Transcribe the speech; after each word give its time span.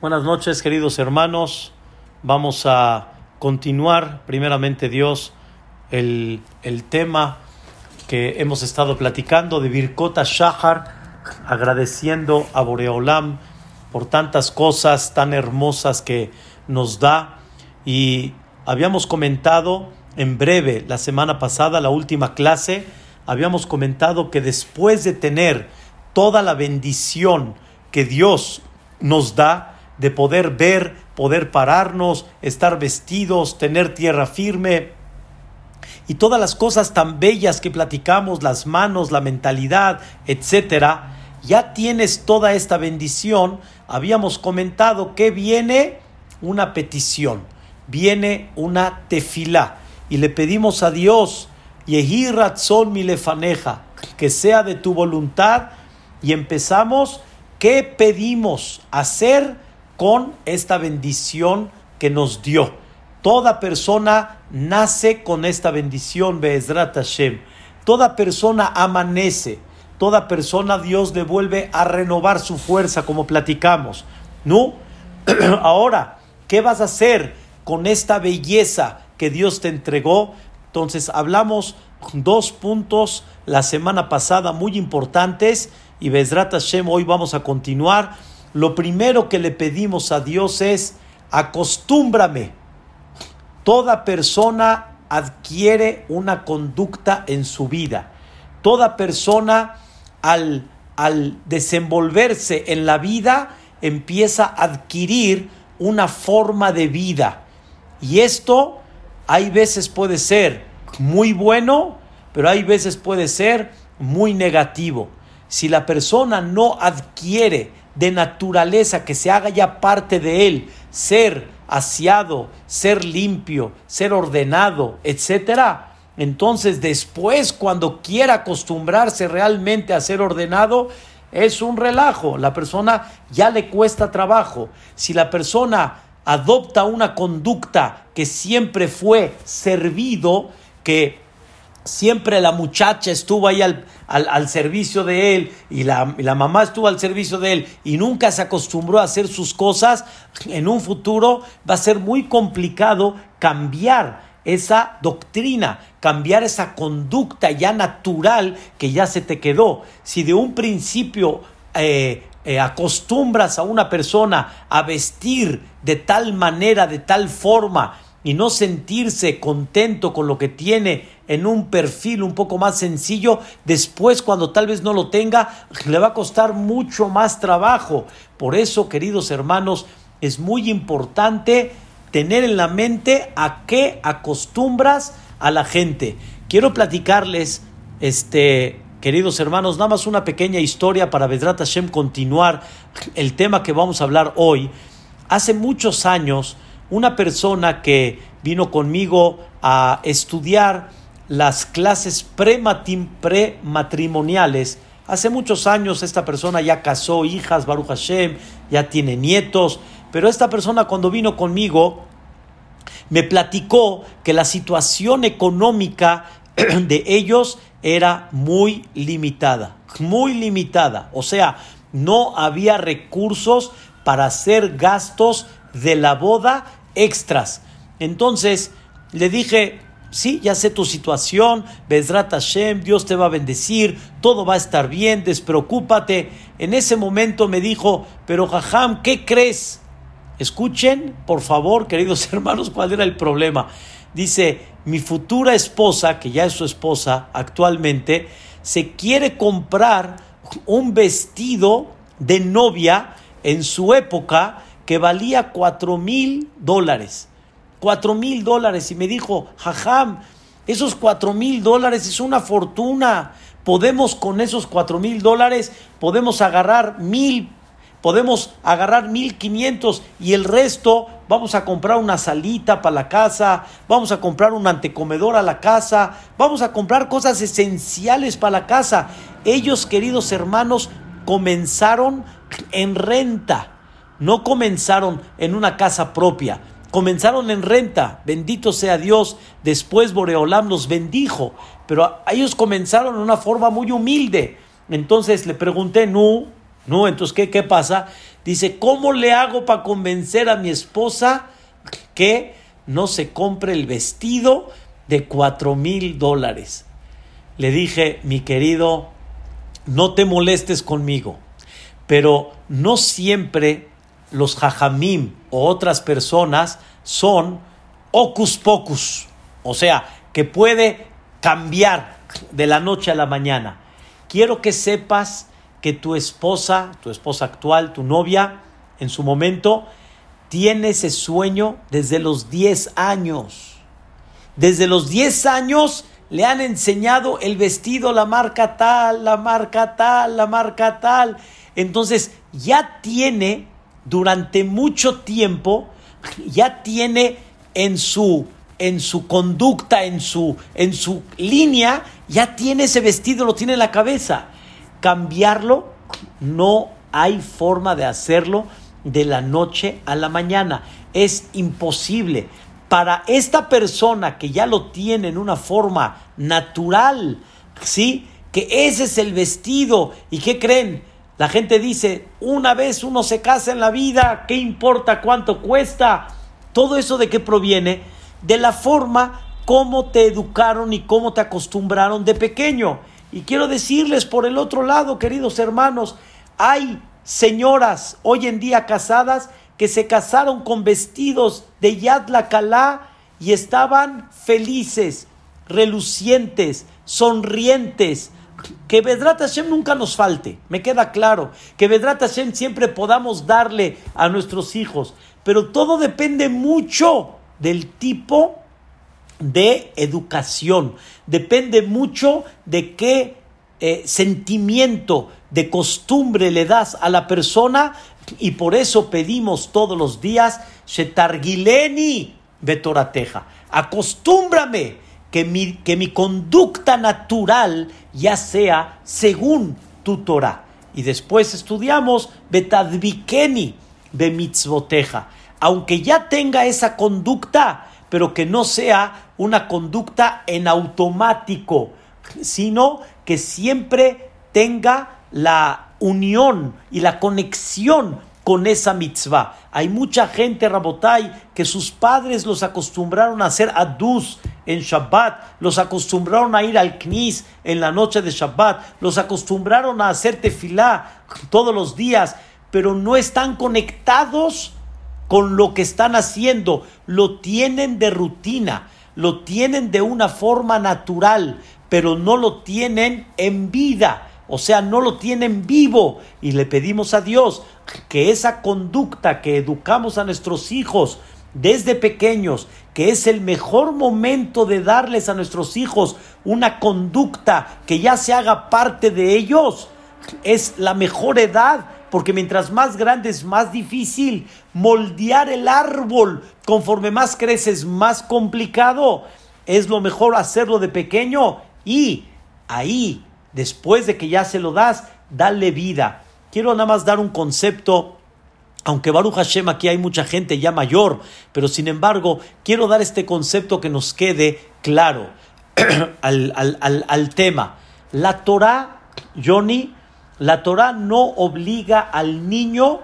Buenas 0.00 0.22
noches, 0.22 0.62
queridos 0.62 1.00
hermanos. 1.00 1.72
Vamos 2.22 2.66
a 2.66 3.08
continuar, 3.40 4.22
primeramente 4.26 4.88
Dios, 4.88 5.32
el, 5.90 6.40
el 6.62 6.84
tema 6.84 7.38
que 8.06 8.40
hemos 8.40 8.62
estado 8.62 8.96
platicando 8.96 9.58
de 9.58 9.68
Birkota 9.68 10.22
Shahar, 10.24 10.84
agradeciendo 11.48 12.46
a 12.52 12.62
Boreolam 12.62 13.40
por 13.90 14.06
tantas 14.06 14.52
cosas 14.52 15.14
tan 15.14 15.34
hermosas 15.34 16.00
que 16.00 16.30
nos 16.68 17.00
da. 17.00 17.40
Y 17.84 18.34
habíamos 18.66 19.04
comentado 19.08 19.88
en 20.16 20.38
breve 20.38 20.84
la 20.86 20.98
semana 20.98 21.40
pasada, 21.40 21.80
la 21.80 21.90
última 21.90 22.36
clase, 22.36 22.86
habíamos 23.26 23.66
comentado 23.66 24.30
que 24.30 24.40
después 24.40 25.02
de 25.02 25.14
tener 25.14 25.68
toda 26.12 26.42
la 26.42 26.54
bendición 26.54 27.56
que 27.90 28.04
Dios 28.04 28.62
nos 29.00 29.34
da, 29.34 29.74
de 29.98 30.10
poder 30.10 30.50
ver, 30.50 30.96
poder 31.14 31.50
pararnos, 31.50 32.26
estar 32.42 32.78
vestidos, 32.78 33.58
tener 33.58 33.94
tierra 33.94 34.26
firme 34.26 34.92
y 36.06 36.14
todas 36.14 36.40
las 36.40 36.54
cosas 36.54 36.94
tan 36.94 37.20
bellas 37.20 37.60
que 37.60 37.70
platicamos, 37.70 38.42
las 38.42 38.66
manos, 38.66 39.10
la 39.10 39.20
mentalidad, 39.20 40.00
etcétera, 40.26 41.14
ya 41.42 41.74
tienes 41.74 42.24
toda 42.24 42.54
esta 42.54 42.78
bendición. 42.78 43.60
Habíamos 43.86 44.38
comentado 44.38 45.14
que 45.14 45.30
viene 45.30 45.98
una 46.40 46.72
petición, 46.72 47.42
viene 47.86 48.50
una 48.56 49.02
tefilá 49.08 49.76
y 50.08 50.16
le 50.16 50.30
pedimos 50.30 50.82
a 50.82 50.90
Dios, 50.90 51.48
Yehi 51.86 52.30
Ratzon 52.30 52.92
Milefaneja, 52.92 53.82
que 54.16 54.30
sea 54.30 54.62
de 54.62 54.74
tu 54.74 54.94
voluntad 54.94 55.70
y 56.22 56.32
empezamos, 56.32 57.20
¿qué 57.58 57.82
pedimos 57.82 58.80
hacer? 58.90 59.56
Con 59.98 60.32
esta 60.46 60.78
bendición 60.78 61.70
que 61.98 62.08
nos 62.08 62.40
dio. 62.40 62.72
Toda 63.20 63.58
persona 63.58 64.38
nace 64.52 65.24
con 65.24 65.44
esta 65.44 65.72
bendición, 65.72 66.40
Be'ezrat 66.40 66.94
Hashem. 66.94 67.40
Toda 67.84 68.14
persona 68.14 68.72
amanece. 68.74 69.58
Toda 69.98 70.28
persona 70.28 70.78
Dios 70.78 71.12
le 71.16 71.24
vuelve 71.24 71.68
a 71.72 71.82
renovar 71.82 72.38
su 72.38 72.58
fuerza, 72.58 73.04
como 73.04 73.26
platicamos. 73.26 74.04
¿No? 74.44 74.74
Ahora, 75.62 76.18
¿qué 76.46 76.60
vas 76.60 76.80
a 76.80 76.84
hacer 76.84 77.34
con 77.64 77.86
esta 77.86 78.20
belleza 78.20 79.00
que 79.16 79.30
Dios 79.30 79.60
te 79.60 79.66
entregó? 79.66 80.34
Entonces, 80.66 81.10
hablamos 81.12 81.74
dos 82.12 82.52
puntos 82.52 83.24
la 83.46 83.64
semana 83.64 84.08
pasada 84.08 84.52
muy 84.52 84.78
importantes 84.78 85.70
y 85.98 86.10
Bezrat 86.10 86.52
Hashem 86.52 86.88
hoy 86.88 87.02
vamos 87.02 87.34
a 87.34 87.40
continuar 87.40 88.16
lo 88.54 88.74
primero 88.74 89.28
que 89.28 89.38
le 89.38 89.50
pedimos 89.50 90.12
a 90.12 90.20
Dios 90.20 90.60
es, 90.60 90.96
acostúmbrame. 91.30 92.52
Toda 93.64 94.04
persona 94.04 94.96
adquiere 95.08 96.04
una 96.08 96.44
conducta 96.44 97.24
en 97.26 97.44
su 97.44 97.68
vida. 97.68 98.12
Toda 98.62 98.96
persona 98.96 99.76
al, 100.22 100.68
al 100.96 101.38
desenvolverse 101.44 102.64
en 102.68 102.86
la 102.86 102.98
vida 102.98 103.50
empieza 103.82 104.44
a 104.44 104.64
adquirir 104.64 105.50
una 105.78 106.08
forma 106.08 106.72
de 106.72 106.88
vida. 106.88 107.44
Y 108.00 108.20
esto 108.20 108.80
hay 109.26 109.50
veces 109.50 109.88
puede 109.88 110.18
ser 110.18 110.64
muy 110.98 111.32
bueno, 111.32 111.98
pero 112.32 112.48
hay 112.48 112.62
veces 112.62 112.96
puede 112.96 113.28
ser 113.28 113.72
muy 113.98 114.34
negativo. 114.34 115.08
Si 115.48 115.68
la 115.68 115.86
persona 115.86 116.40
no 116.40 116.78
adquiere 116.80 117.72
de 117.94 118.10
naturaleza 118.10 119.04
que 119.04 119.14
se 119.14 119.30
haga 119.30 119.48
ya 119.48 119.80
parte 119.80 120.20
de 120.20 120.46
él, 120.46 120.70
ser 120.90 121.48
aseado, 121.66 122.48
ser 122.66 123.04
limpio, 123.04 123.72
ser 123.86 124.12
ordenado, 124.12 124.98
etcétera. 125.04 125.94
Entonces, 126.16 126.80
después, 126.80 127.52
cuando 127.52 128.00
quiera 128.02 128.34
acostumbrarse 128.34 129.28
realmente 129.28 129.94
a 129.94 130.00
ser 130.00 130.20
ordenado, 130.20 130.88
es 131.30 131.62
un 131.62 131.76
relajo. 131.76 132.38
La 132.38 132.52
persona 132.52 133.10
ya 133.30 133.50
le 133.50 133.68
cuesta 133.68 134.10
trabajo. 134.10 134.68
Si 134.94 135.12
la 135.12 135.30
persona 135.30 136.00
adopta 136.24 136.84
una 136.84 137.14
conducta 137.14 138.06
que 138.14 138.26
siempre 138.26 138.88
fue 138.88 139.34
servido, 139.44 140.50
que 140.82 141.18
siempre 141.88 142.40
la 142.40 142.52
muchacha 142.52 143.10
estuvo 143.10 143.48
ahí 143.48 143.62
al, 143.62 143.84
al, 144.06 144.48
servicio 144.48 145.04
de 145.04 145.36
él 145.36 145.52
y 145.70 145.84
la, 145.84 146.14
la, 146.18 146.34
mamá 146.34 146.62
estuvo 146.62 146.88
al 146.88 147.00
servicio 147.00 147.38
de 147.38 147.52
él 147.52 147.68
y 147.84 147.96
nunca 147.96 148.30
se 148.30 148.42
acostumbró 148.42 148.98
a 148.98 149.04
hacer 149.04 149.28
sus 149.28 149.54
cosas, 149.54 150.04
en 150.46 150.68
un 150.68 150.80
futuro 150.80 151.42
va 151.68 151.74
a 151.74 151.78
ser 151.78 151.98
muy 151.98 152.28
complicado 152.28 153.16
cambiar 153.38 154.28
esa 154.44 154.98
doctrina, 155.02 155.80
cambiar 156.00 156.42
esa 156.42 156.74
conducta 156.74 157.50
ya 157.50 157.72
natural 157.72 158.56
que 158.78 158.92
ya 158.92 159.06
se 159.06 159.20
te 159.20 159.40
quedó. 159.40 159.82
Si 160.02 160.22
de 160.22 160.32
un 160.32 160.54
principio 160.54 161.42
eh, 161.74 162.26
eh, 162.44 162.58
acostumbras 162.58 163.58
a 163.58 163.62
una 163.62 163.90
persona 163.90 164.66
a 164.70 164.82
vestir 164.82 165.62
de 165.82 165.96
tal 165.96 166.32
manera, 166.32 166.86
de 166.86 166.98
tal 166.98 167.28
forma, 167.28 167.98
y 168.28 168.34
no 168.34 168.50
sentirse 168.50 169.40
contento 169.40 170.12
con 170.12 170.26
lo 170.26 170.36
que 170.36 170.50
tiene 170.50 171.08
en 171.28 171.46
un 171.46 171.68
perfil 171.68 172.22
un 172.22 172.34
poco 172.34 172.58
más 172.58 172.78
sencillo, 172.78 173.40
después 173.64 174.20
cuando 174.20 174.50
tal 174.50 174.66
vez 174.66 174.82
no 174.82 174.92
lo 174.92 175.08
tenga, 175.08 175.66
le 175.86 175.98
va 175.98 176.08
a 176.08 176.12
costar 176.12 176.52
mucho 176.52 177.08
más 177.08 177.40
trabajo. 177.40 178.04
Por 178.36 178.54
eso, 178.54 178.90
queridos 178.90 179.30
hermanos, 179.30 179.86
es 180.20 180.40
muy 180.40 180.68
importante 180.68 181.72
tener 182.10 182.44
en 182.44 182.58
la 182.58 182.68
mente 182.68 183.32
a 183.34 183.64
qué 183.64 183.98
acostumbras 184.02 185.14
a 185.38 185.50
la 185.50 185.64
gente. 185.64 186.18
Quiero 186.50 186.74
platicarles, 186.74 187.62
este, 188.00 188.78
queridos 189.00 189.40
hermanos, 189.40 189.78
nada 189.78 189.88
más 189.88 190.06
una 190.06 190.26
pequeña 190.26 190.60
historia 190.60 191.08
para 191.08 191.28
Vedrat 191.28 191.60
Hashem 191.60 191.88
continuar 191.88 192.60
el 193.14 193.32
tema 193.36 193.62
que 193.62 193.72
vamos 193.72 194.02
a 194.02 194.04
hablar 194.04 194.34
hoy. 194.36 194.68
Hace 195.30 195.54
muchos 195.54 196.04
años, 196.04 196.58
una 196.90 197.16
persona 197.16 197.82
que 197.82 198.20
vino 198.42 198.70
conmigo 198.70 199.40
a 199.62 200.00
estudiar 200.04 200.90
las 201.28 201.66
clases 201.66 202.22
prematrimoniales. 202.22 204.78
Hace 205.06 205.30
muchos 205.30 205.66
años 205.66 206.02
esta 206.02 206.24
persona 206.24 206.60
ya 206.60 206.82
casó 206.82 207.24
hijas, 207.24 207.66
Baruch 207.66 207.88
Hashem, 207.88 208.36
ya 208.70 208.88
tiene 208.88 209.16
nietos, 209.16 209.80
pero 210.12 210.28
esta 210.28 210.50
persona 210.50 210.84
cuando 210.84 211.10
vino 211.10 211.36
conmigo 211.36 212.04
me 213.10 213.22
platicó 213.22 214.04
que 214.24 214.32
la 214.32 214.44
situación 214.44 215.24
económica 215.24 216.24
de 216.56 217.04
ellos 217.06 217.58
era 217.82 218.28
muy 218.32 218.86
limitada, 218.94 219.76
muy 219.98 220.34
limitada. 220.34 221.10
O 221.12 221.22
sea, 221.22 221.58
no 221.92 222.36
había 222.36 222.76
recursos 222.76 223.72
para 224.04 224.26
hacer 224.26 224.76
gastos 224.76 225.46
de 225.72 225.96
la 225.96 226.14
boda 226.14 226.64
extras. 226.98 227.62
Entonces 227.98 228.72
le 229.12 229.30
dije, 229.30 229.80
sí, 230.10 230.40
ya 230.42 230.54
sé 230.54 230.70
tu 230.70 230.84
situación, 230.84 231.64
Bezrat 231.88 232.30
Hashem, 232.30 232.82
Dios 232.82 233.06
te 233.06 233.16
va 233.16 233.26
a 233.26 233.30
bendecir, 233.30 233.98
todo 234.20 234.44
va 234.44 234.54
a 234.54 234.58
estar 234.58 234.88
bien, 234.88 235.24
despreocúpate. 235.24 236.30
En 236.58 236.74
ese 236.74 236.96
momento 236.96 237.48
me 237.48 237.60
dijo, 237.60 238.06
pero 238.26 238.46
Jajam, 238.46 239.02
¿qué 239.02 239.24
crees? 239.24 239.80
Escuchen, 240.38 241.16
por 241.26 241.40
favor, 241.40 241.86
queridos 241.86 242.28
hermanos, 242.32 242.70
cuál 242.70 242.92
era 242.92 243.04
el 243.04 243.16
problema. 243.16 243.68
Dice, 244.14 244.60
mi 244.84 244.98
futura 244.98 245.54
esposa, 245.54 246.18
que 246.18 246.30
ya 246.30 246.44
es 246.44 246.52
su 246.52 246.64
esposa 246.64 247.28
actualmente, 247.32 248.28
se 248.62 248.92
quiere 248.92 249.36
comprar 249.36 250.16
un 250.66 250.94
vestido 250.94 251.92
de 252.18 252.40
novia 252.40 253.14
en 253.42 253.62
su 253.62 253.94
época 253.94 254.64
que 254.88 254.96
valía 254.96 255.52
cuatro 255.52 255.98
mil 255.98 256.50
dólares. 256.56 257.28
Cuatro 257.78 258.14
mil 258.14 258.42
dólares. 258.42 258.90
Y 258.90 258.94
me 258.94 259.06
dijo, 259.06 259.46
jajam, 259.58 260.20
esos 260.66 260.94
cuatro 260.94 261.34
mil 261.34 261.62
dólares 261.62 262.08
es 262.08 262.20
una 262.20 262.40
fortuna. 262.40 263.32
Podemos 263.64 264.14
con 264.14 264.40
esos 264.40 264.66
cuatro 264.66 264.98
mil 264.98 265.20
dólares, 265.20 265.72
podemos 266.00 266.40
agarrar 266.40 267.00
mil, 267.00 267.50
podemos 268.00 268.54
agarrar 268.62 269.10
mil 269.10 269.36
quinientos 269.36 270.02
y 270.18 270.32
el 270.32 270.44
resto 270.44 271.08
vamos 271.28 271.54
a 271.54 271.66
comprar 271.66 271.98
una 271.98 272.16
salita 272.16 272.80
para 272.80 272.94
la 272.94 273.08
casa, 273.10 273.66
vamos 273.88 274.10
a 274.10 274.22
comprar 274.22 274.54
un 274.54 274.66
antecomedor 274.66 275.36
a 275.36 275.42
la 275.42 275.60
casa, 275.60 276.14
vamos 276.38 276.62
a 276.62 276.72
comprar 276.72 277.10
cosas 277.10 277.42
esenciales 277.42 278.38
para 278.38 278.60
la 278.60 278.66
casa. 278.66 279.08
Ellos, 279.44 279.84
queridos 279.84 280.32
hermanos, 280.32 280.88
comenzaron 281.26 282.24
en 282.72 282.94
renta 282.94 283.74
no 284.18 284.44
comenzaron 284.44 285.20
en 285.38 285.54
una 285.54 285.76
casa 285.76 286.12
propia, 286.12 286.60
comenzaron 286.90 287.50
en 287.50 287.62
renta, 287.62 288.22
bendito 288.24 288.72
sea 288.72 288.98
Dios, 288.98 289.36
después 289.62 290.12
Boreolam 290.12 290.68
los 290.68 290.88
bendijo, 290.88 291.54
pero 291.86 292.18
ellos 292.30 292.54
comenzaron 292.54 293.14
en 293.14 293.20
una 293.20 293.36
forma 293.36 293.70
muy 293.70 293.90
humilde. 293.90 294.58
Entonces 294.88 295.46
le 295.46 295.54
pregunté, 295.54 296.06
no, 296.06 296.46
no, 296.86 297.08
entonces 297.08 297.34
¿qué, 297.34 297.50
qué 297.50 297.62
pasa? 297.62 298.08
Dice, 298.44 298.78
¿cómo 298.78 299.12
le 299.12 299.32
hago 299.32 299.66
para 299.66 299.82
convencer 299.82 300.48
a 300.48 300.56
mi 300.56 300.70
esposa 300.70 301.46
que 302.14 302.54
no 302.86 303.06
se 303.06 303.30
compre 303.32 303.74
el 303.74 303.86
vestido 303.86 304.70
de 305.08 305.24
cuatro 305.24 305.76
mil 305.76 306.18
dólares? 306.18 306.86
Le 307.58 307.70
dije, 307.70 308.20
mi 308.22 308.40
querido, 308.40 309.08
no 309.84 310.14
te 310.14 310.24
molestes 310.24 310.82
conmigo, 310.82 311.36
pero 312.06 312.52
no 312.68 312.96
siempre 312.96 313.87
los 314.30 314.56
jajamim 314.56 315.34
o 315.50 315.66
otras 315.66 316.00
personas 316.00 316.78
son 317.02 317.60
ocus 318.10 318.58
pocus, 318.58 319.26
o 319.62 319.74
sea, 319.74 320.04
que 320.32 320.44
puede 320.44 321.06
cambiar 321.40 322.18
de 322.52 322.66
la 322.66 322.80
noche 322.80 323.10
a 323.10 323.14
la 323.14 323.26
mañana. 323.26 323.80
Quiero 324.28 324.60
que 324.60 324.72
sepas 324.72 325.48
que 325.80 325.92
tu 325.92 326.14
esposa, 326.14 326.92
tu 327.02 327.10
esposa 327.10 327.46
actual, 327.46 327.92
tu 327.92 328.02
novia, 328.02 328.60
en 328.98 329.08
su 329.08 329.22
momento, 329.22 329.86
tiene 330.48 330.90
ese 330.90 331.10
sueño 331.10 331.76
desde 331.90 332.18
los 332.18 332.50
10 332.50 332.92
años. 332.96 333.76
Desde 334.56 334.86
los 334.86 335.08
10 335.08 335.46
años 335.46 336.04
le 336.30 336.44
han 336.44 336.60
enseñado 336.60 337.38
el 337.40 337.56
vestido, 337.56 338.12
la 338.12 338.24
marca 338.24 338.76
tal, 338.76 339.24
la 339.24 339.36
marca 339.36 339.96
tal, 339.96 340.36
la 340.36 340.46
marca 340.46 341.00
tal. 341.00 341.36
Entonces 341.76 342.32
ya 342.52 342.98
tiene 343.02 343.68
durante 344.08 344.64
mucho 344.64 345.20
tiempo, 345.20 345.88
ya 346.46 346.82
tiene 346.82 347.38
en 347.74 347.98
su, 347.98 348.46
en 348.78 349.00
su 349.00 349.26
conducta, 349.26 350.04
en 350.04 350.20
su, 350.20 350.56
en 350.74 350.92
su 350.92 351.22
línea, 351.36 352.04
ya 352.28 352.56
tiene 352.56 352.84
ese 352.84 353.00
vestido, 353.00 353.44
lo 353.44 353.54
tiene 353.54 353.74
en 353.74 353.78
la 353.78 353.90
cabeza. 353.90 354.46
Cambiarlo, 355.00 355.92
no 356.40 356.88
hay 357.12 357.40
forma 357.40 357.94
de 357.94 358.04
hacerlo 358.04 358.66
de 359.04 359.24
la 359.24 359.40
noche 359.40 360.00
a 360.06 360.14
la 360.14 360.28
mañana. 360.28 360.82
Es 361.12 361.48
imposible. 361.52 362.48
Para 362.88 363.22
esta 363.26 363.68
persona 363.68 364.38
que 364.38 364.50
ya 364.50 364.66
lo 364.66 364.86
tiene 364.86 365.28
en 365.28 365.38
una 365.38 365.56
forma 365.56 366.22
natural, 366.36 367.38
¿sí? 367.82 368.26
Que 368.50 368.66
ese 368.86 369.04
es 369.04 369.18
el 369.18 369.34
vestido. 369.34 370.14
¿Y 370.30 370.38
qué 370.38 370.58
creen? 370.58 371.02
La 371.38 371.48
gente 371.48 371.78
dice, 371.78 372.26
una 372.40 372.74
vez 372.74 373.04
uno 373.04 373.22
se 373.22 373.40
casa 373.40 373.70
en 373.70 373.78
la 373.78 373.92
vida, 373.92 374.44
¿qué 374.48 374.56
importa 374.56 375.20
cuánto 375.20 375.62
cuesta? 375.62 376.26
Todo 376.72 376.96
eso 376.96 377.16
de 377.16 377.28
qué 377.28 377.38
proviene? 377.38 378.02
De 378.42 378.58
la 378.58 378.72
forma 378.72 379.40
como 379.64 380.06
te 380.06 380.26
educaron 380.26 380.92
y 380.92 381.02
cómo 381.02 381.32
te 381.32 381.40
acostumbraron 381.40 382.24
de 382.24 382.34
pequeño. 382.34 382.98
Y 383.30 383.42
quiero 383.42 383.68
decirles 383.68 384.24
por 384.24 384.46
el 384.46 384.58
otro 384.58 384.82
lado, 384.82 385.20
queridos 385.20 385.60
hermanos, 385.60 386.16
hay 386.56 387.00
señoras 387.22 388.16
hoy 388.24 388.48
en 388.48 388.58
día 388.58 388.86
casadas 388.86 389.50
que 389.76 389.86
se 389.86 390.08
casaron 390.08 390.64
con 390.64 390.82
vestidos 390.82 391.66
de 391.80 391.98
Yad 391.98 392.28
la 392.30 392.48
y 393.38 393.52
estaban 393.52 394.28
felices, 394.32 395.28
relucientes, 395.68 396.86
sonrientes, 397.04 398.32
que 398.86 399.00
Vedrat 399.00 399.40
Hashem 399.40 399.68
nunca 399.68 399.94
nos 399.94 400.16
falte, 400.16 400.58
me 400.68 400.82
queda 400.82 401.12
claro. 401.12 401.52
Que 401.76 401.88
Vedrat 401.88 402.20
Hashem 402.20 402.52
siempre 402.52 402.88
podamos 402.88 403.46
darle 403.46 403.98
a 404.14 404.28
nuestros 404.28 404.76
hijos. 404.76 405.14
Pero 405.44 405.68
todo 405.68 405.98
depende 405.98 406.48
mucho 406.48 407.36
del 407.58 407.86
tipo 407.86 408.58
de 409.38 409.92
educación. 409.96 410.94
Depende 411.26 411.82
mucho 411.82 412.44
de 412.64 412.94
qué 412.96 413.36
eh, 413.80 414.02
sentimiento, 414.06 415.30
de 415.50 415.70
costumbre 415.70 416.50
le 416.50 416.64
das 416.64 416.96
a 417.00 417.08
la 417.08 417.26
persona. 417.26 417.94
Y 418.38 418.52
por 418.52 418.74
eso 418.74 419.10
pedimos 419.10 419.72
todos 419.72 419.96
los 419.96 420.20
días, 420.20 420.60
Shetargileni 420.86 422.34
Betorateja. 422.60 423.46
Acostúmbrame 423.70 425.07
que 425.30 425.44
mi, 425.44 425.74
que 425.74 425.96
mi 425.96 426.08
conducta 426.08 426.96
natural 426.96 427.88
ya 428.12 428.36
sea 428.36 428.98
según 429.04 429.76
tu 430.02 430.18
Torah. 430.18 430.64
Y 430.94 431.02
después 431.02 431.54
estudiamos 431.54 432.30
Betadvikeni 432.50 433.74
de 434.12 434.30
mitzvoteja. 434.30 435.28
Aunque 435.60 436.02
ya 436.02 436.28
tenga 436.28 436.66
esa 436.66 436.96
conducta, 436.96 437.86
pero 438.08 438.32
que 438.32 438.46
no 438.46 438.64
sea 438.64 439.30
una 439.36 439.68
conducta 439.68 440.42
en 440.46 440.66
automático, 440.66 441.90
sino 442.40 443.00
que 443.24 443.38
siempre 443.38 444.30
tenga 444.52 445.18
la 445.30 445.88
unión 445.98 446.74
y 446.90 447.00
la 447.00 447.20
conexión 447.20 448.20
con 448.44 448.66
esa 448.66 448.94
mitzvah. 448.94 449.56
Hay 449.78 449.88
mucha 449.88 450.26
gente, 450.26 450.68
Rabotai, 450.68 451.50
que 451.54 451.64
sus 451.64 451.92
padres 451.92 452.44
los 452.44 452.64
acostumbraron 452.64 453.40
a 453.40 453.44
hacer 453.44 453.70
adus 453.76 454.40
en 454.66 454.80
Shabbat, 454.80 455.60
los 455.60 455.78
acostumbraron 455.78 456.56
a 456.56 456.64
ir 456.64 456.76
al 456.76 456.98
knis 456.98 457.44
en 457.62 457.78
la 457.78 457.92
noche 457.92 458.20
de 458.20 458.32
Shabbat, 458.32 459.00
los 459.00 459.18
acostumbraron 459.18 460.00
a 460.00 460.08
hacer 460.08 460.40
tefilá 460.40 461.22
todos 461.48 461.72
los 461.72 461.94
días, 461.94 462.34
pero 462.72 462.96
no 462.96 463.14
están 463.14 463.54
conectados 463.54 464.72
con 465.28 465.56
lo 465.56 465.74
que 465.74 465.82
están 465.82 466.16
haciendo, 466.16 466.84
lo 467.06 467.38
tienen 467.38 468.00
de 468.00 468.10
rutina, 468.10 468.88
lo 469.14 469.44
tienen 469.44 469.92
de 469.92 470.02
una 470.02 470.28
forma 470.28 470.80
natural, 470.80 471.60
pero 471.88 472.18
no 472.18 472.36
lo 472.36 472.62
tienen 472.62 473.28
en 473.36 473.70
vida 473.70 474.27
o 474.48 474.58
sea, 474.58 474.80
no 474.80 475.00
lo 475.00 475.18
tienen 475.18 475.66
vivo. 475.66 476.18
Y 476.40 476.52
le 476.52 476.66
pedimos 476.66 477.14
a 477.14 477.20
Dios 477.20 477.62
que 478.08 478.30
esa 478.30 478.62
conducta 478.62 479.40
que 479.40 479.58
educamos 479.58 480.18
a 480.18 480.24
nuestros 480.24 480.72
hijos 480.72 481.20
desde 481.54 481.94
pequeños, 481.94 482.68
que 482.94 483.10
es 483.10 483.26
el 483.26 483.40
mejor 483.40 483.92
momento 483.92 484.64
de 484.64 484.82
darles 484.82 485.28
a 485.28 485.34
nuestros 485.34 485.76
hijos 485.76 486.16
una 486.44 486.80
conducta 486.80 487.78
que 487.86 488.00
ya 488.00 488.16
se 488.16 488.32
haga 488.32 488.70
parte 488.70 489.10
de 489.10 489.36
ellos, 489.36 489.88
es 490.44 490.74
la 490.78 490.94
mejor 490.94 491.38
edad, 491.38 491.86
porque 492.10 492.32
mientras 492.32 492.70
más 492.70 492.96
grande 492.96 493.28
es 493.28 493.44
más 493.44 493.72
difícil 493.72 494.46
moldear 494.72 495.48
el 495.48 495.68
árbol, 495.68 496.42
conforme 496.66 497.10
más 497.10 497.36
creces, 497.36 497.84
más 497.84 498.22
complicado. 498.22 499.24
Es 499.66 499.88
lo 499.88 500.00
mejor 500.00 500.34
hacerlo 500.34 500.78
de 500.78 500.88
pequeño 500.88 501.58
y 501.84 502.24
ahí 502.66 503.24
después 503.52 504.06
de 504.06 504.16
que 504.16 504.28
ya 504.28 504.44
se 504.44 504.58
lo 504.58 504.72
das, 504.72 505.04
dale 505.30 505.70
vida. 505.70 506.24
Quiero 506.50 506.72
nada 506.74 506.86
más 506.86 507.04
dar 507.04 507.18
un 507.18 507.28
concepto 507.28 508.18
aunque 508.84 509.10
Baruch 509.10 509.34
Hashem 509.34 509.68
aquí 509.68 509.88
hay 509.88 509.98
mucha 509.98 510.24
gente 510.24 510.58
ya 510.58 510.72
mayor, 510.72 511.20
pero 511.52 511.68
sin 511.68 511.88
embargo 511.88 512.40
quiero 512.64 512.88
dar 512.88 513.02
este 513.02 513.26
concepto 513.26 513.82
que 513.82 513.90
nos 513.90 514.14
quede 514.14 514.66
claro 514.80 515.28
al, 516.22 517.30
tema. 517.34 517.76
La 518.12 518.44
Torah, 518.44 519.00
Johnny, 519.36 519.94
la 520.38 520.62
Torah 520.62 520.92
no 520.92 521.20
obliga 521.20 522.00
al 522.00 522.48
niño, 522.48 523.00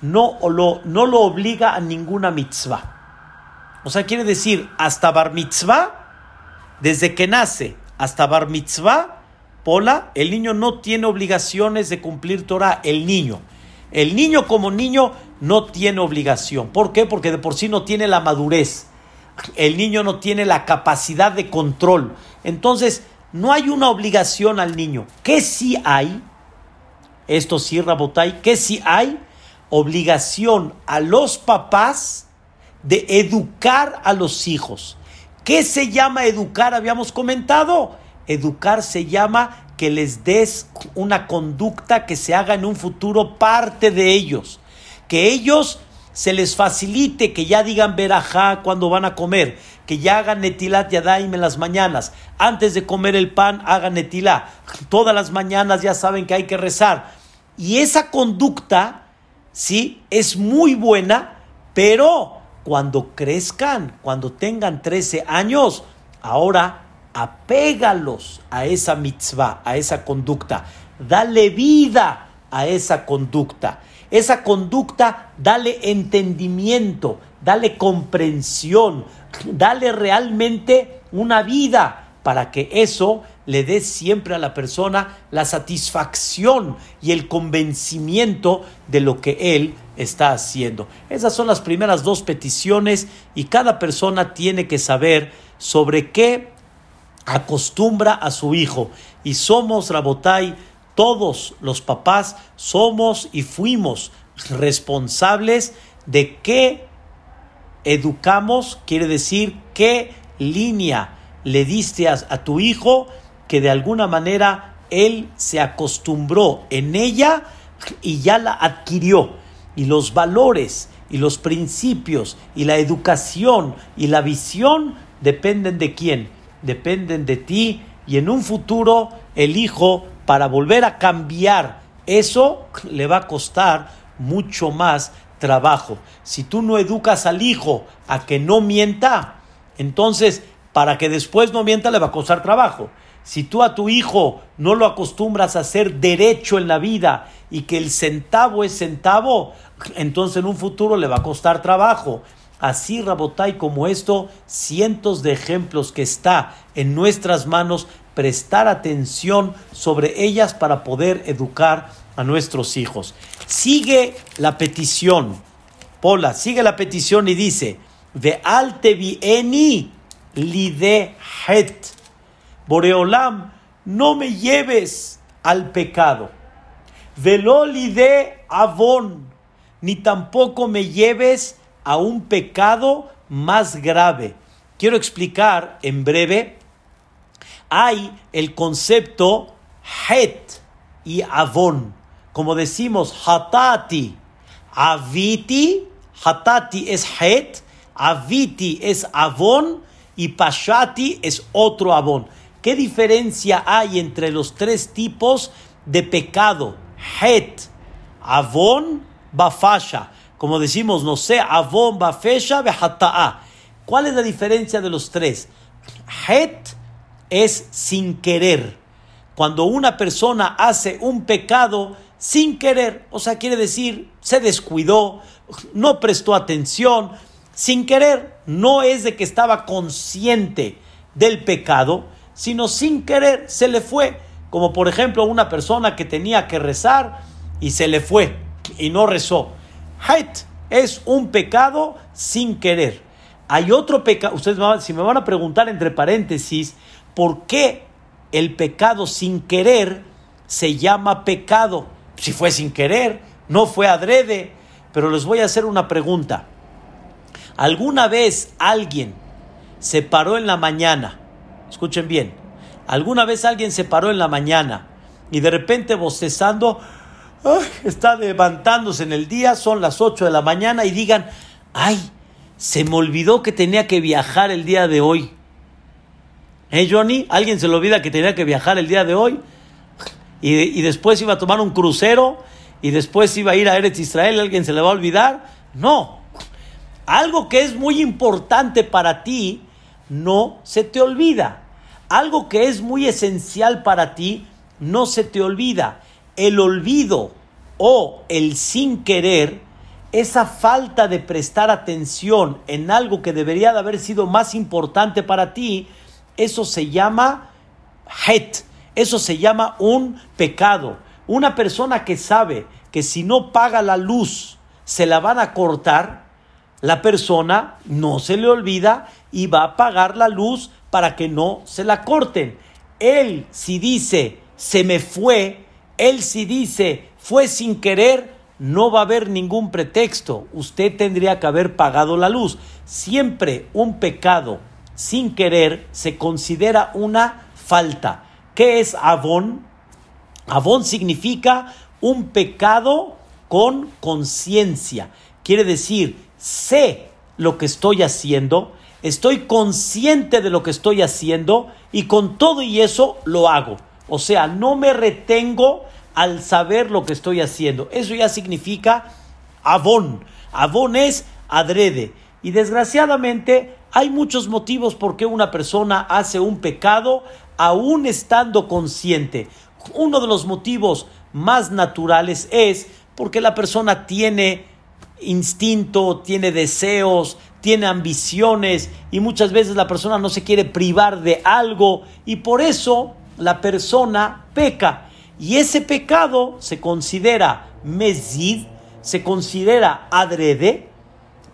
no 0.00 0.38
lo, 0.48 0.80
no 0.84 1.04
lo 1.04 1.20
obliga 1.20 1.74
a 1.74 1.80
ninguna 1.80 2.30
mitzvah. 2.30 2.94
O 3.84 3.90
sea, 3.90 4.06
quiere 4.06 4.24
decir, 4.24 4.70
hasta 4.78 5.12
bar 5.12 5.32
mitzvah, 5.34 6.06
desde 6.80 7.14
que 7.14 7.28
nace 7.28 7.76
hasta 7.98 8.26
bar 8.26 8.48
mitzvah, 8.48 9.15
Pola, 9.66 10.12
el 10.14 10.30
niño 10.30 10.54
no 10.54 10.78
tiene 10.78 11.08
obligaciones 11.08 11.88
de 11.88 12.00
cumplir 12.00 12.46
Torah, 12.46 12.80
el 12.84 13.04
niño. 13.04 13.40
El 13.90 14.14
niño 14.14 14.46
como 14.46 14.70
niño 14.70 15.10
no 15.40 15.64
tiene 15.64 15.98
obligación. 15.98 16.68
¿Por 16.68 16.92
qué? 16.92 17.04
Porque 17.04 17.32
de 17.32 17.38
por 17.38 17.54
sí 17.54 17.68
no 17.68 17.82
tiene 17.82 18.06
la 18.06 18.20
madurez. 18.20 18.86
El 19.56 19.76
niño 19.76 20.04
no 20.04 20.20
tiene 20.20 20.46
la 20.46 20.66
capacidad 20.66 21.32
de 21.32 21.50
control. 21.50 22.14
Entonces, 22.44 23.02
no 23.32 23.52
hay 23.52 23.68
una 23.68 23.90
obligación 23.90 24.60
al 24.60 24.76
niño. 24.76 25.04
¿Qué 25.24 25.40
sí 25.40 25.76
hay? 25.84 26.22
Esto 27.26 27.58
sí, 27.58 27.80
Rabotay, 27.80 28.42
¿qué 28.42 28.54
sí 28.56 28.80
hay? 28.84 29.18
Obligación 29.68 30.74
a 30.86 31.00
los 31.00 31.38
papás 31.38 32.28
de 32.84 33.04
educar 33.08 34.00
a 34.04 34.12
los 34.12 34.46
hijos. 34.46 34.96
¿Qué 35.42 35.64
se 35.64 35.90
llama 35.90 36.26
educar? 36.26 36.72
Habíamos 36.72 37.10
comentado 37.10 38.05
Educar 38.26 38.82
se 38.82 39.06
llama 39.06 39.66
que 39.76 39.90
les 39.90 40.24
des 40.24 40.68
una 40.94 41.26
conducta 41.26 42.06
que 42.06 42.16
se 42.16 42.34
haga 42.34 42.54
en 42.54 42.64
un 42.64 42.76
futuro 42.76 43.38
parte 43.38 43.90
de 43.90 44.12
ellos. 44.12 44.60
Que 45.08 45.28
ellos 45.28 45.80
se 46.12 46.32
les 46.32 46.56
facilite 46.56 47.34
que 47.34 47.44
ya 47.44 47.62
digan 47.62 47.94
verajá 47.94 48.62
cuando 48.62 48.88
van 48.88 49.04
a 49.04 49.14
comer, 49.14 49.58
que 49.84 49.98
ya 49.98 50.16
hagan 50.18 50.40
netilat 50.40 50.90
yadaim 50.90 51.34
en 51.34 51.42
las 51.42 51.58
mañanas. 51.58 52.12
Antes 52.38 52.72
de 52.72 52.86
comer 52.86 53.14
el 53.14 53.34
pan, 53.34 53.62
hagan 53.66 53.94
netilá. 53.94 54.48
Todas 54.88 55.14
las 55.14 55.30
mañanas 55.30 55.82
ya 55.82 55.92
saben 55.92 56.26
que 56.26 56.32
hay 56.32 56.44
que 56.44 56.56
rezar. 56.56 57.12
Y 57.58 57.78
esa 57.78 58.10
conducta, 58.10 59.02
sí, 59.52 60.02
es 60.08 60.38
muy 60.38 60.74
buena, 60.74 61.36
pero 61.74 62.38
cuando 62.64 63.14
crezcan, 63.14 63.98
cuando 64.00 64.32
tengan 64.32 64.80
13 64.80 65.24
años, 65.28 65.84
ahora 66.22 66.85
apégalos 67.16 68.42
a 68.50 68.66
esa 68.66 68.94
mitzvah, 68.94 69.62
a 69.64 69.78
esa 69.78 70.04
conducta, 70.04 70.66
dale 70.98 71.48
vida 71.48 72.28
a 72.50 72.66
esa 72.66 73.06
conducta. 73.06 73.80
esa 74.08 74.44
conducta, 74.44 75.32
dale 75.36 75.90
entendimiento, 75.90 77.18
dale 77.42 77.76
comprensión, 77.76 79.04
dale 79.44 79.90
realmente 79.92 81.00
una 81.10 81.42
vida 81.42 82.12
para 82.22 82.50
que 82.50 82.68
eso 82.70 83.22
le 83.46 83.64
dé 83.64 83.80
siempre 83.80 84.34
a 84.34 84.38
la 84.38 84.52
persona 84.52 85.16
la 85.30 85.44
satisfacción 85.44 86.76
y 87.00 87.12
el 87.12 87.28
convencimiento 87.28 88.64
de 88.88 89.00
lo 89.00 89.20
que 89.20 89.56
él 89.56 89.74
está 89.96 90.32
haciendo. 90.32 90.86
Esas 91.08 91.34
son 91.34 91.46
las 91.46 91.60
primeras 91.60 92.02
dos 92.04 92.22
peticiones 92.22 93.08
y 93.34 93.44
cada 93.44 93.78
persona 93.78 94.34
tiene 94.34 94.68
que 94.68 94.78
saber 94.78 95.32
sobre 95.58 96.10
qué 96.10 96.55
acostumbra 97.26 98.14
a 98.14 98.30
su 98.30 98.54
hijo. 98.54 98.90
Y 99.24 99.34
somos, 99.34 99.90
Rabotai, 99.90 100.56
todos 100.94 101.54
los 101.60 101.82
papás 101.82 102.36
somos 102.56 103.28
y 103.32 103.42
fuimos 103.42 104.12
responsables 104.48 105.74
de 106.06 106.36
qué 106.36 106.86
educamos, 107.84 108.78
quiere 108.86 109.06
decir 109.06 109.60
qué 109.74 110.14
línea 110.38 111.16
le 111.44 111.64
diste 111.64 112.08
a, 112.08 112.44
tu 112.44 112.60
hijo 112.60 113.06
que 113.46 113.60
de 113.60 113.70
alguna 113.70 114.06
manera 114.08 114.74
él 114.90 115.28
se 115.36 115.60
acostumbró 115.60 116.64
en 116.70 116.96
ella 116.96 117.44
y 118.02 118.20
ya 118.20 118.38
la 118.38 118.52
adquirió. 118.52 119.34
Y 119.76 119.84
los 119.84 120.14
valores 120.14 120.88
y 121.10 121.18
los 121.18 121.38
principios 121.38 122.36
y 122.56 122.64
la 122.64 122.78
educación 122.78 123.74
y 123.96 124.06
la 124.06 124.22
visión 124.22 124.94
dependen 125.20 125.78
de 125.78 125.94
quién? 125.94 126.35
Dependen 126.62 127.26
de 127.26 127.36
ti 127.36 127.82
y 128.06 128.18
en 128.18 128.28
un 128.28 128.42
futuro 128.42 129.10
el 129.34 129.56
hijo 129.56 130.06
para 130.26 130.46
volver 130.46 130.84
a 130.84 130.98
cambiar 130.98 131.86
eso 132.06 132.66
le 132.88 133.06
va 133.06 133.16
a 133.16 133.26
costar 133.26 133.90
mucho 134.18 134.70
más 134.70 135.12
trabajo. 135.38 135.98
Si 136.22 136.44
tú 136.44 136.62
no 136.62 136.78
educas 136.78 137.26
al 137.26 137.42
hijo 137.42 137.84
a 138.08 138.24
que 138.24 138.38
no 138.38 138.60
mienta, 138.60 139.34
entonces 139.76 140.42
para 140.72 140.98
que 140.98 141.08
después 141.08 141.52
no 141.52 141.64
mienta 141.64 141.90
le 141.90 141.98
va 141.98 142.06
a 142.06 142.12
costar 142.12 142.42
trabajo. 142.42 142.90
Si 143.24 143.42
tú 143.42 143.62
a 143.64 143.74
tu 143.74 143.88
hijo 143.88 144.40
no 144.56 144.76
lo 144.76 144.86
acostumbras 144.86 145.56
a 145.56 145.60
hacer 145.60 145.94
derecho 145.94 146.58
en 146.58 146.68
la 146.68 146.78
vida 146.78 147.28
y 147.50 147.62
que 147.62 147.76
el 147.76 147.90
centavo 147.90 148.62
es 148.62 148.78
centavo, 148.78 149.52
entonces 149.96 150.36
en 150.36 150.46
un 150.46 150.56
futuro 150.56 150.96
le 150.96 151.08
va 151.08 151.16
a 151.16 151.22
costar 151.22 151.60
trabajo. 151.60 152.22
Así, 152.58 153.02
Rabotai, 153.02 153.58
como 153.58 153.86
esto, 153.86 154.28
cientos 154.46 155.22
de 155.22 155.32
ejemplos 155.32 155.92
que 155.92 156.02
está 156.02 156.54
en 156.74 156.94
nuestras 156.94 157.46
manos, 157.46 157.86
prestar 158.14 158.66
atención 158.66 159.54
sobre 159.72 160.24
ellas 160.24 160.54
para 160.54 160.82
poder 160.82 161.22
educar 161.26 161.90
a 162.16 162.24
nuestros 162.24 162.76
hijos. 162.76 163.14
Sigue 163.46 164.16
la 164.38 164.56
petición, 164.56 165.36
Pola, 166.00 166.34
sigue 166.34 166.62
la 166.62 166.76
petición 166.76 167.28
y 167.28 167.34
dice, 167.34 167.78
Ve 168.14 168.40
alte 168.44 168.96
eni 169.20 169.90
lide 170.34 171.16
het. 171.46 171.94
Boreolam, 172.66 173.52
no 173.84 174.14
me 174.14 174.32
lleves 174.32 175.20
al 175.42 175.70
pecado. 175.70 176.30
Velo 177.16 177.66
lide 177.66 178.44
avon, 178.48 179.26
ni 179.80 179.96
tampoco 179.96 180.68
me 180.68 180.84
lleves 180.84 181.55
a 181.86 181.96
un 181.96 182.22
pecado 182.22 183.08
más 183.28 183.76
grave. 183.76 184.34
Quiero 184.76 184.96
explicar 184.96 185.78
en 185.82 186.02
breve. 186.02 186.58
Hay 187.70 188.10
el 188.32 188.54
concepto 188.56 189.54
het 190.08 190.60
y 191.04 191.22
avon. 191.22 191.94
Como 192.32 192.56
decimos, 192.56 193.14
hatati, 193.24 194.16
aviti, 194.74 195.88
hatati 196.24 196.90
es 196.90 197.06
het, 197.20 197.62
aviti 197.94 198.80
es 198.82 199.06
avon 199.12 199.86
y 200.16 200.28
Pashati 200.28 201.20
es 201.22 201.46
otro 201.52 201.94
Abón. 201.94 202.26
¿Qué 202.62 202.74
diferencia 202.74 203.62
hay 203.64 204.00
entre 204.00 204.32
los 204.32 204.54
tres 204.54 204.92
tipos 204.92 205.52
de 205.84 206.02
pecado? 206.02 206.74
Het, 207.20 207.68
Avon, 208.22 209.02
Bafasha. 209.30 210.10
Como 210.38 210.58
decimos, 210.58 211.04
no 211.04 211.16
sé, 211.16 211.40
Avon, 211.40 211.98
Bafesha, 211.98 212.62
Behata'a. 212.62 213.40
¿Cuál 213.84 214.06
es 214.06 214.14
la 214.14 214.22
diferencia 214.22 214.80
de 214.80 214.90
los 214.90 215.10
tres? 215.10 215.48
Het 216.28 216.68
es 217.30 217.68
sin 217.70 218.16
querer. 218.16 218.76
Cuando 219.34 219.64
una 219.64 219.96
persona 219.96 220.56
hace 220.58 220.98
un 221.00 221.24
pecado 221.24 221.96
sin 222.18 222.58
querer, 222.58 223.06
o 223.10 223.18
sea, 223.18 223.38
quiere 223.38 223.56
decir, 223.56 224.10
se 224.20 224.40
descuidó, 224.40 225.20
no 225.74 226.00
prestó 226.00 226.34
atención, 226.34 227.12
sin 227.54 227.86
querer, 227.86 228.36
no 228.46 228.82
es 228.82 229.04
de 229.04 229.16
que 229.16 229.24
estaba 229.24 229.64
consciente 229.64 230.78
del 231.14 231.44
pecado, 231.44 232.04
sino 232.34 232.68
sin 232.68 233.04
querer 233.04 233.44
se 233.48 233.68
le 233.68 233.80
fue. 233.80 234.20
Como 234.50 234.72
por 234.72 234.88
ejemplo 234.88 235.24
una 235.24 235.48
persona 235.48 235.96
que 235.96 236.04
tenía 236.04 236.46
que 236.48 236.58
rezar 236.58 237.22
y 237.60 237.70
se 237.70 237.88
le 237.88 238.00
fue 238.00 238.36
y 238.78 238.90
no 238.90 239.06
rezó. 239.06 239.52
Es 240.70 241.02
un 241.04 241.28
pecado 241.28 241.96
sin 242.12 242.58
querer. 242.58 243.02
Hay 243.48 243.70
otro 243.70 244.02
pecado, 244.02 244.34
ustedes 244.34 244.58
si 244.82 244.92
me 244.92 245.02
van 245.02 245.16
a 245.16 245.24
preguntar 245.24 245.68
entre 245.68 245.90
paréntesis, 245.90 246.74
¿por 247.14 247.46
qué 247.46 247.84
el 248.32 248.54
pecado 248.56 249.06
sin 249.06 249.40
querer 249.40 250.02
se 250.46 250.76
llama 250.76 251.24
pecado? 251.24 251.86
Si 252.16 252.32
fue 252.32 252.50
sin 252.50 252.72
querer, 252.72 253.20
no 253.48 253.66
fue 253.66 253.86
adrede, 253.86 254.52
pero 254.92 255.10
les 255.10 255.24
voy 255.24 255.40
a 255.40 255.44
hacer 255.44 255.64
una 255.64 255.86
pregunta. 255.86 256.46
¿Alguna 257.56 258.08
vez 258.08 258.54
alguien 258.58 259.14
se 259.78 260.02
paró 260.02 260.36
en 260.36 260.46
la 260.46 260.56
mañana? 260.56 261.20
Escuchen 261.70 262.08
bien. 262.08 262.34
¿Alguna 262.88 263.24
vez 263.24 263.44
alguien 263.44 263.70
se 263.70 263.84
paró 263.84 264.10
en 264.10 264.18
la 264.18 264.28
mañana 264.28 264.88
y 265.30 265.40
de 265.40 265.50
repente 265.50 265.94
bostezando, 265.94 266.80
está 267.84 268.16
levantándose 268.16 269.02
en 269.02 269.12
el 269.12 269.28
día, 269.28 269.54
son 269.54 269.80
las 269.80 270.00
8 270.00 270.24
de 270.24 270.30
la 270.30 270.42
mañana 270.42 270.84
y 270.84 270.90
digan, 270.90 271.26
ay, 271.72 271.98
se 272.56 272.84
me 272.84 272.96
olvidó 272.96 273.42
que 273.42 273.52
tenía 273.52 273.86
que 273.86 274.00
viajar 274.00 274.50
el 274.50 274.64
día 274.64 274.88
de 274.88 275.00
hoy? 275.00 275.30
¿Eh, 276.70 276.88
Johnny? 276.90 277.26
¿Alguien 277.28 277.60
se 277.60 277.68
le 277.68 277.74
olvida 277.74 278.02
que 278.02 278.10
tenía 278.10 278.34
que 278.34 278.44
viajar 278.44 278.78
el 278.78 278.88
dy 278.88 279.04
de 279.04 279.14
hoy? 279.14 279.40
Y, 280.40 280.54
y, 280.54 280.82
después 280.82 281.20
iba 281.22 281.34
a 281.34 281.38
tomar 281.38 281.60
un 281.60 281.70
crucero 281.70 282.42
y 282.82 282.90
después 282.90 283.36
iba 283.36 283.52
a 283.52 283.56
ir 283.56 283.68
a 283.68 283.76
Eretz 283.76 283.98
Israel, 283.98 284.38
¿alguien 284.38 284.64
se 284.64 284.72
le 284.72 284.80
va 284.80 284.88
a 284.88 284.92
olvidar? 284.92 285.46
No, 285.74 286.20
algo 287.06 287.48
que 287.48 287.62
es 287.62 287.76
muy 287.76 288.02
importante 288.02 288.82
para 288.82 289.22
ti, 289.22 289.62
no 290.08 290.58
se 290.64 290.84
te 290.84 291.00
olvida. 291.00 291.62
Algo 292.08 292.48
que 292.48 292.66
es 292.66 292.80
muy 292.80 293.06
esencial 293.06 293.82
para 293.82 294.14
ti, 294.14 294.46
no 294.80 295.06
se 295.06 295.24
te 295.24 295.40
olvida. 295.40 296.00
El 296.36 296.60
olvido 296.60 297.32
o 297.78 298.22
el 298.28 298.56
sin 298.56 299.04
querer, 299.04 299.60
esa 300.12 300.46
falta 300.46 301.08
de 301.08 301.18
prestar 301.18 301.70
atención 301.70 302.58
en 302.66 302.90
algo 302.90 303.22
que 303.22 303.32
debería 303.32 303.72
de 303.72 303.78
haber 303.78 303.98
sido 303.98 304.26
más 304.26 304.54
importante 304.54 305.22
para 305.22 305.52
ti, 305.52 305.88
eso 306.36 306.64
se 306.64 306.90
llama 306.90 307.50
het, 308.26 308.64
eso 308.94 309.18
se 309.18 309.38
llama 309.38 309.76
un 309.78 310.20
pecado. 310.36 310.98
Una 311.26 311.54
persona 311.54 312.04
que 312.04 312.16
sabe 312.16 312.66
que 312.92 313.02
si 313.02 313.24
no 313.24 313.52
paga 313.52 313.82
la 313.82 313.96
luz 313.96 314.58
se 314.84 315.06
la 315.06 315.20
van 315.20 315.38
a 315.38 315.52
cortar, 315.52 316.26
la 316.80 317.02
persona 317.02 317.78
no 317.86 318.18
se 318.18 318.36
le 318.36 318.48
olvida 318.48 319.08
y 319.32 319.48
va 319.48 319.64
a 319.64 319.76
pagar 319.76 320.16
la 320.16 320.28
luz 320.28 320.70
para 320.90 321.16
que 321.16 321.28
no 321.28 321.62
se 321.64 321.84
la 321.84 322.04
corten. 322.04 322.58
Él 323.00 323.46
si 323.50 323.78
dice 323.78 324.38
se 324.56 324.84
me 324.84 325.00
fue, 325.00 325.65
él 325.98 326.22
si 326.22 326.44
dice 326.44 327.08
fue 327.18 327.48
sin 327.48 327.80
querer, 327.80 328.34
no 328.58 328.90
va 328.90 329.00
a 329.00 329.02
haber 329.02 329.28
ningún 329.28 329.70
pretexto. 329.70 330.46
Usted 330.52 330.96
tendría 330.96 331.40
que 331.40 331.46
haber 331.46 331.76
pagado 331.76 332.16
la 332.16 332.28
luz. 332.28 332.58
Siempre 332.84 333.66
un 333.72 333.98
pecado 333.98 334.60
sin 334.94 335.34
querer 335.34 335.86
se 335.92 336.16
considera 336.16 336.90
una 336.94 337.48
falta. 337.54 338.24
¿Qué 338.54 338.80
es 338.80 338.94
avón? 338.94 339.66
Avón 340.46 340.84
significa 340.84 341.74
un 342.00 342.28
pecado 342.28 343.16
con 343.48 343.90
conciencia. 344.00 345.10
Quiere 345.42 345.64
decir, 345.64 346.16
sé 346.38 347.08
lo 347.36 347.58
que 347.58 347.66
estoy 347.66 348.02
haciendo, 348.02 348.72
estoy 349.02 349.40
consciente 349.46 350.40
de 350.40 350.50
lo 350.50 350.62
que 350.62 350.70
estoy 350.70 351.02
haciendo 351.02 351.68
y 351.92 352.04
con 352.04 352.38
todo 352.38 352.62
y 352.62 352.80
eso 352.80 353.18
lo 353.24 353.48
hago. 353.48 353.76
O 354.08 354.18
sea, 354.18 354.46
no 354.46 354.76
me 354.76 354.92
retengo 354.92 355.84
al 356.14 356.42
saber 356.42 356.90
lo 356.90 357.04
que 357.04 357.12
estoy 357.12 357.40
haciendo. 357.40 357.88
Eso 357.92 358.14
ya 358.14 358.28
significa 358.28 359.12
avón. 359.62 360.24
Avón 360.52 360.96
es 360.96 361.26
adrede. 361.48 362.12
Y 362.42 362.52
desgraciadamente 362.52 363.74
hay 363.92 364.10
muchos 364.10 364.48
motivos 364.48 364.94
por 364.94 365.16
qué 365.16 365.26
una 365.26 365.50
persona 365.50 366.00
hace 366.00 366.38
un 366.40 366.58
pecado 366.58 367.24
aún 367.56 368.06
estando 368.06 368.68
consciente. 368.68 369.48
Uno 369.94 370.20
de 370.20 370.26
los 370.26 370.46
motivos 370.46 371.06
más 371.32 371.70
naturales 371.70 372.48
es 372.50 372.88
porque 373.14 373.40
la 373.40 373.54
persona 373.54 374.06
tiene 374.06 374.64
instinto, 375.20 376.18
tiene 376.18 376.52
deseos, 376.52 377.38
tiene 377.60 377.86
ambiciones 377.86 378.90
y 379.10 379.20
muchas 379.20 379.52
veces 379.52 379.76
la 379.76 379.88
persona 379.88 380.18
no 380.18 380.28
se 380.28 380.44
quiere 380.44 380.64
privar 380.64 381.22
de 381.22 381.40
algo 381.44 382.02
y 382.24 382.36
por 382.36 382.60
eso 382.60 383.14
la 383.36 383.60
persona 383.60 384.46
peca. 384.54 385.08
Y 385.38 385.56
ese 385.56 385.80
pecado 385.80 386.56
se 386.60 386.80
considera 386.80 387.68
mesid, 387.84 388.66
se 389.02 389.22
considera 389.22 390.08
adrede, 390.10 390.88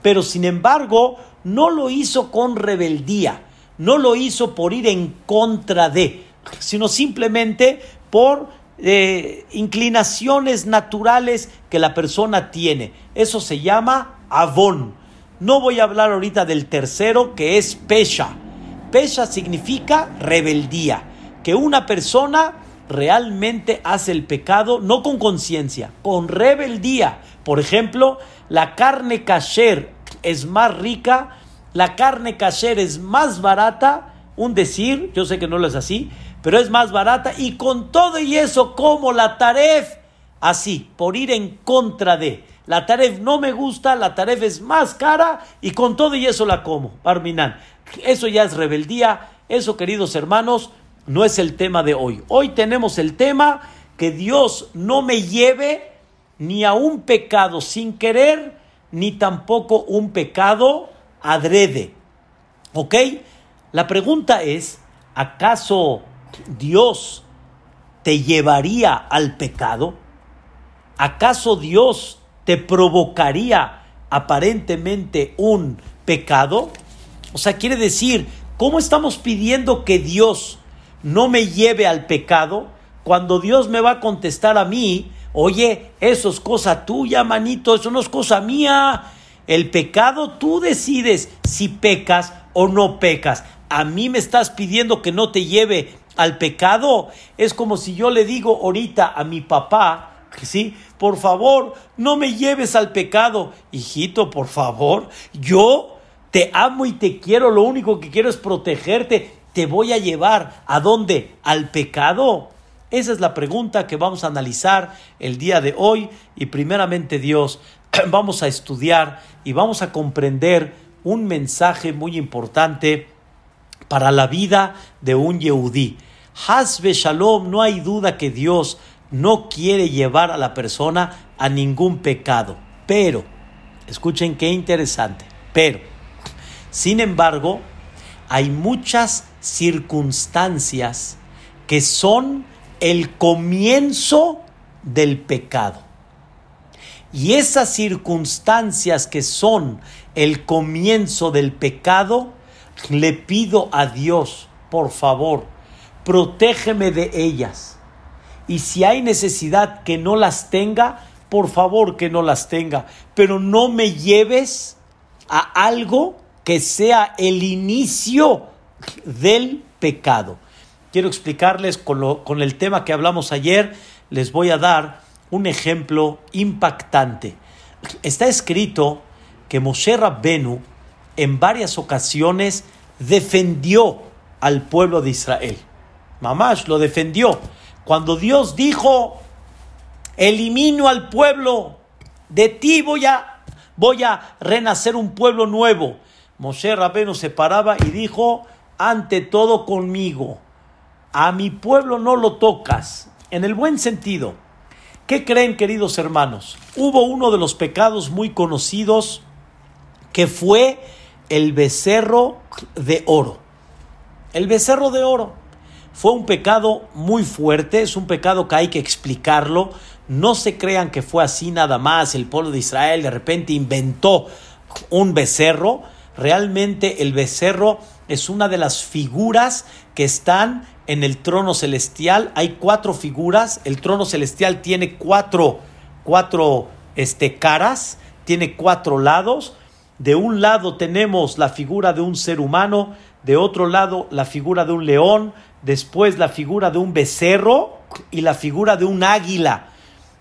pero 0.02 0.22
sin 0.22 0.44
embargo 0.44 1.18
no 1.44 1.70
lo 1.70 1.90
hizo 1.90 2.30
con 2.30 2.56
rebeldía, 2.56 3.42
no 3.78 3.98
lo 3.98 4.14
hizo 4.14 4.54
por 4.54 4.72
ir 4.72 4.86
en 4.86 5.14
contra 5.26 5.90
de, 5.90 6.24
sino 6.58 6.88
simplemente 6.88 7.80
por 8.10 8.48
eh, 8.78 9.46
inclinaciones 9.52 10.66
naturales 10.66 11.50
que 11.68 11.78
la 11.78 11.94
persona 11.94 12.50
tiene. 12.50 12.92
Eso 13.14 13.40
se 13.40 13.60
llama 13.60 14.18
avón. 14.28 14.94
No 15.40 15.60
voy 15.60 15.80
a 15.80 15.84
hablar 15.84 16.12
ahorita 16.12 16.44
del 16.44 16.66
tercero 16.66 17.34
que 17.34 17.58
es 17.58 17.74
pesha. 17.74 18.36
Pesha 18.90 19.26
significa 19.26 20.10
rebeldía, 20.20 21.02
que 21.42 21.54
una 21.54 21.86
persona 21.86 22.54
realmente 22.88 23.80
hace 23.84 24.12
el 24.12 24.24
pecado 24.24 24.80
no 24.80 25.02
con 25.02 25.18
conciencia, 25.18 25.90
con 26.02 26.28
rebeldía. 26.28 27.20
Por 27.44 27.58
ejemplo, 27.58 28.18
la 28.48 28.74
carne 28.74 29.24
kasher 29.24 29.92
es 30.22 30.46
más 30.46 30.76
rica, 30.78 31.38
la 31.72 31.96
carne 31.96 32.36
kasher 32.36 32.78
es 32.78 32.98
más 32.98 33.40
barata, 33.40 34.14
un 34.36 34.54
decir, 34.54 35.10
yo 35.14 35.24
sé 35.24 35.38
que 35.38 35.48
no 35.48 35.58
lo 35.58 35.66
es 35.66 35.74
así, 35.74 36.10
pero 36.42 36.58
es 36.58 36.70
más 36.70 36.92
barata 36.92 37.32
y 37.36 37.56
con 37.56 37.92
todo 37.92 38.18
y 38.18 38.36
eso 38.36 38.74
como 38.74 39.12
la 39.12 39.38
taref, 39.38 39.88
así, 40.40 40.90
por 40.96 41.16
ir 41.16 41.30
en 41.30 41.58
contra 41.64 42.16
de. 42.16 42.44
La 42.66 42.86
taref 42.86 43.18
no 43.18 43.38
me 43.38 43.52
gusta, 43.52 43.96
la 43.96 44.14
taref 44.14 44.42
es 44.42 44.60
más 44.60 44.94
cara 44.94 45.40
y 45.60 45.72
con 45.72 45.96
todo 45.96 46.14
y 46.14 46.26
eso 46.26 46.46
la 46.46 46.62
como. 46.62 46.90
Parminan. 47.02 47.58
Eso 48.04 48.28
ya 48.28 48.44
es 48.44 48.54
rebeldía, 48.54 49.30
eso 49.48 49.76
queridos 49.76 50.14
hermanos, 50.14 50.70
no 51.06 51.24
es 51.24 51.38
el 51.38 51.56
tema 51.56 51.82
de 51.82 51.94
hoy. 51.94 52.22
Hoy 52.28 52.50
tenemos 52.50 52.98
el 52.98 53.16
tema 53.16 53.62
que 53.96 54.10
Dios 54.10 54.70
no 54.74 55.02
me 55.02 55.22
lleve 55.22 55.92
ni 56.38 56.64
a 56.64 56.72
un 56.72 57.02
pecado 57.02 57.60
sin 57.60 57.98
querer, 57.98 58.58
ni 58.90 59.12
tampoco 59.12 59.80
un 59.80 60.10
pecado 60.10 60.90
adrede. 61.20 61.94
¿Ok? 62.72 62.94
La 63.72 63.86
pregunta 63.86 64.42
es, 64.42 64.80
¿acaso 65.14 66.02
Dios 66.58 67.24
te 68.02 68.22
llevaría 68.22 68.94
al 68.94 69.36
pecado? 69.36 69.94
¿Acaso 70.96 71.56
Dios 71.56 72.18
te 72.44 72.56
provocaría 72.56 73.82
aparentemente 74.10 75.34
un 75.36 75.80
pecado? 76.04 76.70
O 77.32 77.38
sea, 77.38 77.56
quiere 77.56 77.76
decir, 77.76 78.28
¿cómo 78.56 78.78
estamos 78.78 79.16
pidiendo 79.16 79.84
que 79.84 79.98
Dios 79.98 80.58
no 81.02 81.28
me 81.28 81.46
lleve 81.46 81.86
al 81.86 82.06
pecado 82.06 82.68
cuando 83.04 83.40
Dios 83.40 83.68
me 83.68 83.80
va 83.80 83.92
a 83.92 84.00
contestar 84.00 84.58
a 84.58 84.64
mí, 84.64 85.10
oye, 85.32 85.90
eso 86.00 86.30
es 86.30 86.40
cosa 86.40 86.86
tuya, 86.86 87.24
manito, 87.24 87.74
eso 87.74 87.90
no 87.90 88.00
es 88.00 88.08
cosa 88.08 88.40
mía. 88.40 89.04
El 89.46 89.70
pecado 89.70 90.32
tú 90.32 90.60
decides 90.60 91.28
si 91.42 91.68
pecas 91.68 92.32
o 92.52 92.68
no 92.68 93.00
pecas. 93.00 93.44
A 93.68 93.84
mí 93.84 94.08
me 94.08 94.18
estás 94.18 94.50
pidiendo 94.50 95.02
que 95.02 95.12
no 95.12 95.32
te 95.32 95.44
lleve 95.44 95.94
al 96.16 96.38
pecado. 96.38 97.08
Es 97.38 97.54
como 97.54 97.76
si 97.76 97.94
yo 97.94 98.10
le 98.10 98.24
digo 98.24 98.60
ahorita 98.62 99.12
a 99.14 99.24
mi 99.24 99.40
papá, 99.40 100.26
¿sí? 100.42 100.76
Por 100.98 101.16
favor, 101.16 101.74
no 101.96 102.16
me 102.16 102.34
lleves 102.34 102.76
al 102.76 102.92
pecado. 102.92 103.52
Hijito, 103.72 104.30
por 104.30 104.46
favor, 104.46 105.08
yo 105.32 105.96
te 106.30 106.50
amo 106.54 106.86
y 106.86 106.92
te 106.92 107.18
quiero, 107.18 107.50
lo 107.50 107.62
único 107.62 107.98
que 107.98 108.10
quiero 108.10 108.28
es 108.28 108.36
protegerte. 108.36 109.41
¿Te 109.52 109.66
voy 109.66 109.92
a 109.92 109.98
llevar 109.98 110.62
a 110.66 110.80
dónde? 110.80 111.34
¿Al 111.42 111.70
pecado? 111.70 112.50
Esa 112.90 113.12
es 113.12 113.20
la 113.20 113.34
pregunta 113.34 113.86
que 113.86 113.96
vamos 113.96 114.24
a 114.24 114.28
analizar 114.28 114.94
el 115.18 115.38
día 115.38 115.60
de 115.60 115.74
hoy 115.76 116.08
y 116.36 116.46
primeramente 116.46 117.18
Dios 117.18 117.60
vamos 118.08 118.42
a 118.42 118.46
estudiar 118.46 119.22
y 119.44 119.52
vamos 119.52 119.82
a 119.82 119.92
comprender 119.92 120.74
un 121.04 121.26
mensaje 121.26 121.92
muy 121.92 122.16
importante 122.16 123.08
para 123.88 124.10
la 124.10 124.26
vida 124.26 124.74
de 125.00 125.14
un 125.14 125.40
Yehudí. 125.40 125.98
Hasbe 126.48 126.94
Shalom, 126.94 127.50
no 127.50 127.60
hay 127.60 127.80
duda 127.80 128.16
que 128.16 128.30
Dios 128.30 128.78
no 129.10 129.48
quiere 129.50 129.90
llevar 129.90 130.30
a 130.30 130.38
la 130.38 130.54
persona 130.54 131.28
a 131.36 131.48
ningún 131.48 131.98
pecado. 131.98 132.56
Pero, 132.86 133.24
escuchen 133.86 134.36
qué 134.36 134.48
interesante, 134.48 135.26
pero, 135.52 135.80
sin 136.70 137.00
embargo, 137.00 137.60
hay 138.32 138.48
muchas 138.48 139.24
circunstancias 139.42 141.18
que 141.66 141.82
son 141.82 142.46
el 142.80 143.14
comienzo 143.18 144.40
del 144.82 145.20
pecado. 145.20 145.82
Y 147.12 147.34
esas 147.34 147.74
circunstancias 147.74 149.06
que 149.06 149.20
son 149.20 149.82
el 150.14 150.46
comienzo 150.46 151.30
del 151.30 151.52
pecado, 151.52 152.32
le 152.88 153.12
pido 153.12 153.68
a 153.70 153.84
Dios, 153.84 154.48
por 154.70 154.90
favor, 154.90 155.44
protégeme 156.02 156.90
de 156.90 157.10
ellas. 157.12 157.76
Y 158.48 158.60
si 158.60 158.82
hay 158.82 159.02
necesidad 159.02 159.82
que 159.82 159.98
no 159.98 160.16
las 160.16 160.48
tenga, 160.48 161.00
por 161.28 161.50
favor 161.50 161.98
que 161.98 162.08
no 162.08 162.22
las 162.22 162.48
tenga. 162.48 162.86
Pero 163.14 163.38
no 163.38 163.68
me 163.68 163.92
lleves 163.92 164.78
a 165.28 165.38
algo 165.66 166.21
que 166.44 166.60
sea 166.60 167.14
el 167.18 167.42
inicio 167.42 168.46
del 169.04 169.62
pecado. 169.78 170.38
Quiero 170.92 171.08
explicarles 171.08 171.78
con, 171.78 172.22
con 172.24 172.42
el 172.42 172.56
tema 172.56 172.84
que 172.84 172.92
hablamos 172.92 173.32
ayer, 173.32 173.74
les 174.10 174.32
voy 174.32 174.50
a 174.50 174.58
dar 174.58 175.00
un 175.30 175.46
ejemplo 175.46 176.18
impactante. 176.32 177.36
Está 178.02 178.26
escrito 178.26 179.02
que 179.48 179.60
Moshe 179.60 179.96
Rabbenu 179.96 180.60
en 181.16 181.40
varias 181.40 181.78
ocasiones 181.78 182.64
defendió 182.98 184.02
al 184.40 184.62
pueblo 184.62 185.00
de 185.00 185.10
Israel. 185.10 185.56
Mamash 186.20 186.66
lo 186.66 186.78
defendió. 186.78 187.40
Cuando 187.84 188.16
Dios 188.16 188.54
dijo, 188.56 189.20
elimino 190.16 190.88
al 190.88 191.08
pueblo, 191.08 191.78
de 192.28 192.48
ti 192.48 192.82
voy 192.82 193.06
a, 193.06 193.42
voy 193.76 194.02
a 194.04 194.36
renacer 194.40 194.96
un 194.96 195.12
pueblo 195.12 195.46
nuevo. 195.46 195.96
Moshe 196.42 196.74
Rabeno 196.74 197.14
se 197.14 197.30
paraba 197.30 197.76
y 197.78 197.92
dijo, 197.92 198.42
ante 198.76 199.20
todo 199.20 199.64
conmigo, 199.64 200.38
a 201.12 201.30
mi 201.30 201.50
pueblo 201.50 202.00
no 202.00 202.16
lo 202.16 202.38
tocas, 202.38 203.08
en 203.30 203.44
el 203.44 203.54
buen 203.54 203.78
sentido. 203.78 204.34
¿Qué 205.06 205.24
creen, 205.24 205.56
queridos 205.56 205.98
hermanos? 205.98 206.58
Hubo 206.74 207.04
uno 207.04 207.30
de 207.30 207.38
los 207.38 207.54
pecados 207.54 208.10
muy 208.10 208.30
conocidos 208.30 209.22
que 210.12 210.26
fue 210.26 210.80
el 211.28 211.52
becerro 211.52 212.38
de 212.74 213.04
oro. 213.06 213.38
El 214.32 214.48
becerro 214.48 214.90
de 214.90 215.04
oro 215.04 215.34
fue 215.92 216.10
un 216.10 216.26
pecado 216.26 216.88
muy 216.92 217.22
fuerte, 217.22 217.82
es 217.82 217.96
un 217.96 218.08
pecado 218.08 218.48
que 218.48 218.56
hay 218.56 218.66
que 218.66 218.80
explicarlo. 218.80 219.70
No 220.08 220.34
se 220.34 220.58
crean 220.58 220.90
que 220.90 221.02
fue 221.02 221.22
así 221.22 221.52
nada 221.52 221.78
más, 221.78 222.16
el 222.16 222.26
pueblo 222.26 222.50
de 222.50 222.58
Israel 222.58 223.00
de 223.00 223.10
repente 223.10 223.52
inventó 223.52 224.26
un 224.90 225.14
becerro. 225.14 225.82
Realmente 226.16 227.02
el 227.02 227.12
becerro 227.12 227.78
es 228.08 228.28
una 228.28 228.48
de 228.48 228.58
las 228.58 228.84
figuras 228.84 229.64
que 229.94 230.04
están 230.04 230.66
en 230.86 231.04
el 231.04 231.18
trono 231.18 231.54
celestial. 231.54 232.32
Hay 232.34 232.56
cuatro 232.60 232.92
figuras. 232.92 233.60
El 233.64 233.80
trono 233.80 234.04
celestial 234.04 234.60
tiene 234.60 234.94
cuatro, 234.96 235.60
cuatro 236.04 236.68
este, 236.96 237.38
caras, 237.38 237.98
tiene 238.24 238.56
cuatro 238.56 238.98
lados. 238.98 239.54
De 239.98 240.14
un 240.14 240.40
lado 240.40 240.76
tenemos 240.76 241.38
la 241.38 241.48
figura 241.48 241.92
de 241.92 242.00
un 242.00 242.16
ser 242.16 242.40
humano, 242.40 242.94
de 243.22 243.36
otro 243.36 243.66
lado 243.66 244.08
la 244.10 244.24
figura 244.24 244.64
de 244.64 244.72
un 244.72 244.84
león, 244.84 245.32
después 245.62 246.18
la 246.18 246.28
figura 246.28 246.70
de 246.70 246.78
un 246.78 246.92
becerro 246.92 247.78
y 248.10 248.22
la 248.22 248.34
figura 248.34 248.76
de 248.76 248.84
un 248.84 249.02
águila. 249.02 249.68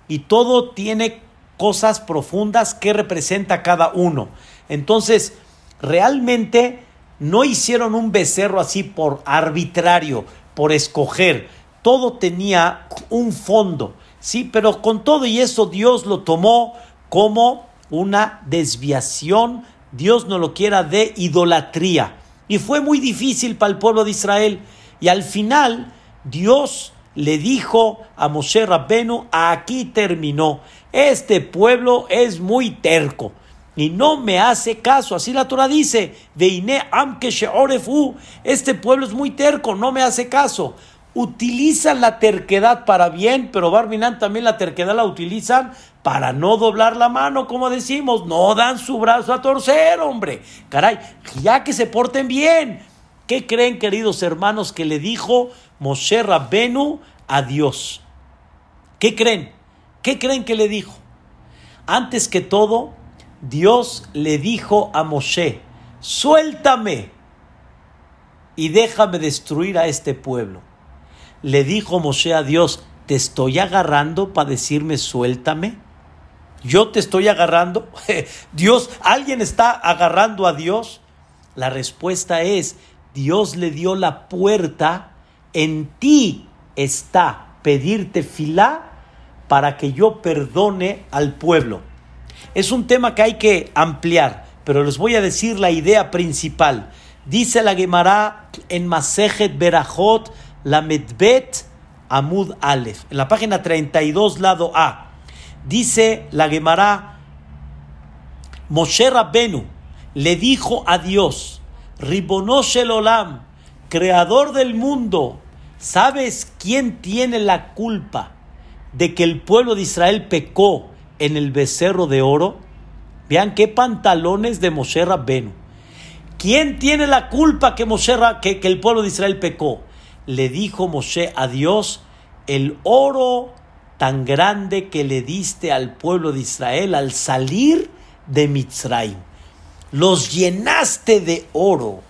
Y 0.07 0.19
todo 0.19 0.69
tiene 0.71 1.21
cosas 1.57 1.99
profundas 1.99 2.73
que 2.73 2.93
representa 2.93 3.63
cada 3.63 3.91
uno. 3.93 4.29
Entonces, 4.69 5.33
realmente 5.81 6.83
no 7.19 7.43
hicieron 7.43 7.95
un 7.95 8.11
becerro 8.11 8.59
así 8.59 8.83
por 8.83 9.21
arbitrario, 9.25 10.25
por 10.55 10.71
escoger. 10.71 11.49
Todo 11.81 12.13
tenía 12.13 12.87
un 13.09 13.31
fondo, 13.31 13.95
sí, 14.19 14.49
pero 14.51 14.81
con 14.81 15.03
todo 15.03 15.25
y 15.25 15.39
eso 15.39 15.65
Dios 15.65 16.05
lo 16.05 16.21
tomó 16.21 16.73
como 17.09 17.67
una 17.89 18.41
desviación, 18.45 19.63
Dios 19.91 20.27
no 20.27 20.37
lo 20.39 20.53
quiera, 20.53 20.83
de 20.83 21.13
idolatría. 21.17 22.15
Y 22.47 22.59
fue 22.59 22.81
muy 22.81 22.99
difícil 22.99 23.55
para 23.55 23.71
el 23.71 23.77
pueblo 23.77 24.03
de 24.03 24.11
Israel. 24.11 24.59
Y 24.99 25.07
al 25.07 25.23
final, 25.23 25.91
Dios 26.23 26.93
le 27.15 27.37
dijo 27.37 27.99
a 28.15 28.27
Moshe 28.29 28.65
Rabbenu, 28.65 29.27
aquí 29.31 29.85
terminó. 29.85 30.61
Este 30.91 31.41
pueblo 31.41 32.05
es 32.09 32.39
muy 32.39 32.71
terco 32.71 33.31
y 33.75 33.89
no 33.89 34.17
me 34.17 34.39
hace 34.39 34.79
caso. 34.79 35.15
Así 35.15 35.33
la 35.33 35.47
Torah 35.47 35.67
dice, 35.67 36.15
este 38.43 38.73
pueblo 38.73 39.05
es 39.05 39.13
muy 39.13 39.31
terco, 39.31 39.75
no 39.75 39.91
me 39.91 40.01
hace 40.01 40.29
caso. 40.29 40.75
Utilizan 41.13 41.99
la 41.99 42.19
terquedad 42.19 42.85
para 42.85 43.09
bien, 43.09 43.49
pero 43.51 43.69
Barminan 43.69 44.17
también 44.17 44.45
la 44.45 44.57
terquedad 44.57 44.95
la 44.95 45.03
utilizan 45.03 45.73
para 46.03 46.31
no 46.31 46.57
doblar 46.57 46.95
la 46.95 47.09
mano, 47.09 47.47
como 47.47 47.69
decimos, 47.69 48.25
no 48.25 48.55
dan 48.55 48.79
su 48.79 48.97
brazo 48.97 49.33
a 49.33 49.41
torcer, 49.41 49.99
hombre. 49.99 50.41
Caray, 50.69 50.99
ya 51.41 51.63
que 51.63 51.73
se 51.73 51.85
porten 51.85 52.27
bien. 52.27 52.79
¿Qué 53.27 53.45
creen, 53.45 53.77
queridos 53.77 54.23
hermanos, 54.23 54.73
que 54.73 54.85
le 54.85 54.99
dijo 54.99 55.49
Moshe 55.79 56.23
Rabbenu 56.23 56.99
a 57.27 57.41
Dios? 57.41 58.01
¿Qué 58.99 59.15
creen? 59.15 59.51
¿Qué 60.01 60.17
creen 60.17 60.43
que 60.43 60.55
le 60.55 60.67
dijo? 60.67 60.93
Antes 61.87 62.27
que 62.27 62.41
todo, 62.41 62.93
Dios 63.41 64.07
le 64.13 64.37
dijo 64.37 64.91
a 64.93 65.03
Moshe, 65.03 65.61
suéltame 65.99 67.11
y 68.55 68.69
déjame 68.69 69.17
destruir 69.17 69.79
a 69.79 69.87
este 69.87 70.13
pueblo. 70.13 70.61
Le 71.41 71.63
dijo 71.63 71.99
Moshe 71.99 72.35
a 72.35 72.43
Dios, 72.43 72.83
¿te 73.07 73.15
estoy 73.15 73.57
agarrando 73.57 74.31
para 74.33 74.49
decirme 74.49 74.99
suéltame? 74.99 75.75
¿Yo 76.63 76.89
te 76.89 76.99
estoy 76.99 77.27
agarrando? 77.27 77.89
Dios, 78.51 78.91
¿alguien 79.01 79.41
está 79.41 79.71
agarrando 79.71 80.45
a 80.45 80.53
Dios? 80.53 81.01
La 81.55 81.71
respuesta 81.71 82.43
es, 82.43 82.77
Dios 83.15 83.55
le 83.55 83.71
dio 83.71 83.95
la 83.95 84.29
puerta, 84.29 85.13
en 85.53 85.89
ti 85.97 86.47
está 86.75 87.55
pedirte 87.63 88.21
filá 88.21 88.91
para 89.47 89.77
que 89.77 89.93
yo 89.93 90.21
perdone 90.21 91.05
al 91.09 91.33
pueblo. 91.33 91.90
Es 92.53 92.71
un 92.71 92.87
tema 92.87 93.15
que 93.15 93.21
hay 93.21 93.33
que 93.35 93.71
ampliar, 93.75 94.45
pero 94.63 94.83
les 94.83 94.97
voy 94.97 95.15
a 95.15 95.21
decir 95.21 95.59
la 95.59 95.71
idea 95.71 96.11
principal. 96.11 96.91
Dice 97.25 97.63
la 97.63 97.75
Gemara 97.75 98.49
en 98.69 98.87
Masejet 98.87 99.57
Berajot, 99.57 100.33
la 100.63 100.81
Medbet 100.81 101.65
Amud 102.09 102.53
Aleph, 102.61 103.03
en 103.09 103.17
la 103.17 103.27
página 103.27 103.61
32, 103.61 104.39
lado 104.39 104.71
A. 104.75 105.11
Dice 105.65 106.27
la 106.31 106.49
Gemara, 106.49 107.19
Moshe 108.69 109.09
Rabbenu 109.09 109.65
le 110.13 110.35
dijo 110.35 110.83
a 110.87 110.97
Dios, 110.97 111.61
Ribonosh 111.99 112.77
el 112.77 112.91
Olam, 112.91 113.43
creador 113.89 114.53
del 114.53 114.73
mundo, 114.73 115.39
¿sabes 115.77 116.51
quién 116.59 117.01
tiene 117.01 117.39
la 117.39 117.73
culpa 117.73 118.31
de 118.93 119.13
que 119.13 119.23
el 119.23 119.41
pueblo 119.41 119.75
de 119.75 119.83
Israel 119.83 120.27
pecó 120.27 120.90
en 121.21 121.37
el 121.37 121.51
becerro 121.51 122.07
de 122.07 122.21
oro? 122.21 122.57
Vean 123.29 123.55
qué 123.55 123.67
pantalones 123.67 124.59
de 124.59 124.71
Moshe 124.71 125.05
Rabbenu. 125.05 125.51
¿Quién 126.37 126.79
tiene 126.79 127.05
la 127.05 127.29
culpa 127.29 127.75
que, 127.75 127.85
Moshe, 127.85 128.13
que, 128.41 128.59
que 128.59 128.67
el 128.67 128.79
pueblo 128.79 129.03
de 129.03 129.09
Israel 129.09 129.39
pecó? 129.39 129.81
Le 130.25 130.49
dijo 130.49 130.87
Moshe 130.87 131.31
a 131.35 131.47
Dios, 131.47 132.01
el 132.47 132.77
oro 132.83 133.53
tan 133.99 134.25
grande 134.25 134.89
que 134.89 135.03
le 135.03 135.21
diste 135.21 135.71
al 135.71 135.93
pueblo 135.93 136.31
de 136.31 136.39
Israel 136.39 136.95
al 136.95 137.11
salir 137.11 137.91
de 138.25 138.47
Mitzrayim. 138.47 139.17
Los 139.91 140.33
llenaste 140.33 141.21
de 141.21 141.47
oro, 141.53 142.01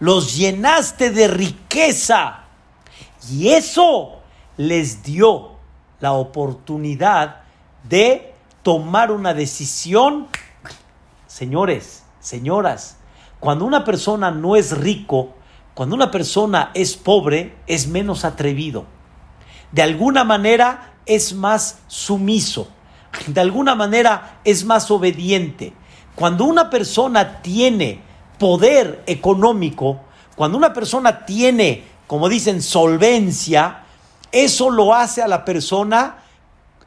los 0.00 0.34
llenaste 0.34 1.10
de 1.10 1.28
riqueza 1.28 2.44
y 3.30 3.48
eso 3.48 4.22
les 4.56 5.02
dio 5.02 5.50
la 6.00 6.12
oportunidad 6.12 7.41
de 7.88 8.34
tomar 8.62 9.10
una 9.10 9.34
decisión. 9.34 10.28
Señores, 11.26 12.04
señoras, 12.20 12.96
cuando 13.40 13.64
una 13.64 13.84
persona 13.84 14.30
no 14.30 14.56
es 14.56 14.76
rico, 14.76 15.34
cuando 15.74 15.94
una 15.94 16.10
persona 16.10 16.70
es 16.74 16.96
pobre, 16.96 17.56
es 17.66 17.88
menos 17.88 18.24
atrevido. 18.24 18.84
De 19.72 19.82
alguna 19.82 20.22
manera 20.22 20.94
es 21.06 21.32
más 21.32 21.78
sumiso, 21.88 22.68
de 23.26 23.40
alguna 23.40 23.74
manera 23.74 24.40
es 24.44 24.64
más 24.64 24.90
obediente. 24.90 25.72
Cuando 26.14 26.44
una 26.44 26.68
persona 26.68 27.40
tiene 27.40 28.00
poder 28.38 29.02
económico, 29.06 30.00
cuando 30.36 30.58
una 30.58 30.72
persona 30.72 31.24
tiene, 31.24 31.84
como 32.06 32.28
dicen, 32.28 32.62
solvencia, 32.62 33.84
eso 34.30 34.70
lo 34.70 34.94
hace 34.94 35.22
a 35.22 35.28
la 35.28 35.44
persona, 35.44 36.21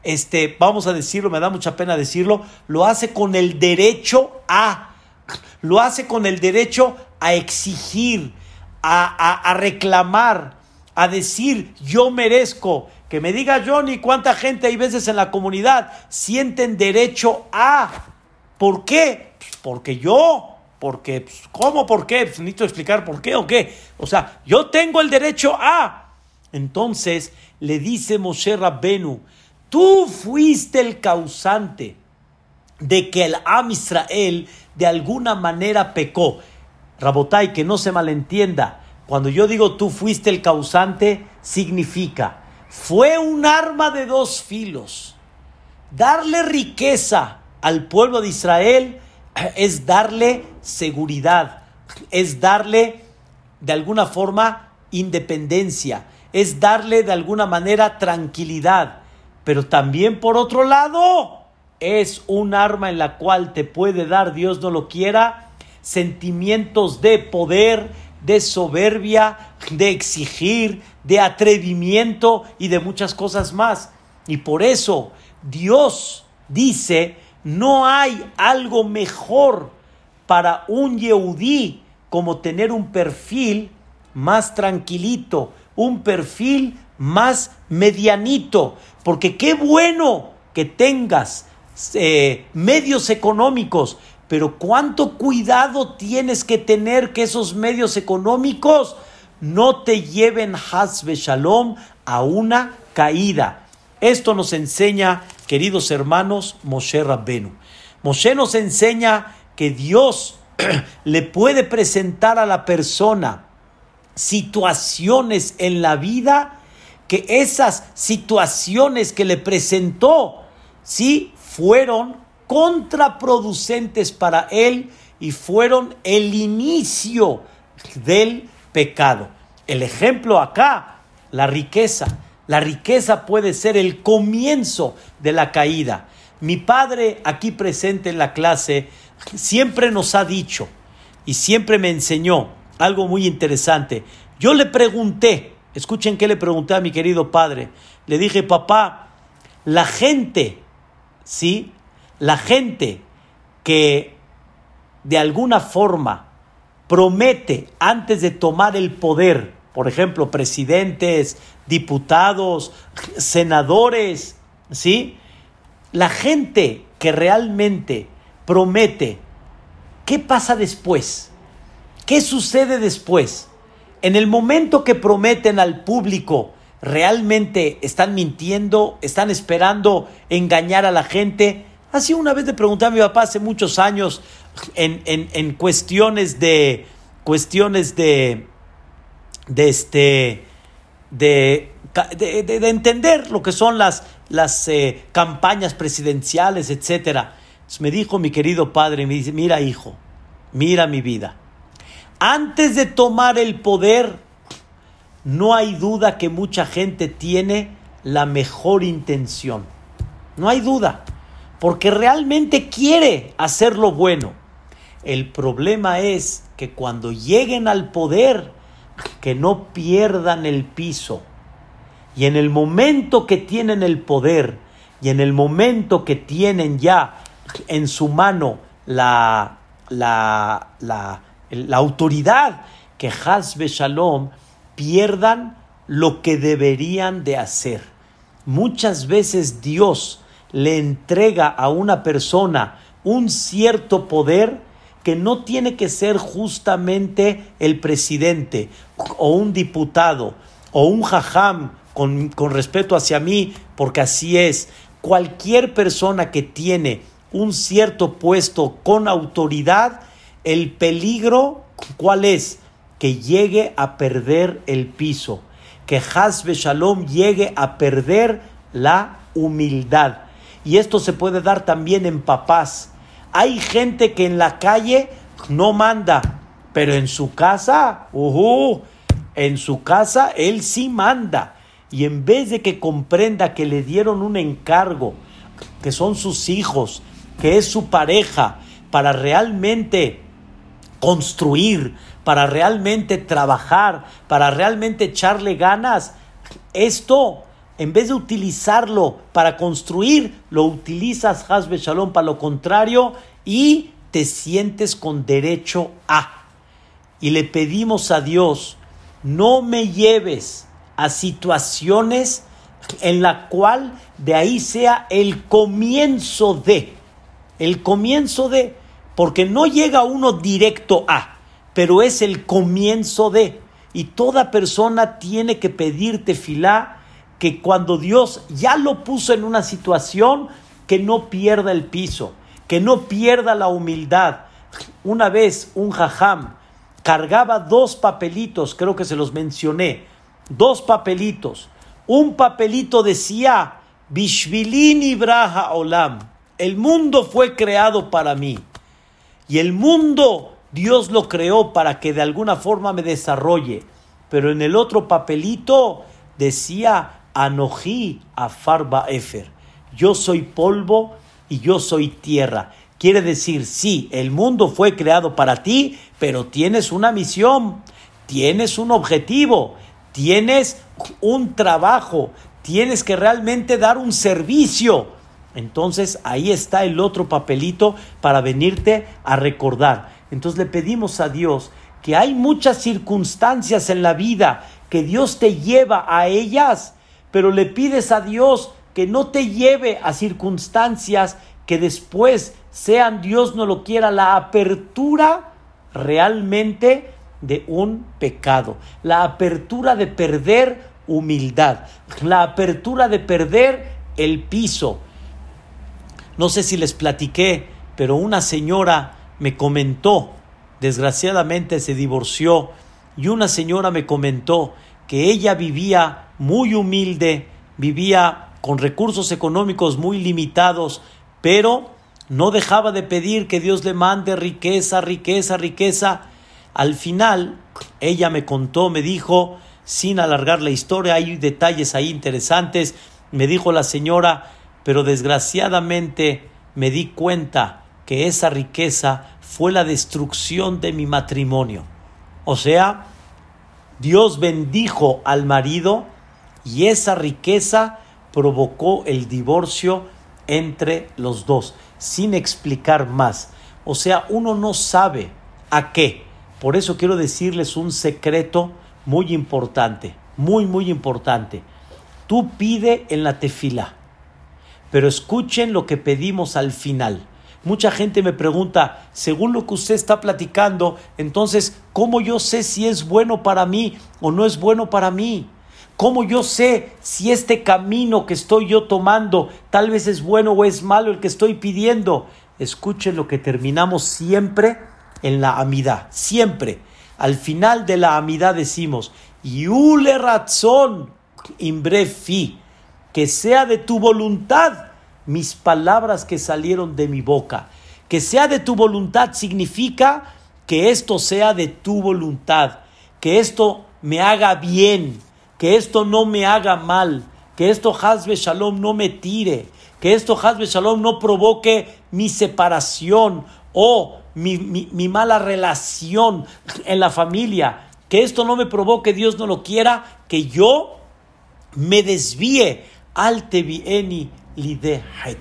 este, 0.06 0.56
vamos 0.58 0.86
a 0.86 0.92
decirlo, 0.92 1.30
me 1.30 1.40
da 1.40 1.50
mucha 1.50 1.76
pena 1.76 1.96
decirlo, 1.96 2.44
lo 2.68 2.84
hace 2.84 3.12
con 3.12 3.34
el 3.34 3.58
derecho 3.58 4.40
a, 4.48 4.94
lo 5.62 5.80
hace 5.80 6.06
con 6.06 6.26
el 6.26 6.40
derecho 6.40 6.96
a 7.20 7.34
exigir, 7.34 8.32
a 8.82 9.54
reclamar, 9.58 10.54
a 10.94 11.08
decir, 11.08 11.74
yo 11.82 12.10
merezco, 12.10 12.88
que 13.08 13.20
me 13.20 13.32
diga 13.32 13.62
Johnny 13.64 13.98
cuánta 13.98 14.34
gente 14.34 14.66
hay 14.66 14.76
veces 14.76 15.06
en 15.08 15.16
la 15.16 15.30
comunidad 15.30 15.92
sienten 16.08 16.76
derecho 16.76 17.46
a. 17.52 17.90
¿Por 18.58 18.84
qué? 18.84 19.32
Pues 19.38 19.56
porque 19.62 19.98
yo. 19.98 20.52
Porque, 20.78 21.22
pues, 21.22 21.42
¿cómo? 21.52 21.86
¿Por 21.86 22.06
qué? 22.06 22.26
Pues 22.26 22.40
necesito 22.40 22.64
explicar 22.64 23.04
por 23.04 23.22
qué 23.22 23.36
o 23.36 23.46
qué. 23.46 23.74
O 23.96 24.06
sea, 24.06 24.40
yo 24.44 24.66
tengo 24.70 25.00
el 25.00 25.08
derecho 25.08 25.56
a. 25.58 26.14
Entonces 26.52 27.32
le 27.60 27.78
dice 27.78 28.18
Moshe 28.18 28.56
Rabbenu, 28.56 29.20
tú 29.76 30.06
fuiste 30.06 30.80
el 30.80 31.00
causante 31.00 31.96
de 32.80 33.10
que 33.10 33.26
el 33.26 33.34
Am 33.44 33.70
Israel 33.70 34.48
de 34.74 34.86
alguna 34.86 35.34
manera 35.34 35.92
pecó. 35.92 36.38
Rabotai, 36.98 37.52
que 37.52 37.62
no 37.62 37.76
se 37.76 37.92
malentienda. 37.92 38.80
Cuando 39.06 39.28
yo 39.28 39.46
digo 39.46 39.76
tú 39.76 39.90
fuiste 39.90 40.30
el 40.30 40.40
causante, 40.40 41.26
significa 41.42 42.38
fue 42.70 43.18
un 43.18 43.44
arma 43.44 43.90
de 43.90 44.06
dos 44.06 44.42
filos. 44.42 45.14
Darle 45.90 46.42
riqueza 46.42 47.40
al 47.60 47.84
pueblo 47.84 48.22
de 48.22 48.28
Israel 48.28 48.98
es 49.56 49.84
darle 49.84 50.46
seguridad, 50.62 51.64
es 52.10 52.40
darle 52.40 53.04
de 53.60 53.74
alguna 53.74 54.06
forma 54.06 54.70
independencia, 54.90 56.06
es 56.32 56.60
darle 56.60 57.02
de 57.02 57.12
alguna 57.12 57.44
manera 57.44 57.98
tranquilidad, 57.98 59.02
pero 59.46 59.64
también 59.64 60.18
por 60.18 60.36
otro 60.36 60.64
lado 60.64 61.44
es 61.78 62.24
un 62.26 62.52
arma 62.52 62.90
en 62.90 62.98
la 62.98 63.16
cual 63.16 63.52
te 63.52 63.62
puede 63.62 64.04
dar, 64.04 64.34
Dios 64.34 64.60
no 64.60 64.72
lo 64.72 64.88
quiera, 64.88 65.50
sentimientos 65.82 67.00
de 67.00 67.20
poder, 67.20 67.92
de 68.24 68.40
soberbia, 68.40 69.38
de 69.70 69.90
exigir, 69.90 70.82
de 71.04 71.20
atrevimiento 71.20 72.42
y 72.58 72.66
de 72.66 72.80
muchas 72.80 73.14
cosas 73.14 73.52
más. 73.52 73.92
Y 74.26 74.38
por 74.38 74.64
eso 74.64 75.12
Dios 75.44 76.26
dice, 76.48 77.14
no 77.44 77.86
hay 77.86 78.28
algo 78.36 78.82
mejor 78.82 79.70
para 80.26 80.64
un 80.66 80.98
Yehudí 80.98 81.84
como 82.10 82.38
tener 82.38 82.72
un 82.72 82.90
perfil 82.90 83.70
más 84.12 84.56
tranquilito, 84.56 85.52
un 85.76 86.02
perfil 86.02 86.80
más 86.98 87.52
medianito, 87.68 88.76
porque 89.04 89.36
qué 89.36 89.54
bueno 89.54 90.30
que 90.54 90.64
tengas 90.64 91.46
eh, 91.94 92.46
medios 92.54 93.10
económicos, 93.10 93.98
pero 94.28 94.58
cuánto 94.58 95.18
cuidado 95.18 95.94
tienes 95.94 96.44
que 96.44 96.58
tener 96.58 97.12
que 97.12 97.24
esos 97.24 97.54
medios 97.54 97.96
económicos 97.96 98.96
no 99.40 99.82
te 99.82 100.02
lleven 100.02 100.54
Hasbe 100.72 101.14
Shalom 101.14 101.76
a 102.04 102.22
una 102.22 102.76
caída. 102.94 103.66
Esto 104.00 104.34
nos 104.34 104.52
enseña, 104.52 105.24
queridos 105.46 105.90
hermanos, 105.90 106.56
Moshe 106.62 107.02
Rabbenu. 107.04 107.52
Moshe 108.02 108.34
nos 108.34 108.54
enseña 108.54 109.36
que 109.56 109.70
Dios 109.70 110.38
le 111.04 111.22
puede 111.22 111.64
presentar 111.64 112.38
a 112.38 112.46
la 112.46 112.64
persona 112.64 113.44
situaciones 114.14 115.54
en 115.58 115.82
la 115.82 115.96
vida 115.96 116.60
que 117.08 117.24
esas 117.28 117.84
situaciones 117.94 119.12
que 119.12 119.24
le 119.24 119.36
presentó, 119.36 120.42
sí, 120.82 121.32
fueron 121.36 122.16
contraproducentes 122.46 124.12
para 124.12 124.48
él 124.50 124.90
y 125.18 125.32
fueron 125.32 125.94
el 126.04 126.34
inicio 126.34 127.42
del 128.04 128.48
pecado. 128.72 129.28
El 129.66 129.82
ejemplo 129.82 130.40
acá, 130.40 131.00
la 131.30 131.46
riqueza. 131.46 132.18
La 132.46 132.60
riqueza 132.60 133.26
puede 133.26 133.54
ser 133.54 133.76
el 133.76 134.02
comienzo 134.02 134.94
de 135.20 135.32
la 135.32 135.50
caída. 135.50 136.08
Mi 136.40 136.56
padre, 136.56 137.20
aquí 137.24 137.50
presente 137.50 138.10
en 138.10 138.18
la 138.18 138.32
clase, 138.32 138.88
siempre 139.34 139.90
nos 139.90 140.14
ha 140.14 140.24
dicho 140.24 140.68
y 141.24 141.34
siempre 141.34 141.78
me 141.78 141.90
enseñó 141.90 142.50
algo 142.78 143.08
muy 143.08 143.26
interesante. 143.26 144.04
Yo 144.38 144.54
le 144.54 144.66
pregunté 144.66 145.55
Escuchen 145.76 146.16
qué 146.16 146.26
le 146.26 146.38
pregunté 146.38 146.72
a 146.72 146.80
mi 146.80 146.90
querido 146.90 147.30
padre. 147.30 147.68
Le 148.06 148.16
dije, 148.16 148.42
papá, 148.42 149.08
la 149.66 149.84
gente, 149.84 150.58
¿sí? 151.22 151.70
La 152.18 152.38
gente 152.38 153.02
que 153.62 154.16
de 155.04 155.18
alguna 155.18 155.60
forma 155.60 156.30
promete 156.88 157.68
antes 157.78 158.22
de 158.22 158.30
tomar 158.30 158.74
el 158.74 158.90
poder, 158.90 159.52
por 159.74 159.86
ejemplo, 159.86 160.30
presidentes, 160.30 161.36
diputados, 161.66 162.72
senadores, 163.18 164.38
¿sí? 164.70 165.18
La 165.92 166.08
gente 166.08 166.86
que 166.98 167.12
realmente 167.12 168.08
promete, 168.46 169.18
¿qué 170.06 170.18
pasa 170.20 170.56
después? 170.56 171.30
¿Qué 172.06 172.22
sucede 172.22 172.78
después? 172.78 173.50
En 174.02 174.16
el 174.16 174.26
momento 174.26 174.84
que 174.84 174.94
prometen 174.94 175.58
al 175.58 175.84
público, 175.84 176.52
¿realmente 176.82 177.78
están 177.82 178.14
mintiendo? 178.14 178.98
¿Están 179.02 179.30
esperando 179.30 180.08
engañar 180.28 180.84
a 180.84 180.90
la 180.90 181.04
gente? 181.04 181.66
Así 181.92 182.12
una 182.12 182.34
vez 182.34 182.44
le 182.44 182.54
pregunté 182.54 182.84
a 182.84 182.90
mi 182.90 183.00
papá 183.00 183.22
hace 183.22 183.40
muchos 183.40 183.78
años 183.78 184.22
en, 184.74 185.02
en, 185.06 185.52
cuestiones 185.54 186.40
de 186.40 186.86
cuestiones 187.24 187.96
de 187.96 188.46
de 189.48 189.68
este 189.68 190.44
de, 191.10 191.72
de, 192.16 192.68
entender 192.68 193.30
lo 193.30 193.42
que 193.42 193.52
son 193.52 193.78
las, 193.78 194.02
las 194.28 194.66
eh, 194.68 195.04
campañas 195.12 195.74
presidenciales, 195.74 196.68
etcétera. 196.70 197.36
me 197.78 197.90
dijo 197.90 198.18
mi 198.18 198.30
querido 198.30 198.72
padre, 198.72 199.06
me 199.06 199.14
dice, 199.14 199.32
mira 199.32 199.60
hijo, 199.60 199.96
mira 200.52 200.86
mi 200.86 201.00
vida. 201.00 201.36
Antes 202.18 202.74
de 202.76 202.86
tomar 202.86 203.38
el 203.38 203.60
poder, 203.60 204.18
no 205.24 205.54
hay 205.54 205.74
duda 205.74 206.18
que 206.18 206.28
mucha 206.28 206.64
gente 206.64 207.08
tiene 207.08 207.76
la 208.04 208.26
mejor 208.26 208.84
intención. 208.84 209.64
No 210.36 210.48
hay 210.48 210.60
duda, 210.60 211.04
porque 211.60 211.90
realmente 211.90 212.68
quiere 212.68 213.34
hacer 213.36 213.76
lo 213.76 213.92
bueno. 213.92 214.32
El 215.02 215.30
problema 215.30 216.00
es 216.00 216.44
que 216.56 216.70
cuando 216.70 217.12
lleguen 217.12 217.68
al 217.68 217.90
poder, 217.90 218.52
que 219.20 219.34
no 219.34 219.68
pierdan 219.72 220.46
el 220.46 220.64
piso. 220.64 221.22
Y 222.16 222.24
en 222.24 222.36
el 222.36 222.48
momento 222.48 223.26
que 223.26 223.36
tienen 223.36 223.82
el 223.82 224.00
poder 224.00 224.58
y 225.02 225.10
en 225.10 225.20
el 225.20 225.32
momento 225.32 226.04
que 226.04 226.16
tienen 226.16 226.78
ya 226.78 227.16
en 227.68 227.88
su 227.88 228.08
mano 228.08 228.58
la, 228.86 229.58
la, 229.88 230.68
la, 230.80 231.22
la 231.50 231.76
autoridad, 231.76 232.62
que 232.98 233.08
Hasbe 233.08 233.68
Shalom 233.68 234.30
pierdan 234.74 235.56
lo 235.86 236.22
que 236.22 236.36
deberían 236.36 237.24
de 237.24 237.36
hacer. 237.36 237.82
Muchas 238.44 239.06
veces 239.06 239.60
Dios 239.60 240.20
le 240.52 240.78
entrega 240.78 241.48
a 241.48 241.68
una 241.68 242.02
persona 242.02 242.78
un 243.04 243.28
cierto 243.28 244.08
poder 244.08 244.60
que 245.02 245.16
no 245.16 245.44
tiene 245.44 245.76
que 245.76 245.88
ser 245.88 246.16
justamente 246.16 247.44
el 247.60 247.78
presidente 247.78 248.68
o 249.18 249.30
un 249.30 249.52
diputado 249.52 250.34
o 250.72 250.86
un 250.86 251.02
jajam 251.02 251.72
con, 251.94 252.28
con 252.28 252.50
respeto 252.50 252.96
hacia 252.96 253.20
mí, 253.20 253.54
porque 253.76 254.00
así 254.00 254.36
es. 254.36 254.68
Cualquier 255.00 255.74
persona 255.74 256.30
que 256.30 256.42
tiene 256.42 257.02
un 257.32 257.52
cierto 257.52 258.14
puesto 258.14 258.78
con 258.82 259.08
autoridad, 259.08 260.00
el 260.46 260.72
peligro, 260.72 261.64
¿cuál 261.98 262.24
es? 262.24 262.60
Que 262.98 263.16
llegue 263.16 263.74
a 263.76 263.98
perder 263.98 264.62
el 264.66 264.86
piso, 264.86 265.42
que 265.84 266.00
Hasbe 266.14 266.54
Shalom 266.54 267.06
llegue 267.06 267.52
a 267.54 267.76
perder 267.76 268.40
la 268.72 269.18
humildad. 269.34 270.20
Y 270.64 270.78
esto 270.78 270.98
se 270.98 271.12
puede 271.12 271.42
dar 271.42 271.66
también 271.66 272.06
en 272.06 272.22
papás 272.22 272.92
hay 273.38 273.58
gente 273.58 274.14
que 274.14 274.24
en 274.24 274.38
la 274.38 274.58
calle 274.58 275.10
no 275.50 275.74
manda, 275.74 276.40
pero 276.72 276.94
en 276.94 277.06
su 277.06 277.34
casa, 277.34 278.08
uh, 278.14 278.78
en 279.34 279.58
su 279.58 279.82
casa 279.82 280.30
él 280.34 280.62
sí 280.62 280.88
manda. 280.88 281.56
Y 281.90 282.04
en 282.04 282.24
vez 282.24 282.48
de 282.48 282.62
que 282.62 282.80
comprenda 282.80 283.52
que 283.52 283.66
le 283.66 283.82
dieron 283.82 284.22
un 284.22 284.38
encargo, 284.38 285.12
que 285.82 285.92
son 285.92 286.14
sus 286.14 286.48
hijos, 286.48 287.02
que 287.38 287.58
es 287.58 287.66
su 287.70 287.90
pareja, 287.90 288.60
para 288.90 289.12
realmente 289.12 290.22
construir, 291.00 291.96
para 292.24 292.46
realmente 292.46 293.18
trabajar, 293.18 294.04
para 294.28 294.50
realmente 294.50 295.04
echarle 295.04 295.54
ganas, 295.54 296.14
esto 296.72 297.44
en 297.78 297.92
vez 297.92 298.08
de 298.08 298.14
utilizarlo 298.14 299.18
para 299.32 299.56
construir, 299.56 300.40
lo 300.50 300.64
utilizas, 300.64 301.50
Hasbe 301.50 301.78
Shalom, 301.78 302.12
para 302.12 302.26
lo 302.26 302.38
contrario 302.38 303.12
y 303.44 303.90
te 304.10 304.24
sientes 304.24 304.96
con 304.96 305.26
derecho 305.26 305.90
a. 306.08 306.44
Y 307.20 307.30
le 307.30 307.44
pedimos 307.44 308.10
a 308.10 308.20
Dios, 308.20 308.76
no 309.22 309.62
me 309.62 309.88
lleves 309.88 310.66
a 310.96 311.10
situaciones 311.10 312.44
en 313.02 313.20
la 313.20 313.48
cual 313.48 313.92
de 314.18 314.34
ahí 314.34 314.60
sea 314.60 315.06
el 315.10 315.44
comienzo 315.44 316.54
de, 316.54 316.94
el 317.58 317.82
comienzo 317.82 318.48
de, 318.48 318.76
porque 319.16 319.46
no 319.46 319.66
llega 319.66 320.04
uno 320.04 320.34
directo 320.34 321.04
a, 321.08 321.38
pero 321.74 322.02
es 322.02 322.22
el 322.22 322.46
comienzo 322.46 323.30
de. 323.30 323.60
Y 323.92 324.04
toda 324.04 324.50
persona 324.50 325.18
tiene 325.18 325.58
que 325.58 325.70
pedirte 325.70 326.34
filá 326.34 326.98
que 327.38 327.60
cuando 327.60 327.98
Dios 327.98 328.44
ya 328.50 328.76
lo 328.76 329.02
puso 329.04 329.32
en 329.32 329.42
una 329.42 329.62
situación, 329.62 330.48
que 330.86 330.98
no 330.98 331.28
pierda 331.30 331.72
el 331.72 331.84
piso, 331.84 332.34
que 332.68 332.80
no 332.80 333.02
pierda 333.08 333.54
la 333.54 333.68
humildad. 333.68 334.40
Una 335.02 335.30
vez 335.30 335.72
un 335.74 335.90
jajam 335.90 336.54
cargaba 337.02 337.58
dos 337.60 337.96
papelitos, 337.96 338.74
creo 338.74 338.96
que 338.96 339.04
se 339.04 339.16
los 339.16 339.32
mencioné, 339.32 340.04
dos 340.50 340.82
papelitos. 340.82 341.68
Un 342.06 342.34
papelito 342.34 343.02
decía, 343.02 343.80
Bishvilini 344.10 345.14
Braha 345.14 345.72
Olam, 345.72 346.18
el 346.58 346.76
mundo 346.76 347.24
fue 347.24 347.56
creado 347.56 348.10
para 348.10 348.34
mí. 348.34 348.58
Y 349.48 349.58
el 349.58 349.72
mundo 349.72 350.56
Dios 350.72 351.10
lo 351.10 351.28
creó 351.28 351.72
para 351.72 352.00
que 352.00 352.12
de 352.12 352.22
alguna 352.22 352.56
forma 352.56 352.92
me 352.92 353.02
desarrolle. 353.02 353.82
Pero 354.28 354.50
en 354.50 354.60
el 354.62 354.76
otro 354.76 355.08
papelito 355.08 356.04
decía, 356.36 357.20
Anoji 357.34 358.20
Afarba 358.34 359.06
Efer. 359.08 359.50
Yo 359.96 360.14
soy 360.14 360.42
polvo 360.42 361.16
y 361.48 361.60
yo 361.60 361.78
soy 361.78 362.08
tierra. 362.08 362.72
Quiere 362.98 363.22
decir, 363.22 363.66
sí, 363.66 364.08
el 364.10 364.30
mundo 364.30 364.68
fue 364.68 364.96
creado 364.96 365.36
para 365.36 365.62
ti, 365.62 365.98
pero 366.18 366.46
tienes 366.46 366.92
una 366.92 367.12
misión, 367.12 367.82
tienes 368.26 368.78
un 368.78 368.90
objetivo, 368.90 369.76
tienes 370.12 370.82
un 371.20 371.54
trabajo, 371.54 372.30
tienes 372.62 373.04
que 373.04 373.16
realmente 373.16 373.78
dar 373.78 373.98
un 373.98 374.12
servicio. 374.12 375.15
Entonces 375.56 376.20
ahí 376.22 376.52
está 376.52 376.84
el 376.84 377.00
otro 377.00 377.28
papelito 377.28 377.96
para 378.20 378.40
venirte 378.40 379.06
a 379.24 379.34
recordar. 379.34 380.10
Entonces 380.30 380.58
le 380.58 380.66
pedimos 380.66 381.18
a 381.18 381.28
Dios 381.28 381.72
que 382.02 382.14
hay 382.14 382.34
muchas 382.34 382.80
circunstancias 382.80 383.90
en 383.90 384.02
la 384.02 384.14
vida 384.14 384.64
que 384.90 385.02
Dios 385.02 385.40
te 385.40 385.56
lleva 385.56 386.04
a 386.08 386.28
ellas 386.28 386.92
pero 387.36 387.50
le 387.50 387.66
pides 387.66 388.12
a 388.12 388.22
Dios 388.22 388.72
que 388.94 389.06
no 389.06 389.26
te 389.26 389.48
lleve 389.48 389.98
a 390.02 390.14
circunstancias 390.14 391.36
que 391.66 391.76
después 391.76 392.54
sean, 392.70 393.20
Dios 393.20 393.54
no 393.54 393.66
lo 393.66 393.84
quiera, 393.84 394.10
la 394.10 394.36
apertura 394.36 395.52
realmente 395.92 397.10
de 397.42 397.62
un 397.68 398.06
pecado, 398.18 398.78
la 399.02 399.22
apertura 399.22 399.96
de 399.96 400.06
perder 400.06 400.80
humildad, 401.06 401.80
la 402.22 402.42
apertura 402.42 403.08
de 403.08 403.18
perder 403.18 403.86
el 404.16 404.44
piso. 404.44 405.00
No 406.38 406.48
sé 406.48 406.62
si 406.62 406.76
les 406.76 406.92
platiqué, 406.92 407.68
pero 407.96 408.16
una 408.16 408.40
señora 408.40 409.16
me 409.38 409.56
comentó, 409.56 410.30
desgraciadamente 410.80 411.80
se 411.80 411.94
divorció, 411.94 412.70
y 413.16 413.28
una 413.28 413.48
señora 413.48 413.90
me 413.90 414.04
comentó 414.04 414.74
que 415.06 415.30
ella 415.30 415.54
vivía 415.54 416.28
muy 416.38 416.74
humilde, 416.74 417.48
vivía 417.78 418.48
con 418.60 418.78
recursos 418.78 419.32
económicos 419.32 419.96
muy 419.96 420.18
limitados, 420.18 421.00
pero 421.40 421.90
no 422.28 422.50
dejaba 422.50 422.92
de 422.92 423.02
pedir 423.02 423.46
que 423.46 423.60
Dios 423.60 423.84
le 423.84 423.94
mande 423.94 424.36
riqueza, 424.36 425.00
riqueza, 425.00 425.56
riqueza. 425.56 426.22
Al 426.74 426.94
final, 426.94 427.58
ella 428.00 428.28
me 428.28 428.44
contó, 428.44 428.90
me 428.90 429.00
dijo, 429.00 429.58
sin 429.84 430.18
alargar 430.18 430.60
la 430.60 430.70
historia, 430.70 431.14
hay 431.14 431.36
detalles 431.36 431.94
ahí 431.94 432.10
interesantes, 432.10 432.94
me 433.30 433.46
dijo 433.46 433.72
la 433.72 433.84
señora, 433.84 434.52
pero 434.86 435.02
desgraciadamente 435.02 436.48
me 436.76 436.92
di 436.92 437.06
cuenta 437.08 437.82
que 438.06 438.28
esa 438.28 438.50
riqueza 438.50 439.36
fue 439.40 439.72
la 439.72 439.82
destrucción 439.82 440.80
de 440.80 440.92
mi 440.92 441.06
matrimonio. 441.06 441.82
O 442.44 442.54
sea, 442.54 443.06
Dios 443.98 444.38
bendijo 444.38 445.22
al 445.24 445.44
marido 445.44 446.04
y 446.64 446.86
esa 446.86 447.16
riqueza 447.16 447.98
provocó 448.32 449.02
el 449.06 449.28
divorcio 449.28 450.04
entre 450.46 451.08
los 451.16 451.46
dos, 451.46 451.74
sin 451.98 452.32
explicar 452.32 453.08
más. 453.08 453.50
O 453.84 453.96
sea, 453.96 454.24
uno 454.28 454.54
no 454.54 454.72
sabe 454.72 455.32
a 455.68 455.92
qué. 455.92 456.22
Por 456.60 456.76
eso 456.76 456.96
quiero 456.96 457.16
decirles 457.16 457.76
un 457.76 457.90
secreto 457.90 458.70
muy 459.04 459.34
importante, 459.34 460.14
muy, 460.36 460.64
muy 460.64 460.90
importante. 460.90 461.64
Tú 462.28 462.50
pide 462.56 463.04
en 463.08 463.24
la 463.24 463.40
tefila, 463.40 463.96
pero 464.90 465.08
escuchen 465.08 465.72
lo 465.72 465.86
que 465.86 465.96
pedimos 465.96 466.56
al 466.56 466.72
final. 466.72 467.26
Mucha 467.64 467.90
gente 467.90 468.22
me 468.22 468.32
pregunta, 468.32 469.08
según 469.12 469.52
lo 469.52 469.66
que 469.66 469.74
usted 469.74 469.96
está 469.96 470.20
platicando, 470.20 470.96
entonces, 471.18 471.80
¿cómo 471.92 472.20
yo 472.20 472.38
sé 472.38 472.62
si 472.62 472.86
es 472.86 473.08
bueno 473.08 473.42
para 473.42 473.66
mí 473.66 473.98
o 474.20 474.30
no 474.30 474.46
es 474.46 474.60
bueno 474.60 474.88
para 474.88 475.10
mí? 475.10 475.48
¿Cómo 475.96 476.24
yo 476.24 476.42
sé 476.42 476.92
si 477.00 477.32
este 477.32 477.62
camino 477.62 478.26
que 478.26 478.34
estoy 478.34 478.68
yo 478.68 478.84
tomando 478.84 479.48
tal 479.70 479.90
vez 479.90 480.06
es 480.06 480.22
bueno 480.22 480.52
o 480.52 480.64
es 480.64 480.82
malo 480.82 481.10
el 481.10 481.20
que 481.20 481.26
estoy 481.26 481.54
pidiendo? 481.54 482.26
Escuchen 482.58 483.16
lo 483.16 483.26
que 483.26 483.38
terminamos 483.38 484.04
siempre 484.04 484.78
en 485.22 485.40
la 485.40 485.58
amidad, 485.58 486.06
siempre. 486.10 486.80
Al 487.18 487.34
final 487.34 487.86
de 487.86 487.96
la 487.96 488.16
amidad 488.16 488.54
decimos, 488.54 489.10
Yule 489.42 490.18
razón, 490.18 491.10
fi, 491.58 492.58
que 493.16 493.26
sea 493.26 493.64
de 493.64 493.78
tu 493.78 493.98
voluntad 493.98 494.88
mis 495.24 495.54
palabras 495.54 496.26
que 496.26 496.38
salieron 496.38 496.96
de 496.96 497.08
mi 497.08 497.22
boca. 497.22 497.70
Que 498.10 498.20
sea 498.20 498.46
de 498.46 498.58
tu 498.58 498.76
voluntad 498.76 499.32
significa 499.32 500.34
que 500.66 500.90
esto 500.90 501.18
sea 501.18 501.54
de 501.54 501.66
tu 501.66 502.02
voluntad, 502.02 502.80
que 503.18 503.38
esto 503.38 503.86
me 504.02 504.20
haga 504.20 504.56
bien, 504.56 505.18
que 505.56 505.76
esto 505.76 506.04
no 506.04 506.26
me 506.26 506.44
haga 506.44 506.76
mal, 506.76 507.24
que 507.56 507.70
esto 507.70 507.96
Hazbe 507.98 508.36
Shalom 508.36 508.82
no 508.82 508.92
me 508.92 509.08
tire, 509.08 509.70
que 509.98 510.12
esto 510.12 510.38
Hazbe 510.38 510.66
Shalom 510.66 511.00
no 511.00 511.18
provoque 511.18 511.88
mi 512.10 512.28
separación 512.28 513.46
o 513.72 514.18
mi, 514.34 514.58
mi, 514.58 515.08
mala 515.08 515.38
relación 515.38 516.44
en 516.84 517.00
la 517.00 517.08
familia, 517.08 517.88
que 518.10 518.24
esto 518.24 518.44
no 518.44 518.56
me 518.56 518.66
provoque, 518.66 519.14
Dios 519.14 519.38
no 519.38 519.46
lo 519.46 519.62
quiera, 519.62 520.20
que 520.28 520.48
yo 520.48 520.96
me 521.76 522.02
desvíe 522.02 522.84
al 523.16 523.48
tevieni 523.48 524.30
lidehet. 524.54 525.40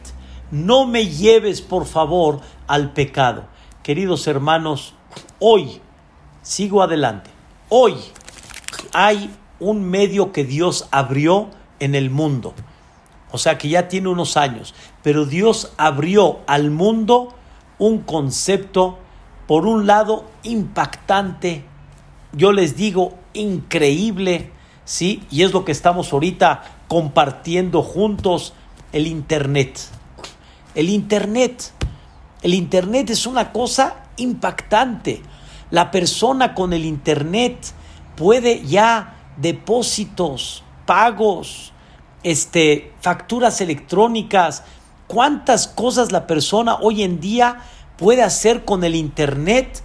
No 0.49 0.85
me 0.85 1.07
lleves, 1.07 1.61
por 1.61 1.85
favor, 1.85 2.39
al 2.67 2.93
pecado. 2.93 3.45
Queridos 3.83 4.25
hermanos, 4.27 4.95
hoy, 5.39 5.81
sigo 6.41 6.81
adelante, 6.81 7.29
hoy 7.69 7.95
hay 8.93 9.29
un 9.59 9.83
medio 9.83 10.31
que 10.31 10.45
Dios 10.45 10.87
abrió 10.89 11.49
en 11.79 11.95
el 11.95 12.09
mundo. 12.09 12.53
O 13.31 13.37
sea 13.37 13.57
que 13.57 13.67
ya 13.67 13.89
tiene 13.89 14.07
unos 14.07 14.37
años. 14.37 14.73
Pero 15.03 15.25
Dios 15.25 15.73
abrió 15.77 16.39
al 16.47 16.71
mundo 16.71 17.33
un 17.77 17.99
concepto, 17.99 18.97
por 19.47 19.65
un 19.65 19.85
lado, 19.85 20.25
impactante. 20.43 21.65
Yo 22.31 22.53
les 22.53 22.77
digo, 22.77 23.15
increíble. 23.33 24.51
¿Sí? 24.85 25.23
Y 25.31 25.43
es 25.43 25.51
lo 25.51 25.65
que 25.65 25.71
estamos 25.71 26.13
ahorita 26.13 26.63
compartiendo 26.87 27.81
juntos, 27.81 28.53
el 28.91 29.07
Internet. 29.07 29.79
El 30.75 30.89
Internet. 30.89 31.71
El 32.41 32.53
Internet 32.53 33.09
es 33.09 33.25
una 33.25 33.51
cosa 33.51 34.05
impactante. 34.17 35.21
La 35.71 35.91
persona 35.91 36.53
con 36.53 36.73
el 36.73 36.85
Internet 36.85 37.57
puede 38.15 38.65
ya 38.65 39.15
depósitos, 39.37 40.63
pagos, 40.85 41.73
este, 42.23 42.93
facturas 43.01 43.61
electrónicas, 43.61 44.63
cuántas 45.07 45.67
cosas 45.67 46.11
la 46.11 46.27
persona 46.27 46.75
hoy 46.75 47.03
en 47.03 47.19
día 47.19 47.61
puede 47.97 48.23
hacer 48.23 48.65
con 48.65 48.83
el 48.83 48.95
Internet, 48.95 49.81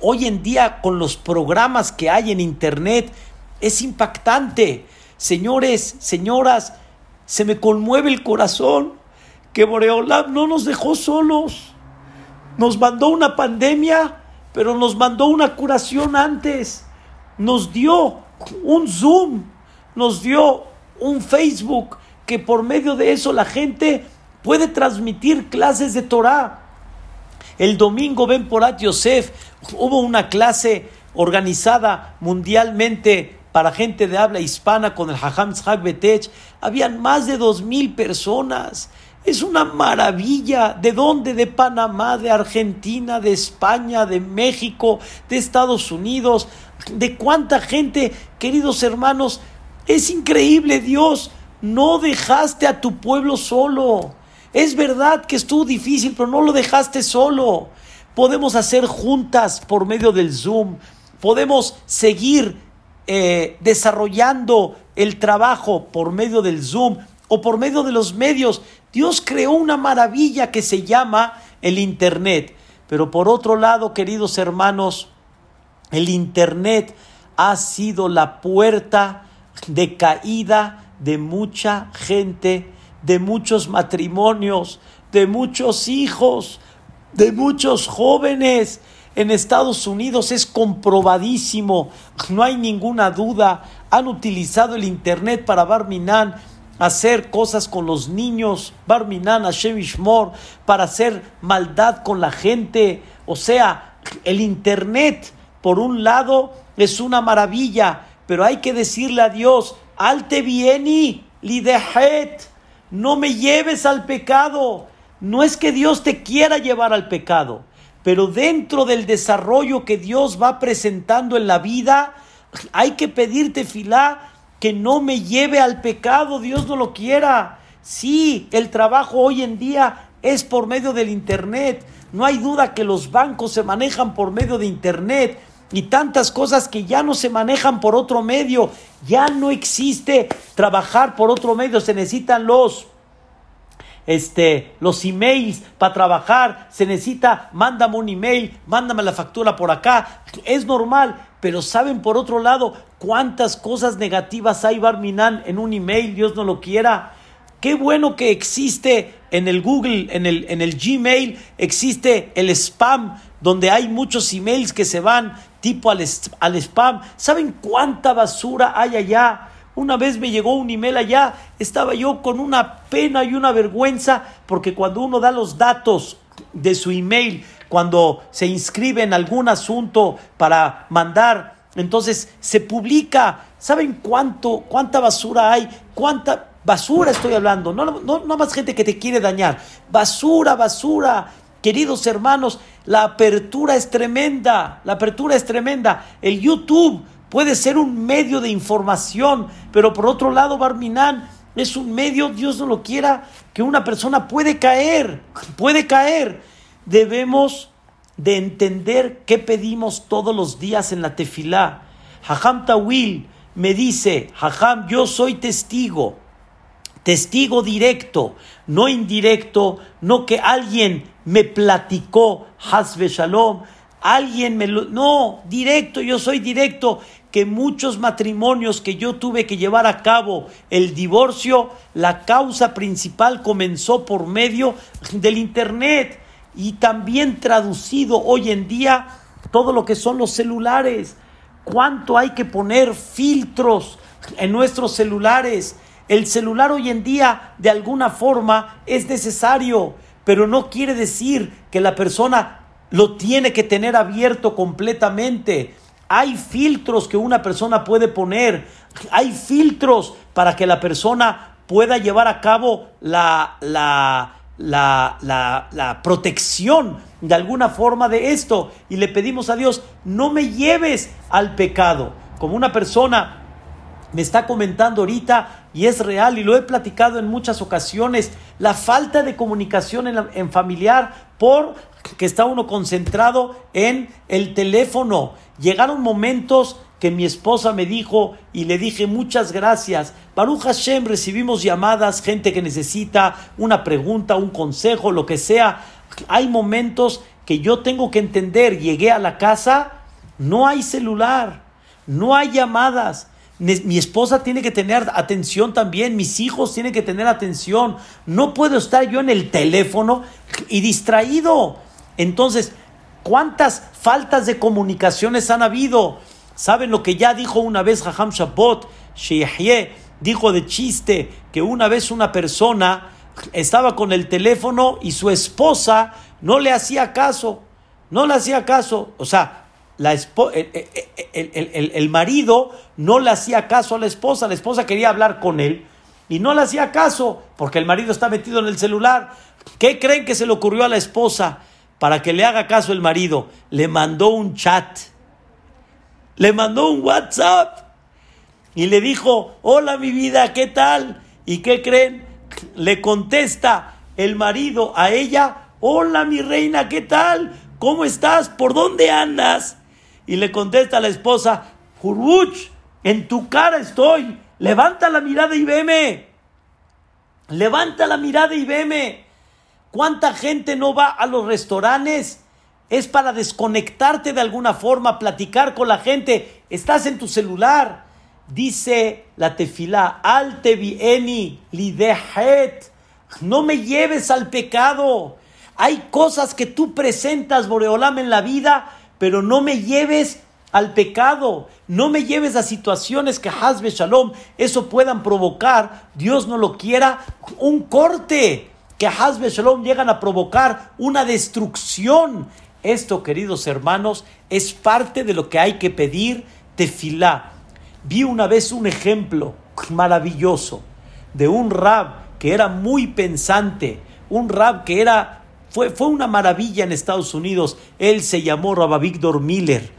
hoy 0.00 0.26
en 0.26 0.42
día 0.42 0.80
con 0.80 0.98
los 0.98 1.16
programas 1.16 1.92
que 1.92 2.10
hay 2.10 2.32
en 2.32 2.40
Internet, 2.40 3.12
es 3.60 3.82
impactante. 3.82 4.86
Señores, 5.16 5.96
señoras, 5.98 6.74
se 7.26 7.44
me 7.44 7.60
conmueve 7.60 8.10
el 8.10 8.22
corazón 8.22 8.94
que 9.52 9.64
Boreolam 9.64 10.32
no 10.32 10.46
nos 10.46 10.64
dejó 10.64 10.94
solos. 10.94 11.74
Nos 12.56 12.78
mandó 12.78 13.08
una 13.08 13.36
pandemia, 13.36 14.22
pero 14.52 14.76
nos 14.76 14.96
mandó 14.96 15.26
una 15.26 15.56
curación 15.56 16.16
antes. 16.16 16.84
Nos 17.36 17.72
dio 17.72 18.18
un 18.62 18.88
Zoom, 18.88 19.44
nos 19.94 20.22
dio 20.22 20.64
un 21.00 21.20
Facebook, 21.20 21.98
que 22.26 22.38
por 22.38 22.62
medio 22.62 22.96
de 22.96 23.12
eso 23.12 23.32
la 23.32 23.44
gente 23.44 24.04
puede 24.42 24.68
transmitir 24.68 25.48
clases 25.48 25.94
de 25.94 26.02
Torah. 26.02 26.62
El 27.58 27.76
domingo, 27.76 28.26
Ben 28.26 28.48
Porat 28.48 28.80
Yosef, 28.80 29.32
hubo 29.72 30.00
una 30.00 30.28
clase 30.28 30.88
organizada 31.14 32.16
mundialmente 32.20 33.37
para 33.58 33.72
gente 33.72 34.06
de 34.06 34.16
habla 34.16 34.38
hispana 34.38 34.94
con 34.94 35.10
el 35.10 35.16
Hajam 35.16 35.52
Tzhak 35.52 35.82
Betech. 35.82 36.30
Habían 36.60 37.02
más 37.02 37.26
de 37.26 37.36
dos 37.36 37.60
mil 37.60 37.92
personas. 37.92 38.88
Es 39.24 39.42
una 39.42 39.64
maravilla. 39.64 40.74
¿De 40.80 40.92
dónde? 40.92 41.34
De 41.34 41.48
Panamá, 41.48 42.18
de 42.18 42.30
Argentina, 42.30 43.18
de 43.18 43.32
España, 43.32 44.06
de 44.06 44.20
México, 44.20 45.00
de 45.28 45.38
Estados 45.38 45.90
Unidos 45.90 46.46
de 46.92 47.16
cuánta 47.16 47.58
gente, 47.60 48.12
queridos 48.38 48.84
hermanos, 48.84 49.40
es 49.88 50.08
increíble 50.08 50.78
Dios, 50.78 51.32
no 51.60 51.98
dejaste 51.98 52.68
a 52.68 52.80
tu 52.80 52.98
pueblo 52.98 53.36
solo. 53.36 54.14
Es 54.52 54.76
verdad 54.76 55.26
que 55.26 55.34
estuvo 55.34 55.64
difícil, 55.64 56.14
pero 56.16 56.28
no 56.28 56.42
lo 56.42 56.52
dejaste 56.52 57.02
solo. 57.02 57.70
Podemos 58.14 58.54
hacer 58.54 58.86
juntas 58.86 59.60
por 59.66 59.84
medio 59.84 60.12
del 60.12 60.32
Zoom, 60.32 60.76
podemos 61.20 61.74
seguir 61.86 62.67
eh, 63.10 63.56
desarrollando 63.60 64.76
el 64.94 65.18
trabajo 65.18 65.86
por 65.86 66.12
medio 66.12 66.42
del 66.42 66.62
Zoom 66.62 66.98
o 67.28 67.40
por 67.40 67.56
medio 67.56 67.82
de 67.82 67.90
los 67.90 68.12
medios. 68.12 68.60
Dios 68.92 69.22
creó 69.24 69.52
una 69.52 69.78
maravilla 69.78 70.50
que 70.50 70.60
se 70.60 70.82
llama 70.82 71.40
el 71.62 71.78
Internet. 71.78 72.54
Pero 72.86 73.10
por 73.10 73.28
otro 73.28 73.56
lado, 73.56 73.94
queridos 73.94 74.36
hermanos, 74.36 75.08
el 75.90 76.10
Internet 76.10 76.94
ha 77.36 77.56
sido 77.56 78.10
la 78.10 78.42
puerta 78.42 79.24
de 79.66 79.96
caída 79.96 80.92
de 80.98 81.16
mucha 81.16 81.90
gente, 81.94 82.70
de 83.02 83.18
muchos 83.18 83.68
matrimonios, 83.68 84.80
de 85.12 85.26
muchos 85.26 85.88
hijos, 85.88 86.60
de 87.14 87.32
muchos 87.32 87.86
jóvenes. 87.86 88.82
En 89.14 89.30
Estados 89.30 89.86
Unidos 89.86 90.32
es 90.32 90.46
comprobadísimo, 90.46 91.90
no 92.28 92.42
hay 92.42 92.56
ninguna 92.56 93.10
duda. 93.10 93.64
Han 93.90 94.06
utilizado 94.06 94.74
el 94.74 94.84
Internet 94.84 95.44
para 95.44 95.64
Barminan 95.64 96.36
hacer 96.78 97.30
cosas 97.30 97.68
con 97.68 97.86
los 97.86 98.08
niños, 98.08 98.72
Barminan, 98.86 99.42
Hashem 99.42 99.78
Ishmor, 99.78 100.32
para 100.64 100.84
hacer 100.84 101.22
maldad 101.40 102.02
con 102.02 102.20
la 102.20 102.30
gente. 102.30 103.02
O 103.26 103.36
sea, 103.36 103.98
el 104.24 104.40
Internet 104.40 105.32
por 105.60 105.78
un 105.78 106.04
lado 106.04 106.52
es 106.76 107.00
una 107.00 107.20
maravilla, 107.20 108.06
pero 108.26 108.44
hay 108.44 108.58
que 108.58 108.72
decirle 108.72 109.22
a 109.22 109.28
Dios, 109.28 109.74
alte 109.96 110.42
vieni, 110.42 111.24
lidehet, 111.42 112.48
no 112.90 113.16
me 113.16 113.34
lleves 113.34 113.84
al 113.84 114.04
pecado. 114.06 114.86
No 115.20 115.42
es 115.42 115.56
que 115.56 115.72
Dios 115.72 116.04
te 116.04 116.22
quiera 116.22 116.58
llevar 116.58 116.92
al 116.92 117.08
pecado, 117.08 117.64
pero 118.02 118.26
dentro 118.26 118.84
del 118.84 119.06
desarrollo 119.06 119.84
que 119.84 119.96
Dios 119.96 120.40
va 120.40 120.58
presentando 120.58 121.36
en 121.36 121.46
la 121.46 121.58
vida, 121.58 122.14
hay 122.72 122.92
que 122.92 123.08
pedirte 123.08 123.64
filá 123.64 124.32
que 124.60 124.72
no 124.72 125.00
me 125.00 125.20
lleve 125.20 125.60
al 125.60 125.80
pecado, 125.80 126.40
Dios 126.40 126.66
no 126.66 126.76
lo 126.76 126.92
quiera. 126.92 127.58
Sí, 127.82 128.48
el 128.50 128.70
trabajo 128.70 129.18
hoy 129.18 129.42
en 129.42 129.58
día 129.58 130.10
es 130.22 130.44
por 130.44 130.66
medio 130.66 130.92
del 130.92 131.08
Internet. 131.08 131.84
No 132.12 132.24
hay 132.24 132.38
duda 132.38 132.74
que 132.74 132.84
los 132.84 133.10
bancos 133.10 133.52
se 133.52 133.62
manejan 133.62 134.14
por 134.14 134.32
medio 134.32 134.58
de 134.58 134.66
Internet 134.66 135.38
y 135.72 135.82
tantas 135.82 136.32
cosas 136.32 136.68
que 136.68 136.84
ya 136.84 137.02
no 137.02 137.14
se 137.14 137.30
manejan 137.30 137.80
por 137.80 137.94
otro 137.94 138.22
medio. 138.22 138.70
Ya 139.06 139.28
no 139.28 139.50
existe 139.50 140.28
trabajar 140.54 141.14
por 141.14 141.30
otro 141.30 141.54
medio. 141.54 141.80
Se 141.80 141.94
necesitan 141.94 142.46
los 142.46 142.86
este, 144.08 144.72
los 144.80 145.04
emails 145.04 145.62
para 145.76 145.92
trabajar, 145.92 146.66
se 146.70 146.86
necesita, 146.86 147.50
mándame 147.52 147.98
un 147.98 148.08
email, 148.08 148.58
mándame 148.66 149.02
la 149.02 149.12
factura 149.12 149.54
por 149.54 149.70
acá, 149.70 150.22
es 150.46 150.64
normal, 150.64 151.20
pero 151.40 151.60
saben 151.60 152.00
por 152.00 152.16
otro 152.16 152.38
lado 152.38 152.74
cuántas 152.98 153.58
cosas 153.58 153.98
negativas 153.98 154.64
hay 154.64 154.78
Barminan 154.78 155.42
en 155.44 155.58
un 155.58 155.74
email, 155.74 156.14
Dios 156.14 156.34
no 156.34 156.42
lo 156.42 156.58
quiera. 156.58 157.12
Qué 157.60 157.74
bueno 157.74 158.16
que 158.16 158.30
existe 158.30 159.14
en 159.30 159.46
el 159.46 159.60
Google, 159.60 160.08
en 160.10 160.24
el, 160.24 160.46
en 160.48 160.62
el 160.62 160.78
Gmail, 160.78 161.38
existe 161.58 162.32
el 162.34 162.48
spam, 162.48 163.20
donde 163.42 163.70
hay 163.70 163.88
muchos 163.88 164.32
emails 164.32 164.72
que 164.72 164.86
se 164.86 165.00
van 165.00 165.34
tipo 165.60 165.90
al, 165.90 166.02
al 166.40 166.56
spam. 166.56 167.02
¿Saben 167.18 167.54
cuánta 167.60 168.14
basura 168.14 168.72
hay 168.74 168.96
allá? 168.96 169.48
Una 169.78 169.96
vez 169.96 170.18
me 170.18 170.32
llegó 170.32 170.54
un 170.54 170.68
email 170.70 170.96
allá, 170.96 171.34
estaba 171.60 171.94
yo 171.94 172.20
con 172.20 172.40
una 172.40 172.78
pena 172.90 173.22
y 173.22 173.34
una 173.34 173.52
vergüenza, 173.52 174.24
porque 174.44 174.74
cuando 174.74 175.02
uno 175.02 175.20
da 175.20 175.30
los 175.30 175.56
datos 175.56 176.16
de 176.52 176.74
su 176.74 176.90
email, 176.90 177.44
cuando 177.68 178.24
se 178.32 178.46
inscribe 178.46 179.04
en 179.04 179.12
algún 179.12 179.48
asunto 179.48 180.16
para 180.36 180.86
mandar, 180.88 181.54
entonces 181.76 182.34
se 182.40 182.60
publica. 182.60 183.44
¿Saben 183.56 184.00
cuánto, 184.02 184.64
cuánta 184.68 184.98
basura 184.98 185.52
hay? 185.52 185.68
¿Cuánta 185.94 186.48
basura 186.64 187.12
estoy 187.12 187.34
hablando? 187.34 187.72
No, 187.72 187.84
no, 187.84 188.18
no 188.18 188.36
más 188.36 188.52
gente 188.52 188.74
que 188.74 188.82
te 188.82 188.98
quiere 188.98 189.20
dañar. 189.20 189.60
Basura, 189.88 190.56
basura. 190.56 191.30
Queridos 191.62 192.04
hermanos, 192.08 192.58
la 192.84 193.04
apertura 193.04 193.76
es 193.76 193.90
tremenda. 193.90 194.80
La 194.82 194.94
apertura 194.94 195.36
es 195.36 195.44
tremenda. 195.44 196.04
El 196.20 196.40
YouTube 196.40 197.04
puede 197.28 197.54
ser 197.54 197.78
un 197.78 198.06
medio 198.06 198.40
de 198.40 198.48
información, 198.48 199.48
pero 199.72 199.92
por 199.92 200.06
otro 200.06 200.30
lado, 200.30 200.58
Barminán 200.58 201.28
es 201.56 201.76
un 201.76 201.94
medio, 201.94 202.28
Dios 202.28 202.58
no 202.58 202.66
lo 202.66 202.82
quiera, 202.82 203.28
que 203.52 203.62
una 203.62 203.84
persona 203.84 204.28
puede 204.28 204.58
caer, 204.58 205.22
puede 205.56 205.86
caer. 205.86 206.42
Debemos 206.86 207.70
de 208.16 208.36
entender 208.36 209.22
qué 209.26 209.38
pedimos 209.38 210.08
todos 210.08 210.34
los 210.34 210.58
días 210.58 210.92
en 210.92 211.02
la 211.02 211.16
tefilá. 211.16 211.82
Hajam 212.26 212.64
Tawil 212.64 213.28
me 213.54 213.74
dice, 213.74 214.30
Hajam, 214.40 214.88
yo 214.88 215.06
soy 215.06 215.34
testigo, 215.34 216.16
testigo 217.02 217.62
directo, 217.62 218.36
no 218.66 218.88
indirecto, 218.88 219.78
no 220.00 220.26
que 220.26 220.38
alguien 220.38 221.04
me 221.24 221.44
platicó, 221.44 222.46
Hasbe 222.70 223.08
Shalom, 223.08 223.62
alguien 224.00 224.56
me 224.56 224.66
lo... 224.66 224.84
No, 224.84 225.40
directo, 225.48 226.00
yo 226.00 226.18
soy 226.18 226.38
directo 226.38 227.00
que 227.30 227.44
muchos 227.44 227.98
matrimonios 227.98 228.80
que 228.80 228.96
yo 228.96 229.16
tuve 229.16 229.46
que 229.46 229.56
llevar 229.56 229.86
a 229.86 230.02
cabo 230.02 230.46
el 230.70 230.94
divorcio, 230.94 231.70
la 231.94 232.24
causa 232.24 232.74
principal 232.74 233.42
comenzó 233.42 234.06
por 234.06 234.26
medio 234.26 234.74
del 235.12 235.36
Internet 235.36 236.18
y 236.56 236.72
también 236.74 237.40
traducido 237.40 238.22
hoy 238.22 238.50
en 238.50 238.66
día 238.66 239.08
todo 239.50 239.72
lo 239.72 239.84
que 239.84 239.94
son 239.94 240.18
los 240.18 240.30
celulares. 240.30 241.16
¿Cuánto 241.64 242.16
hay 242.16 242.30
que 242.30 242.46
poner 242.46 242.94
filtros 242.94 243.98
en 244.38 244.52
nuestros 244.52 244.94
celulares? 244.94 245.76
El 246.08 246.26
celular 246.26 246.72
hoy 246.72 246.88
en 246.88 247.04
día 247.04 247.52
de 247.58 247.68
alguna 247.68 248.08
forma 248.08 248.80
es 248.86 249.06
necesario, 249.08 249.94
pero 250.24 250.46
no 250.46 250.70
quiere 250.70 250.94
decir 250.94 251.52
que 251.70 251.82
la 251.82 251.94
persona 251.94 252.67
lo 252.90 253.16
tiene 253.16 253.52
que 253.52 253.62
tener 253.62 253.96
abierto 253.96 254.54
completamente. 254.54 255.74
Hay 256.08 256.36
filtros 256.36 257.08
que 257.08 257.16
una 257.16 257.42
persona 257.42 257.84
puede 257.84 258.08
poner, 258.08 258.66
hay 259.10 259.32
filtros 259.32 260.14
para 260.32 260.56
que 260.56 260.66
la 260.66 260.80
persona 260.80 261.56
pueda 261.66 261.98
llevar 261.98 262.28
a 262.28 262.40
cabo 262.40 262.88
la, 263.00 263.56
la, 263.60 264.32
la, 264.56 265.68
la, 265.70 266.00
protección 266.02 266.98
de 267.20 267.34
alguna 267.34 267.68
forma 267.68 268.08
de 268.08 268.32
esto. 268.32 268.72
Y 268.88 268.96
le 268.96 269.08
pedimos 269.08 269.50
a 269.50 269.56
Dios, 269.56 269.82
no 270.04 270.30
me 270.30 270.48
lleves 270.48 271.14
al 271.28 271.54
pecado. 271.54 272.14
Como 272.38 272.56
una 272.56 272.72
persona 272.72 273.42
me 274.12 274.22
está 274.22 274.46
comentando 274.46 275.02
ahorita 275.02 275.66
y 275.74 275.86
es 275.86 276.00
real 276.00 276.38
y 276.38 276.44
lo 276.44 276.56
he 276.56 276.62
platicado 276.62 277.18
en 277.18 277.28
muchas 277.28 277.60
ocasiones, 277.60 278.32
la 278.58 278.72
falta 278.72 279.22
de 279.22 279.36
comunicación 279.36 280.08
en, 280.08 280.28
en 280.32 280.50
familiar 280.50 281.28
por 281.36 281.74
que 282.16 282.26
está 282.26 282.44
uno 282.44 282.66
concentrado 282.66 283.56
en 283.72 284.08
el 284.28 284.54
teléfono. 284.54 285.34
Llegaron 285.58 286.00
momentos 286.00 286.76
que 287.00 287.10
mi 287.10 287.24
esposa 287.24 287.72
me 287.72 287.86
dijo 287.86 288.36
y 288.52 288.64
le 288.64 288.78
dije 288.78 289.06
muchas 289.06 289.52
gracias. 289.52 290.14
Baruch 290.34 290.62
Hashem 290.62 291.04
recibimos 291.04 291.62
llamadas, 291.62 292.22
gente 292.22 292.52
que 292.52 292.62
necesita 292.62 293.36
una 293.56 293.84
pregunta, 293.84 294.36
un 294.36 294.50
consejo, 294.50 295.12
lo 295.12 295.26
que 295.26 295.38
sea. 295.38 295.84
Hay 296.26 296.48
momentos 296.48 297.22
que 297.46 297.60
yo 297.60 297.80
tengo 297.80 298.10
que 298.10 298.18
entender. 298.18 298.78
Llegué 298.78 299.10
a 299.10 299.18
la 299.18 299.38
casa, 299.38 299.92
no 300.38 300.66
hay 300.66 300.82
celular, 300.82 301.62
no 302.06 302.34
hay 302.34 302.50
llamadas. 302.50 303.28
Mi 303.58 303.98
esposa 303.98 304.44
tiene 304.44 304.62
que 304.62 304.70
tener 304.70 305.10
atención 305.14 305.74
también, 305.74 306.14
mis 306.14 306.38
hijos 306.38 306.74
tienen 306.74 306.92
que 306.92 307.02
tener 307.02 307.26
atención. 307.26 307.96
No 308.24 308.54
puedo 308.54 308.76
estar 308.78 309.08
yo 309.08 309.18
en 309.18 309.30
el 309.30 309.50
teléfono 309.50 310.22
y 310.68 310.80
distraído. 310.80 311.87
Entonces, 312.18 312.72
¿cuántas 313.22 313.82
faltas 313.98 314.44
de 314.44 314.58
comunicaciones 314.58 315.50
han 315.50 315.62
habido? 315.62 316.18
¿Saben 316.54 316.90
lo 316.90 317.02
que 317.02 317.16
ya 317.16 317.32
dijo 317.32 317.60
una 317.60 317.82
vez 317.82 318.02
Jajam 318.02 318.30
Shabbat? 318.30 318.84
Dijo 320.20 320.52
de 320.52 320.66
chiste 320.66 321.30
que 321.52 321.62
una 321.62 321.86
vez 321.86 322.10
una 322.10 322.32
persona 322.32 323.10
estaba 323.52 323.94
con 323.94 324.12
el 324.12 324.28
teléfono 324.28 324.98
y 325.00 325.12
su 325.12 325.30
esposa 325.30 326.12
no 326.40 326.58
le 326.58 326.72
hacía 326.72 327.12
caso. 327.12 327.62
No 328.10 328.26
le 328.26 328.34
hacía 328.34 328.64
caso. 328.64 329.12
O 329.16 329.24
sea, 329.24 329.66
la 329.96 330.12
el, 330.12 331.90
el, 331.94 332.08
marido 332.08 332.72
no 332.96 333.20
le 333.20 333.30
hacía 333.30 333.68
caso 333.68 333.94
a 333.94 333.98
la 333.98 334.06
esposa. 334.06 334.48
La 334.48 334.54
esposa 334.54 334.86
quería 334.86 335.10
hablar 335.10 335.38
con 335.38 335.60
él 335.60 335.86
y 336.28 336.40
no 336.40 336.54
le 336.54 336.62
hacía 336.62 336.90
caso 336.90 337.42
porque 337.56 337.78
el 337.78 337.86
marido 337.86 338.10
está 338.10 338.28
metido 338.28 338.58
en 338.58 338.66
el 338.66 338.78
celular. 338.78 339.30
¿Qué 339.78 339.98
creen 339.98 340.24
que 340.24 340.34
se 340.34 340.46
le 340.46 340.52
ocurrió 340.52 340.84
a 340.84 340.88
la 340.88 340.96
esposa? 340.96 341.60
Para 341.98 342.22
que 342.22 342.32
le 342.32 342.44
haga 342.44 342.66
caso 342.66 342.92
el 342.92 343.00
marido, 343.00 343.48
le 343.70 343.88
mandó 343.88 344.28
un 344.28 344.54
chat 344.54 344.98
le 346.38 346.52
mandó 346.52 346.90
un 346.90 347.02
WhatsApp 347.02 347.80
y 348.74 348.86
le 348.86 349.00
dijo, 349.00 349.56
hola 349.62 349.98
mi 349.98 350.12
vida, 350.12 350.52
¿qué 350.52 350.68
tal? 350.68 351.20
¿Y 351.44 351.58
qué 351.58 351.82
creen? 351.82 352.24
Le 352.76 353.00
contesta 353.00 353.96
el 354.16 354.36
marido 354.36 354.92
a 354.96 355.10
ella, 355.10 355.68
hola 355.80 356.24
mi 356.24 356.40
reina, 356.40 356.88
¿qué 356.88 357.00
tal? 357.00 357.54
¿Cómo 357.80 358.04
estás? 358.04 358.48
¿Por 358.48 358.72
dónde 358.72 359.10
andas? 359.10 359.78
Y 360.26 360.36
le 360.36 360.52
contesta 360.52 361.00
la 361.00 361.08
esposa, 361.08 361.72
Jurbuch, 362.00 362.56
en 363.02 363.26
tu 363.26 363.48
cara 363.48 363.78
estoy, 363.78 364.38
levanta 364.60 365.10
la 365.10 365.20
mirada 365.20 365.56
y 365.56 365.64
veme. 365.64 366.28
Levanta 367.48 368.06
la 368.06 368.16
mirada 368.16 368.54
y 368.54 368.64
veme. 368.64 369.24
¿Cuánta 369.98 370.32
gente 370.32 370.76
no 370.76 370.94
va 370.94 371.08
a 371.08 371.26
los 371.26 371.44
restaurantes? 371.44 372.38
es 372.88 373.08
para 373.08 373.32
desconectarte 373.32 374.32
de 374.32 374.40
alguna 374.40 374.72
forma, 374.74 375.18
platicar 375.18 375.74
con 375.74 375.88
la 375.88 375.98
gente. 375.98 376.62
Estás 376.70 377.06
en 377.06 377.18
tu 377.18 377.26
celular. 377.26 378.04
Dice 378.46 379.24
la 379.36 379.56
tefilá, 379.56 380.20
al 380.22 380.62
tevieni 380.62 381.58
lidehet, 381.72 382.92
no 383.40 383.64
me 383.64 383.78
lleves 383.78 384.30
al 384.30 384.50
pecado. 384.50 385.36
Hay 385.74 386.06
cosas 386.12 386.54
que 386.54 386.66
tú 386.66 386.94
presentas, 386.94 387.66
Boreolam, 387.66 388.20
en 388.20 388.30
la 388.30 388.40
vida, 388.40 388.92
pero 389.18 389.42
no 389.42 389.62
me 389.62 389.80
lleves 389.80 390.38
al 390.70 390.94
pecado. 390.94 391.66
No 391.88 392.08
me 392.08 392.22
lleves 392.22 392.54
a 392.54 392.62
situaciones 392.62 393.40
que 393.40 393.48
Hazbe 393.48 393.90
Shalom, 393.90 394.30
eso 394.58 394.88
puedan 394.88 395.24
provocar, 395.24 396.08
Dios 396.14 396.46
no 396.46 396.56
lo 396.56 396.78
quiera, 396.78 397.18
un 397.58 397.82
corte. 397.82 398.70
Que 398.98 399.06
Hazbe 399.06 399.48
Shalom 399.48 399.84
llegan 399.84 400.10
a 400.10 400.20
provocar 400.20 400.90
una 400.98 401.24
destrucción 401.24 402.48
esto, 402.82 403.24
queridos 403.24 403.66
hermanos, 403.66 404.24
es 404.50 404.72
parte 404.72 405.24
de 405.24 405.34
lo 405.34 405.48
que 405.48 405.58
hay 405.58 405.74
que 405.74 405.90
pedir 405.90 406.44
tefilá. 406.76 407.52
Vi 408.04 408.22
una 408.22 408.46
vez 408.46 408.70
un 408.70 408.86
ejemplo 408.86 409.54
maravilloso 409.90 410.82
de 411.34 411.48
un 411.48 411.70
rab 411.70 412.38
que 412.38 412.54
era 412.54 412.68
muy 412.68 413.08
pensante, 413.08 414.00
un 414.30 414.48
rab 414.48 414.84
que 414.84 415.00
era 415.00 415.42
fue, 415.70 415.90
fue 415.90 416.06
una 416.06 416.28
maravilla 416.28 416.84
en 416.84 416.92
Estados 416.92 417.34
Unidos. 417.34 417.76
Él 417.98 418.22
se 418.22 418.42
llamó 418.42 418.74
Rabavigdor 418.74 419.40
Miller. 419.40 419.90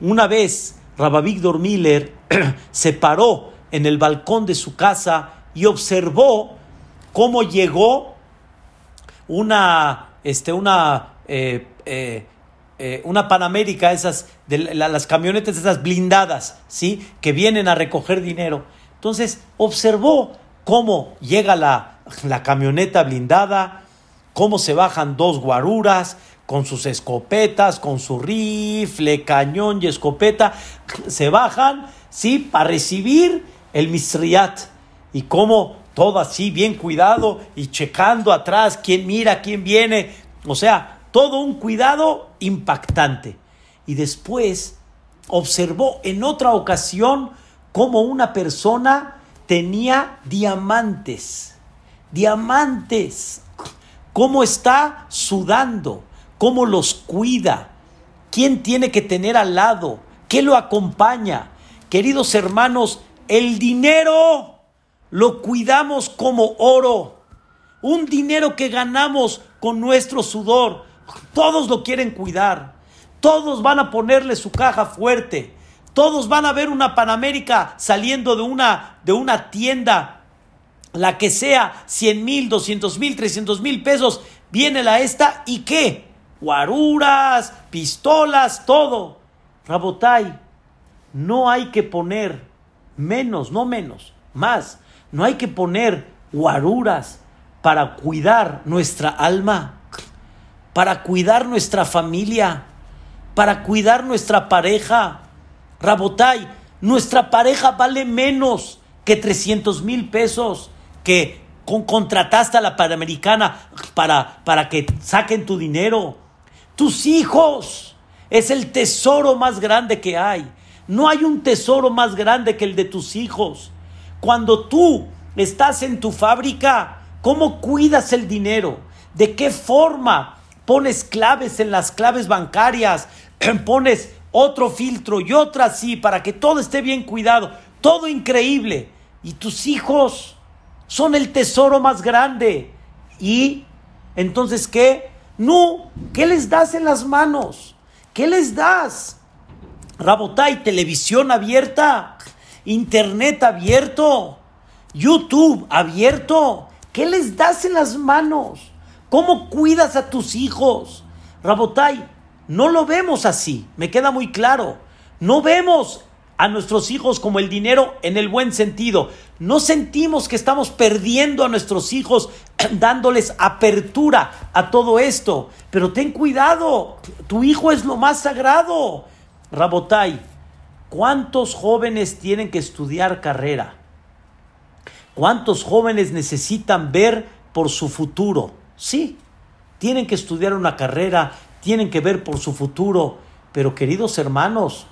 Una 0.00 0.26
vez 0.26 0.76
Rabavigdor 0.98 1.60
Miller 1.60 2.12
se 2.72 2.92
paró 2.92 3.52
en 3.70 3.86
el 3.86 3.96
balcón 3.96 4.44
de 4.44 4.56
su 4.56 4.74
casa 4.74 5.34
y 5.54 5.66
observó 5.66 6.56
cómo 7.12 7.42
llegó 7.42 8.17
una, 9.28 10.10
este, 10.24 10.52
una 10.52 11.14
eh, 11.28 11.66
eh, 11.84 12.26
eh, 12.80 13.02
una 13.04 13.26
Panamérica, 13.26 13.90
esas, 13.90 14.26
de 14.46 14.58
las 14.58 15.06
camionetas 15.08 15.56
esas 15.56 15.82
blindadas, 15.82 16.58
¿sí? 16.68 17.04
Que 17.20 17.32
vienen 17.32 17.66
a 17.66 17.74
recoger 17.74 18.22
dinero. 18.22 18.64
Entonces 18.94 19.40
observó 19.56 20.32
cómo 20.62 21.14
llega 21.20 21.56
la, 21.56 21.98
la 22.22 22.44
camioneta 22.44 23.02
blindada, 23.02 23.82
cómo 24.32 24.58
se 24.60 24.74
bajan 24.74 25.16
dos 25.16 25.40
guaruras 25.40 26.18
con 26.46 26.66
sus 26.66 26.86
escopetas, 26.86 27.80
con 27.80 27.98
su 27.98 28.20
rifle, 28.20 29.24
cañón 29.24 29.80
y 29.82 29.88
escopeta, 29.88 30.52
se 31.08 31.30
bajan, 31.30 31.86
¿sí? 32.10 32.38
Para 32.38 32.70
recibir 32.70 33.44
el 33.72 33.88
misriat. 33.88 34.60
Y 35.12 35.22
cómo 35.22 35.77
todo 35.98 36.20
así, 36.20 36.52
bien 36.52 36.74
cuidado 36.74 37.40
y 37.56 37.72
checando 37.72 38.32
atrás 38.32 38.78
quién 38.80 39.04
mira, 39.04 39.42
quién 39.42 39.64
viene. 39.64 40.14
O 40.46 40.54
sea, 40.54 41.00
todo 41.10 41.40
un 41.40 41.54
cuidado 41.54 42.30
impactante. 42.38 43.36
Y 43.84 43.96
después 43.96 44.78
observó 45.26 45.98
en 46.04 46.22
otra 46.22 46.52
ocasión 46.52 47.32
cómo 47.72 48.02
una 48.02 48.32
persona 48.32 49.16
tenía 49.46 50.20
diamantes. 50.24 51.56
Diamantes. 52.12 53.42
Cómo 54.12 54.44
está 54.44 55.06
sudando, 55.08 56.04
cómo 56.38 56.64
los 56.64 56.94
cuida, 56.94 57.70
quién 58.30 58.62
tiene 58.62 58.92
que 58.92 59.02
tener 59.02 59.36
al 59.36 59.56
lado, 59.56 59.98
qué 60.28 60.42
lo 60.42 60.56
acompaña. 60.56 61.50
Queridos 61.90 62.36
hermanos, 62.36 63.00
el 63.26 63.58
dinero 63.58 64.57
lo 65.10 65.42
cuidamos 65.42 66.08
como 66.08 66.54
oro. 66.58 67.22
Un 67.80 68.06
dinero 68.06 68.56
que 68.56 68.68
ganamos 68.68 69.42
con 69.60 69.80
nuestro 69.80 70.22
sudor. 70.22 70.84
Todos 71.32 71.68
lo 71.68 71.82
quieren 71.82 72.10
cuidar. 72.10 72.74
Todos 73.20 73.62
van 73.62 73.78
a 73.78 73.90
ponerle 73.90 74.36
su 74.36 74.50
caja 74.50 74.86
fuerte. 74.86 75.54
Todos 75.94 76.28
van 76.28 76.46
a 76.46 76.52
ver 76.52 76.68
una 76.68 76.94
Panamérica 76.94 77.74
saliendo 77.76 78.36
de 78.36 78.42
una, 78.42 78.98
de 79.04 79.12
una 79.12 79.50
tienda, 79.50 80.22
la 80.92 81.18
que 81.18 81.30
sea, 81.30 81.82
100 81.86 82.24
mil, 82.24 82.48
200 82.48 82.98
mil, 82.98 83.16
300 83.16 83.60
mil 83.60 83.82
pesos. 83.82 84.20
Viene 84.50 84.82
la 84.82 85.00
esta 85.00 85.42
y 85.46 85.60
qué? 85.60 86.06
Guaruras, 86.40 87.52
pistolas, 87.70 88.64
todo. 88.64 89.18
Rabotay, 89.66 90.38
no 91.12 91.50
hay 91.50 91.66
que 91.66 91.82
poner 91.82 92.44
menos, 92.96 93.50
no 93.50 93.64
menos, 93.64 94.12
más 94.34 94.78
no 95.12 95.24
hay 95.24 95.34
que 95.34 95.48
poner 95.48 96.06
guaruras 96.32 97.20
para 97.62 97.96
cuidar 97.96 98.62
nuestra 98.64 99.08
alma, 99.08 99.80
para 100.72 101.02
cuidar 101.02 101.46
nuestra 101.46 101.84
familia, 101.84 102.64
para 103.34 103.62
cuidar 103.62 104.04
nuestra 104.04 104.48
pareja. 104.48 105.20
Rabotay, 105.80 106.48
nuestra 106.80 107.30
pareja 107.30 107.72
vale 107.72 108.04
menos 108.04 108.80
que 109.04 109.16
300 109.16 109.82
mil 109.82 110.10
pesos 110.10 110.70
que 111.02 111.40
contrataste 111.64 112.56
a 112.56 112.60
la 112.60 112.76
Panamericana 112.76 113.68
para, 113.94 114.42
para 114.44 114.68
que 114.68 114.86
saquen 115.00 115.46
tu 115.46 115.58
dinero. 115.58 116.16
Tus 116.76 117.06
hijos 117.06 117.96
es 118.30 118.50
el 118.50 118.70
tesoro 118.70 119.36
más 119.36 119.60
grande 119.60 120.00
que 120.00 120.16
hay. 120.16 120.50
No 120.86 121.08
hay 121.08 121.24
un 121.24 121.42
tesoro 121.42 121.90
más 121.90 122.14
grande 122.14 122.56
que 122.56 122.64
el 122.64 122.76
de 122.76 122.84
tus 122.84 123.16
hijos. 123.16 123.70
Cuando 124.20 124.66
tú 124.68 125.06
estás 125.36 125.82
en 125.82 126.00
tu 126.00 126.12
fábrica, 126.12 127.02
¿cómo 127.22 127.60
cuidas 127.60 128.12
el 128.12 128.26
dinero? 128.26 128.80
¿De 129.14 129.34
qué 129.34 129.50
forma 129.50 130.38
pones 130.64 131.04
claves 131.04 131.60
en 131.60 131.70
las 131.70 131.92
claves 131.92 132.28
bancarias? 132.28 133.08
pones 133.64 134.14
otro 134.32 134.70
filtro 134.70 135.20
y 135.20 135.32
otra 135.32 135.66
así 135.66 135.96
para 135.96 136.22
que 136.22 136.32
todo 136.32 136.60
esté 136.60 136.82
bien 136.82 137.04
cuidado. 137.04 137.52
Todo 137.80 138.08
increíble. 138.08 138.90
Y 139.22 139.32
tus 139.32 139.66
hijos 139.66 140.36
son 140.86 141.14
el 141.14 141.32
tesoro 141.32 141.80
más 141.80 142.02
grande. 142.02 142.72
¿Y 143.20 143.64
entonces 144.16 144.66
qué? 144.66 145.10
No, 145.36 145.90
¿qué 146.12 146.26
les 146.26 146.50
das 146.50 146.74
en 146.74 146.84
las 146.84 147.04
manos? 147.04 147.76
¿Qué 148.12 148.26
les 148.26 148.54
das? 148.54 149.20
Rabotay, 149.98 150.62
televisión 150.64 151.30
abierta. 151.30 152.18
Internet 152.64 153.42
abierto, 153.42 154.38
YouTube 154.94 155.66
abierto. 155.70 156.68
¿Qué 156.92 157.06
les 157.06 157.36
das 157.36 157.64
en 157.64 157.74
las 157.74 157.96
manos? 157.96 158.60
¿Cómo 159.08 159.48
cuidas 159.48 159.96
a 159.96 160.10
tus 160.10 160.34
hijos? 160.34 161.04
Rabotay, 161.42 162.04
no 162.48 162.68
lo 162.68 162.86
vemos 162.86 163.26
así, 163.26 163.66
me 163.76 163.90
queda 163.90 164.10
muy 164.10 164.32
claro. 164.32 164.78
No 165.20 165.42
vemos 165.42 166.04
a 166.38 166.46
nuestros 166.46 166.90
hijos 166.90 167.18
como 167.18 167.40
el 167.40 167.48
dinero 167.48 167.94
en 168.02 168.16
el 168.16 168.28
buen 168.28 168.52
sentido. 168.52 169.10
No 169.40 169.60
sentimos 169.60 170.28
que 170.28 170.36
estamos 170.36 170.70
perdiendo 170.70 171.44
a 171.44 171.48
nuestros 171.48 171.92
hijos 171.92 172.30
dándoles 172.72 173.34
apertura 173.38 174.50
a 174.52 174.70
todo 174.70 174.98
esto. 174.98 175.50
Pero 175.70 175.92
ten 175.92 176.12
cuidado, 176.12 176.98
tu 177.26 177.42
hijo 177.42 177.72
es 177.72 177.84
lo 177.84 177.96
más 177.96 178.20
sagrado. 178.20 179.04
Rabotay, 179.50 180.20
¿Cuántos 180.88 181.54
jóvenes 181.54 182.18
tienen 182.18 182.50
que 182.50 182.58
estudiar 182.58 183.20
carrera? 183.20 183.74
¿Cuántos 185.14 185.62
jóvenes 185.64 186.12
necesitan 186.12 186.92
ver 186.92 187.28
por 187.52 187.68
su 187.68 187.88
futuro? 187.88 188.52
Sí, 188.76 189.18
tienen 189.78 190.06
que 190.06 190.14
estudiar 190.14 190.54
una 190.54 190.76
carrera, 190.76 191.32
tienen 191.60 191.90
que 191.90 192.00
ver 192.00 192.24
por 192.24 192.38
su 192.38 192.54
futuro, 192.54 193.18
pero 193.52 193.74
queridos 193.74 194.16
hermanos, 194.16 194.86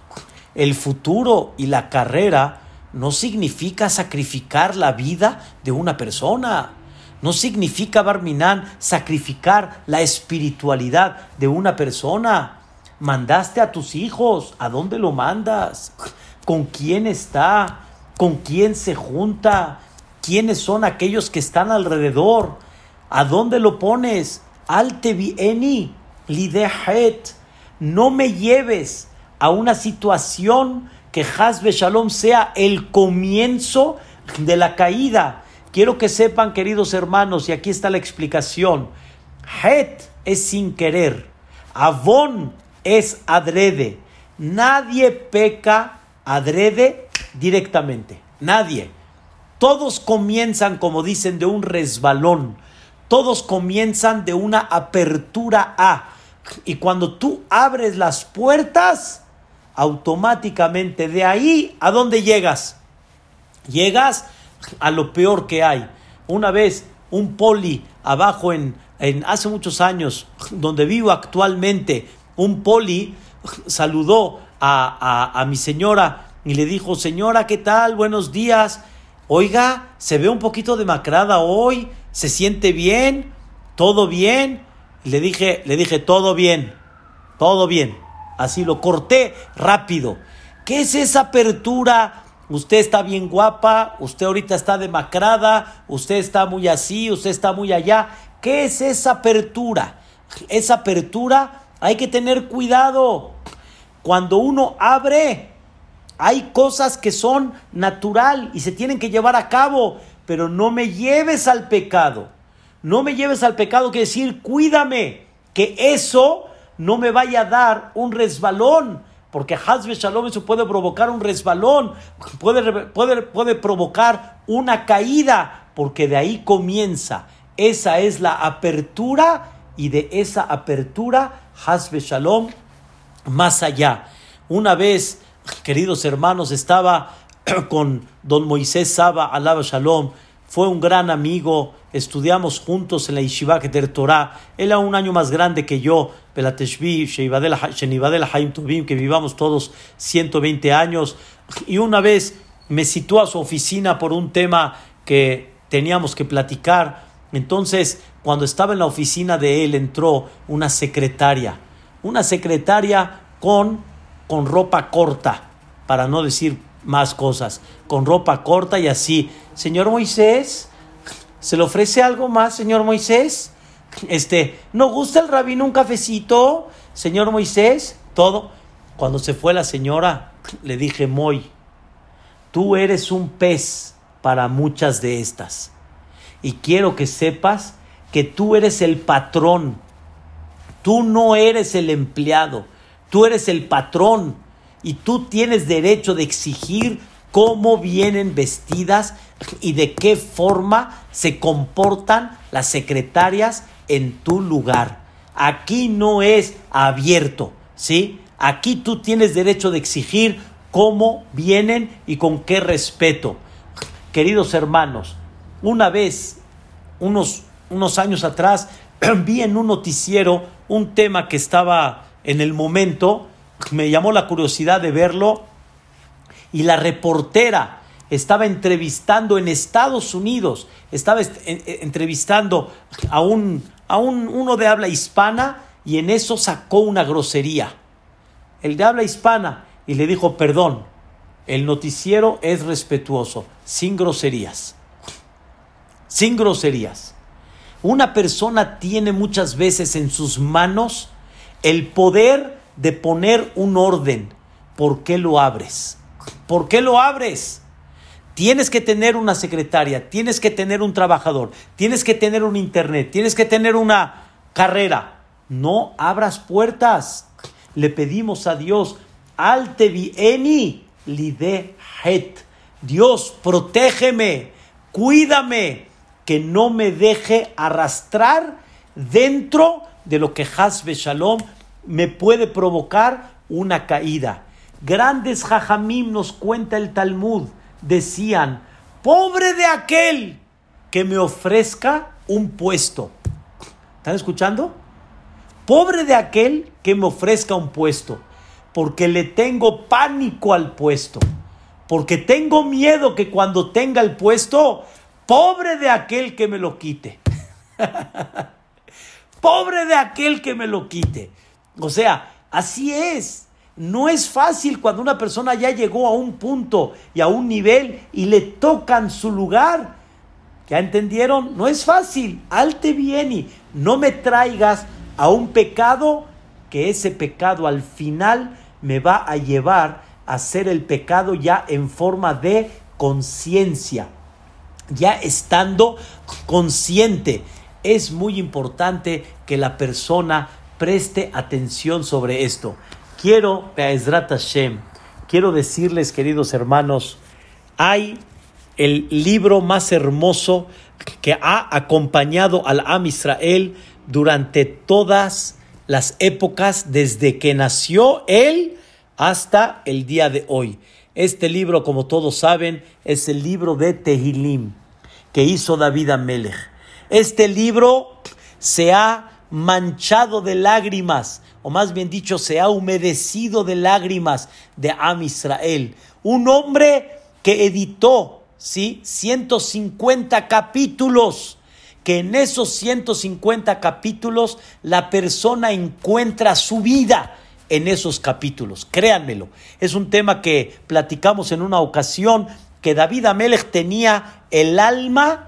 el 0.55 0.75
futuro 0.75 1.55
y 1.57 1.67
la 1.67 1.89
carrera 1.89 2.61
no 2.93 3.11
significa 3.11 3.89
sacrificar 3.89 4.77
la 4.77 4.93
vida 4.93 5.41
de 5.65 5.73
una 5.73 5.97
persona. 5.97 6.73
No 7.23 7.33
significa, 7.33 8.03
Barminán, 8.03 8.71
sacrificar 8.79 9.83
la 9.87 10.03
espiritualidad 10.03 11.29
de 11.39 11.49
una 11.49 11.75
persona. 11.77 12.61
Mandaste 12.99 13.61
a 13.61 13.73
tus 13.73 13.95
hijos, 13.95 14.55
¿a 14.59 14.71
dónde 14.71 14.99
lo 14.99 15.13
mandas? 15.13 15.93
¿Con 16.47 16.65
quién 16.65 17.07
está? 17.07 17.81
¿Con 18.17 18.37
quién 18.37 18.75
se 18.75 18.95
junta? 18.95 19.81
¿Quiénes 20.23 20.59
son 20.59 20.83
aquellos 20.83 21.29
que 21.29 21.39
están 21.39 21.71
alrededor? 21.71 22.57
¿A 23.11 23.25
dónde 23.25 23.61
lo 23.61 23.79
pones? 23.79 24.41
Alte 24.67 25.13
vieni, 25.13 25.95
lidehet. 26.27 27.35
No 27.81 28.11
me 28.11 28.33
lleves 28.33 29.09
a 29.39 29.51
una 29.51 29.75
situación 29.75 30.91
que 31.13 31.27
Hasbe 31.39 31.73
Shalom 31.73 32.09
sea 32.09 32.53
el 32.57 32.91
comienzo 32.91 33.97
de 34.39 34.57
la 34.57 34.75
caída. 34.75 35.45
Quiero 35.71 35.99
que 35.99 36.09
sepan, 36.09 36.55
queridos 36.55 36.95
hermanos, 36.95 37.51
y 37.51 37.53
aquí 37.53 37.69
está 37.69 37.91
la 37.91 37.99
explicación. 37.99 38.89
Het 39.63 40.03
es 40.25 40.47
sin 40.47 40.75
querer. 40.75 41.29
Avon 41.75 42.53
es 42.87 43.21
adrede. 43.27 43.99
Nadie 44.39 45.11
peca 45.11 45.99
adrede 46.25 47.09
directamente. 47.35 48.21
Nadie. 48.41 48.91
Todos 49.59 49.99
comienzan, 50.01 50.79
como 50.79 51.03
dicen, 51.03 51.39
de 51.39 51.47
un 51.47 51.63
resbalón. 51.63 52.57
Todos 53.09 53.43
comienzan 53.43 54.25
de 54.25 54.35
una 54.35 54.61
apertura 54.61 55.75
A. 55.77 56.11
Y 56.65 56.77
cuando 56.77 57.15
tú 57.15 57.43
abres 57.51 57.97
las 57.97 58.25
puertas, 58.25 59.25
automáticamente 59.75 61.09
de 61.09 61.25
ahí, 61.25 61.77
¿a 61.81 61.91
dónde 61.91 62.23
llegas? 62.23 62.77
Llegas 63.69 64.27
a 64.79 64.91
lo 64.91 65.13
peor 65.13 65.47
que 65.47 65.65
hay. 65.65 65.89
Una 66.27 66.51
vez, 66.51 66.87
un 67.11 67.37
poli 67.37 67.85
abajo 68.05 68.53
en, 68.53 68.77
en 68.99 69.25
hace 69.27 69.49
muchos 69.49 69.81
años, 69.81 70.27
donde 70.51 70.85
vivo 70.85 71.11
actualmente, 71.11 72.09
un 72.37 72.63
poli 72.63 73.15
saludó 73.67 74.41
a, 74.61 75.45
mi 75.49 75.57
señora 75.57 76.29
y 76.45 76.55
le 76.55 76.65
dijo, 76.65 76.95
señora, 76.95 77.47
¿qué 77.47 77.59
tal? 77.59 77.97
Buenos 77.97 78.33
días. 78.33 78.81
Oiga, 79.29 79.89
se 79.99 80.19
ve 80.19 80.29
un 80.29 80.39
poquito 80.39 80.77
demacrada 80.77 81.39
hoy, 81.39 81.89
se 82.13 82.29
siente 82.29 82.73
bien, 82.73 83.33
todo 83.75 84.07
bien. 84.07 84.63
Le 85.05 85.21
dije, 85.21 85.63
le 85.67 85.77
dije, 85.77 85.99
todo 85.99 86.35
bien, 86.35 86.75
todo 87.39 87.67
bien. 87.67 87.97
Así 88.39 88.65
lo 88.65 88.81
corté 88.81 89.35
rápido. 89.57 90.17
¿Qué 90.65 90.81
es 90.81 90.95
esa 90.95 91.21
apertura? 91.21 92.25
Usted 92.49 92.77
está 92.77 93.03
bien 93.03 93.29
guapa, 93.29 93.97
usted 93.99 94.27
ahorita 94.27 94.55
está 94.55 94.79
demacrada, 94.79 95.85
usted 95.89 96.17
está 96.17 96.47
muy 96.47 96.69
así, 96.69 97.11
usted 97.11 97.31
está 97.31 97.53
muy 97.53 97.73
allá. 97.73 98.11
¿Qué 98.41 98.65
es 98.65 98.81
esa 98.81 99.13
apertura? 99.13 100.01
Esa 100.49 100.75
apertura 100.75 101.66
hay 101.81 101.97
que 101.97 102.09
tener 102.09 102.49
cuidado. 102.49 103.33
Cuando 104.03 104.39
uno 104.39 104.77
abre, 104.79 105.51
hay 106.19 106.51
cosas 106.53 106.97
que 106.97 107.13
son 107.13 107.53
natural 107.73 108.51
y 108.55 108.61
se 108.61 108.73
tienen 108.73 108.99
que 108.99 109.11
llevar 109.11 109.37
a 109.37 109.49
cabo, 109.49 109.99
pero 110.27 110.49
no 110.49 110.71
me 110.71 110.91
lleves 110.91 111.49
al 111.49 111.69
pecado. 111.69 112.29
No 112.83 113.03
me 113.03 113.15
lleves 113.17 113.43
al 113.43 113.57
pecado, 113.57 113.91
que 113.91 114.01
decir, 114.01 114.43
cuídame, 114.43 115.27
que 115.53 115.75
eso 115.77 116.45
no 116.79 116.99
me 116.99 117.11
vaya 117.11 117.41
a 117.41 117.45
dar 117.47 117.91
un 117.95 118.13
resbalón, 118.13 119.03
porque 119.31 119.55
Hazbe 119.57 119.95
Shalom 119.95 120.27
eso 120.27 120.47
puede 120.47 120.65
provocar 120.67 121.11
un 121.11 121.21
resbalón, 121.21 121.93
puede, 122.39 122.87
puede, 122.87 123.23
puede 123.23 123.55
provocar 123.55 124.39
una 124.47 124.87
caída, 124.87 125.71
porque 125.75 126.09
de 126.09 126.17
ahí 126.17 126.43
comienza. 126.45 127.27
Esa 127.57 127.99
es 127.99 128.21
la 128.21 128.35
apertura 128.35 129.51
y 129.77 129.89
de 129.89 130.09
esa 130.13 130.43
apertura 130.43 131.46
Hasbe 131.65 132.01
Shalom, 132.01 132.49
más 133.25 133.63
allá. 133.63 134.09
Una 134.49 134.75
vez, 134.75 135.23
queridos 135.63 136.05
hermanos, 136.05 136.51
estaba 136.51 137.15
con 137.69 138.07
don 138.23 138.47
Moisés 138.47 138.93
Saba, 138.93 139.27
alaba 139.27 139.63
Shalom, 139.63 140.11
fue 140.49 140.69
un 140.69 140.81
gran 140.81 141.11
amigo, 141.11 141.75
estudiamos 141.93 142.61
juntos 142.61 143.09
en 143.09 143.17
la 143.17 143.23
Yeshiva 143.23 143.59
del 143.59 143.93
Torah, 143.93 144.39
él 144.59 144.69
era 144.69 144.79
un 144.79 144.95
año 144.95 145.13
más 145.13 145.31
grande 145.31 145.67
que 145.67 145.81
yo, 145.81 146.13
que 146.35 146.43
vivamos 148.95 149.37
todos 149.37 149.73
120 149.97 150.73
años, 150.73 151.17
y 151.67 151.79
una 151.79 152.01
vez 152.01 152.39
me 152.69 152.85
citó 152.85 153.21
a 153.21 153.27
su 153.27 153.41
oficina 153.41 153.99
por 153.99 154.13
un 154.13 154.31
tema 154.33 154.77
que 155.05 155.53
teníamos 155.69 156.15
que 156.15 156.25
platicar, 156.25 157.06
entonces 157.37 158.01
cuando 158.23 158.45
estaba 158.45 158.73
en 158.73 158.81
la 158.81 158.87
oficina 158.87 159.39
de 159.39 159.65
él 159.65 159.75
entró 159.75 160.29
una 160.49 160.69
secretaria, 160.69 161.59
una 162.03 162.23
secretaria 162.23 163.21
con, 163.41 163.81
con 164.27 164.47
ropa 164.47 164.91
corta, 164.91 165.51
para 165.87 166.09
no 166.09 166.23
decir 166.23 166.59
más 166.85 167.15
cosas, 167.15 167.61
con 167.87 168.07
ropa 168.07 168.43
corta 168.43 168.79
y 168.79 168.89
así. 168.89 169.31
Señor 169.55 169.91
Moisés, 169.91 170.69
¿se 171.41 171.57
le 171.57 171.63
ofrece 171.63 172.03
algo 172.03 172.29
más, 172.29 172.55
señor 172.55 172.85
Moisés? 172.85 173.53
Este, 174.09 174.59
¿no 174.73 174.91
gusta 174.91 175.21
el 175.21 175.29
rabino 175.29 175.65
un 175.65 175.73
cafecito, 175.73 176.69
señor 176.95 177.31
Moisés? 177.31 177.97
Todo. 178.15 178.51
Cuando 178.97 179.19
se 179.19 179.35
fue 179.35 179.53
la 179.53 179.65
señora, 179.65 180.33
le 180.63 180.77
dije, 180.77 181.07
Moy, 181.07 181.51
tú 182.51 182.77
eres 182.77 183.13
un 183.13 183.29
pez 183.29 183.95
para 184.23 184.49
muchas 184.49 185.03
de 185.03 185.21
estas. 185.21 185.73
Y 186.47 186.53
quiero 186.63 186.95
que 186.95 187.09
sepas 187.09 187.75
que 188.13 188.23
tú 188.23 188.55
eres 188.55 188.81
el 188.81 188.99
patrón. 188.99 189.79
Tú 190.83 191.03
no 191.03 191.35
eres 191.35 191.75
el 191.75 191.91
empleado. 191.91 192.67
Tú 193.11 193.27
eres 193.27 193.49
el 193.49 193.65
patrón 193.65 194.37
y 194.85 194.95
tú 194.95 195.25
tienes 195.25 195.67
derecho 195.67 196.15
de 196.15 196.23
exigir 196.23 197.01
cómo 197.33 197.79
vienen 197.79 198.37
vestidas 198.37 199.15
y 199.61 199.73
de 199.73 199.95
qué 199.95 200.15
forma 200.15 201.03
se 201.11 201.41
comportan 201.41 202.39
las 202.53 202.69
secretarias 202.69 203.65
en 203.89 204.13
tu 204.13 204.41
lugar. 204.41 205.01
Aquí 205.35 205.89
no 205.89 206.23
es 206.23 206.55
abierto, 206.71 207.55
¿sí? 207.75 208.21
Aquí 208.39 208.77
tú 208.77 209.03
tienes 209.03 209.35
derecho 209.35 209.73
de 209.73 209.79
exigir 209.79 210.39
cómo 210.71 211.25
vienen 211.33 211.91
y 212.07 212.19
con 212.19 212.45
qué 212.45 212.61
respeto. 212.61 213.37
Queridos 214.13 214.55
hermanos, 214.55 215.17
una 215.63 215.91
vez, 215.91 216.39
unos, 217.01 217.43
unos 217.71 217.99
años 217.99 218.25
atrás, 218.25 218.69
vi 219.25 219.43
en 219.43 219.57
un 219.57 219.67
noticiero 219.67 220.45
un 220.69 220.95
tema 220.95 221.29
que 221.29 221.37
estaba 221.37 222.07
en 222.25 222.41
el 222.41 222.53
momento 222.53 223.29
me 223.71 223.91
llamó 223.91 224.13
la 224.13 224.27
curiosidad 224.27 224.81
de 224.81 224.91
verlo 224.91 225.45
y 226.53 226.63
la 226.63 226.77
reportera 226.77 227.81
estaba 228.11 228.47
entrevistando 228.47 229.39
en 229.39 229.49
Estados 229.49 230.15
Unidos, 230.15 230.69
estaba 230.93 231.21
entrevistando 231.45 232.73
a 233.11 233.21
un, 233.21 233.65
a 233.89 233.97
un 233.99 234.29
uno 234.29 234.57
de 234.57 234.67
habla 234.67 234.89
hispana 234.89 235.63
y 235.85 235.99
en 235.99 236.11
eso 236.11 236.37
sacó 236.37 236.81
una 236.81 237.05
grosería. 237.05 237.75
El 238.63 238.77
de 238.77 238.85
habla 238.85 239.03
hispana 239.03 239.65
y 239.87 239.95
le 239.95 240.07
dijo, 240.07 240.37
perdón, 240.37 240.85
el 241.47 241.67
noticiero 241.67 242.39
es 242.43 242.65
respetuoso, 242.65 243.45
sin 243.65 243.97
groserías. 243.97 244.76
Sin 246.17 246.39
groserías. 246.39 247.15
Una 247.83 248.15
persona 248.15 248.79
tiene 248.79 249.13
muchas 249.13 249.59
veces 249.59 249.97
en 249.97 250.11
sus 250.11 250.39
manos 250.39 251.11
el 251.63 251.89
poder 251.89 252.57
de 252.77 252.93
poner 252.93 253.53
un 253.55 253.77
orden. 253.77 254.33
¿Por 254.77 255.05
qué 255.05 255.19
lo 255.19 255.39
abres? 255.39 255.99
¿Por 256.47 256.69
qué 256.69 256.81
lo 256.81 256.99
abres? 256.99 257.61
Tienes 258.33 258.71
que 258.71 258.81
tener 258.81 259.15
una 259.15 259.35
secretaria, 259.35 260.09
tienes 260.09 260.41
que 260.41 260.51
tener 260.51 260.81
un 260.81 260.95
trabajador, 260.95 261.51
tienes 261.77 262.03
que 262.03 262.15
tener 262.15 262.45
un 262.45 262.57
internet, 262.57 263.11
tienes 263.11 263.35
que 263.35 263.45
tener 263.45 263.77
una 263.77 264.25
carrera. 264.55 265.21
No 265.51 265.93
abras 265.99 266.39
puertas. 266.39 267.29
Le 267.75 267.91
pedimos 267.91 268.47
a 268.47 268.57
Dios, 268.57 268.97
alte 269.37 269.93
eni 270.17 270.83
lide 271.05 271.75
het. 272.03 272.39
Dios, 272.81 273.37
protégeme, 273.43 274.53
cuídame, 274.93 275.95
que 276.27 276.41
no 276.41 276.69
me 276.69 276.93
deje 276.93 277.55
arrastrar 277.57 278.59
dentro 278.95 279.83
de 280.05 280.19
lo 280.19 280.35
que 280.35 280.47
Hasbe 280.57 280.95
Shalom 280.95 281.41
me 281.87 282.09
puede 282.09 282.47
provocar 282.47 283.31
una 283.49 283.87
caída. 283.87 284.43
Grandes 284.83 285.45
jajamim 285.45 286.13
nos 286.13 286.33
cuenta 286.33 286.77
el 286.77 286.93
Talmud, 286.93 287.49
decían, 287.81 288.63
pobre 289.03 289.55
de 289.55 289.65
aquel 289.65 290.39
que 290.91 291.05
me 291.05 291.17
ofrezca 291.17 292.11
un 292.27 292.51
puesto. 292.51 293.11
¿Están 293.99 294.17
escuchando? 294.17 294.75
Pobre 295.65 296.05
de 296.05 296.15
aquel 296.15 296.71
que 296.83 296.95
me 296.95 297.07
ofrezca 297.07 297.55
un 297.55 297.71
puesto, 297.71 298.21
porque 298.73 299.09
le 299.09 299.25
tengo 299.25 299.87
pánico 299.87 300.55
al 300.55 300.73
puesto, 300.75 301.21
porque 301.89 302.19
tengo 302.19 302.65
miedo 302.65 303.15
que 303.15 303.31
cuando 303.31 303.71
tenga 303.71 304.01
el 304.01 304.17
puesto, 304.17 304.85
pobre 305.27 305.77
de 305.77 305.91
aquel 305.91 306.35
que 306.35 306.49
me 306.49 306.59
lo 306.59 306.79
quite. 306.79 307.19
pobre 309.41 309.85
de 309.87 309.95
aquel 309.95 310.41
que 310.41 310.55
me 310.55 310.67
lo 310.67 310.89
quite. 310.89 311.31
O 311.79 311.91
sea, 311.91 312.33
así 312.51 312.93
es. 312.93 313.49
No 313.77 314.09
es 314.09 314.31
fácil 314.31 314.81
cuando 314.81 315.03
una 315.03 315.19
persona 315.19 315.53
ya 315.55 315.71
llegó 315.71 316.07
a 316.07 316.13
un 316.13 316.35
punto 316.35 316.95
y 317.13 317.21
a 317.21 317.27
un 317.27 317.47
nivel 317.47 318.01
y 318.13 318.27
le 318.27 318.41
tocan 318.41 319.11
su 319.11 319.31
lugar. 319.31 319.97
¿Ya 320.69 320.79
entendieron? 320.79 321.57
No 321.57 321.69
es 321.69 321.85
fácil. 321.85 322.41
Alte 322.49 322.89
y 322.89 323.49
No 323.75 323.99
me 323.99 324.13
traigas 324.13 324.87
a 325.17 325.29
un 325.29 325.49
pecado 325.49 326.25
que 326.71 326.89
ese 326.89 327.11
pecado 327.11 327.67
al 327.67 327.83
final 327.83 328.57
me 328.81 328.99
va 328.99 329.17
a 329.17 329.37
llevar 329.37 330.03
a 330.27 330.35
hacer 330.35 330.69
el 330.69 330.83
pecado 330.83 331.35
ya 331.35 331.65
en 331.69 331.91
forma 331.91 332.35
de 332.35 332.71
conciencia. 332.97 334.09
Ya 334.91 335.13
estando 335.13 335.97
consciente. 336.47 337.43
Es 337.83 338.11
muy 338.11 338.39
importante 338.39 339.25
que 339.47 339.57
la 339.57 339.77
persona 339.77 340.49
preste 340.79 341.31
atención 341.35 342.05
sobre 342.05 342.45
esto. 342.45 342.77
Quiero, 343.21 343.73
quiero 345.29 345.53
decirles, 345.53 346.13
queridos 346.13 346.53
hermanos, 346.55 347.19
hay 347.77 348.19
el 348.77 349.09
libro 349.11 349.61
más 349.61 349.91
hermoso 349.93 350.67
que 351.21 351.39
ha 351.41 351.75
acompañado 351.75 352.67
al 352.67 352.83
Am 352.87 353.07
Israel 353.07 353.75
durante 354.07 354.65
todas 354.65 355.59
las 355.87 356.17
épocas, 356.19 356.93
desde 356.93 357.39
que 357.39 357.55
nació 357.55 358.25
él 358.27 358.77
hasta 359.17 359.83
el 359.85 360.07
día 360.07 360.31
de 360.31 360.45
hoy. 360.49 360.79
Este 361.17 361.49
libro, 361.49 361.83
como 361.83 362.05
todos 362.05 362.37
saben, 362.37 362.85
es 363.07 363.31
el 363.31 363.43
libro 363.43 363.75
de 363.75 363.95
Tehilim 363.95 364.75
que 365.33 365.45
hizo 365.45 365.79
David 365.79 366.11
Amelech. 366.11 366.55
Este 367.09 367.49
libro 367.49 368.21
se 368.59 368.93
ha 368.93 369.41
manchado 369.49 370.43
de 370.43 370.57
lágrimas, 370.57 371.41
o 371.63 371.71
más 371.71 371.95
bien 371.95 372.11
dicho, 372.11 372.37
se 372.37 372.61
ha 372.61 372.69
humedecido 372.69 373.65
de 373.65 373.77
lágrimas 373.77 374.51
de 374.77 374.95
Am 374.99 375.23
Israel. 375.23 375.95
Un 376.23 376.49
hombre 376.49 377.19
que 377.43 377.65
editó, 377.65 378.43
¿sí? 378.59 379.01
150 379.03 380.49
capítulos, 380.49 381.57
que 382.05 382.19
en 382.19 382.35
esos 382.35 382.75
150 382.75 383.81
capítulos 383.81 384.59
la 384.83 385.09
persona 385.09 385.73
encuentra 385.73 386.55
su 386.57 386.81
vida 386.81 387.39
en 387.69 387.89
esos 387.89 388.21
capítulos. 388.21 388.87
Créanmelo, 388.91 389.49
es 389.81 389.95
un 389.95 390.11
tema 390.11 390.43
que 390.43 390.77
platicamos 390.87 391.53
en 391.53 391.63
una 391.63 391.81
ocasión 391.81 392.47
que 392.81 392.95
David 392.95 393.27
Amelech 393.27 393.71
tenía 393.71 394.45
el 394.51 394.79
alma 394.79 395.47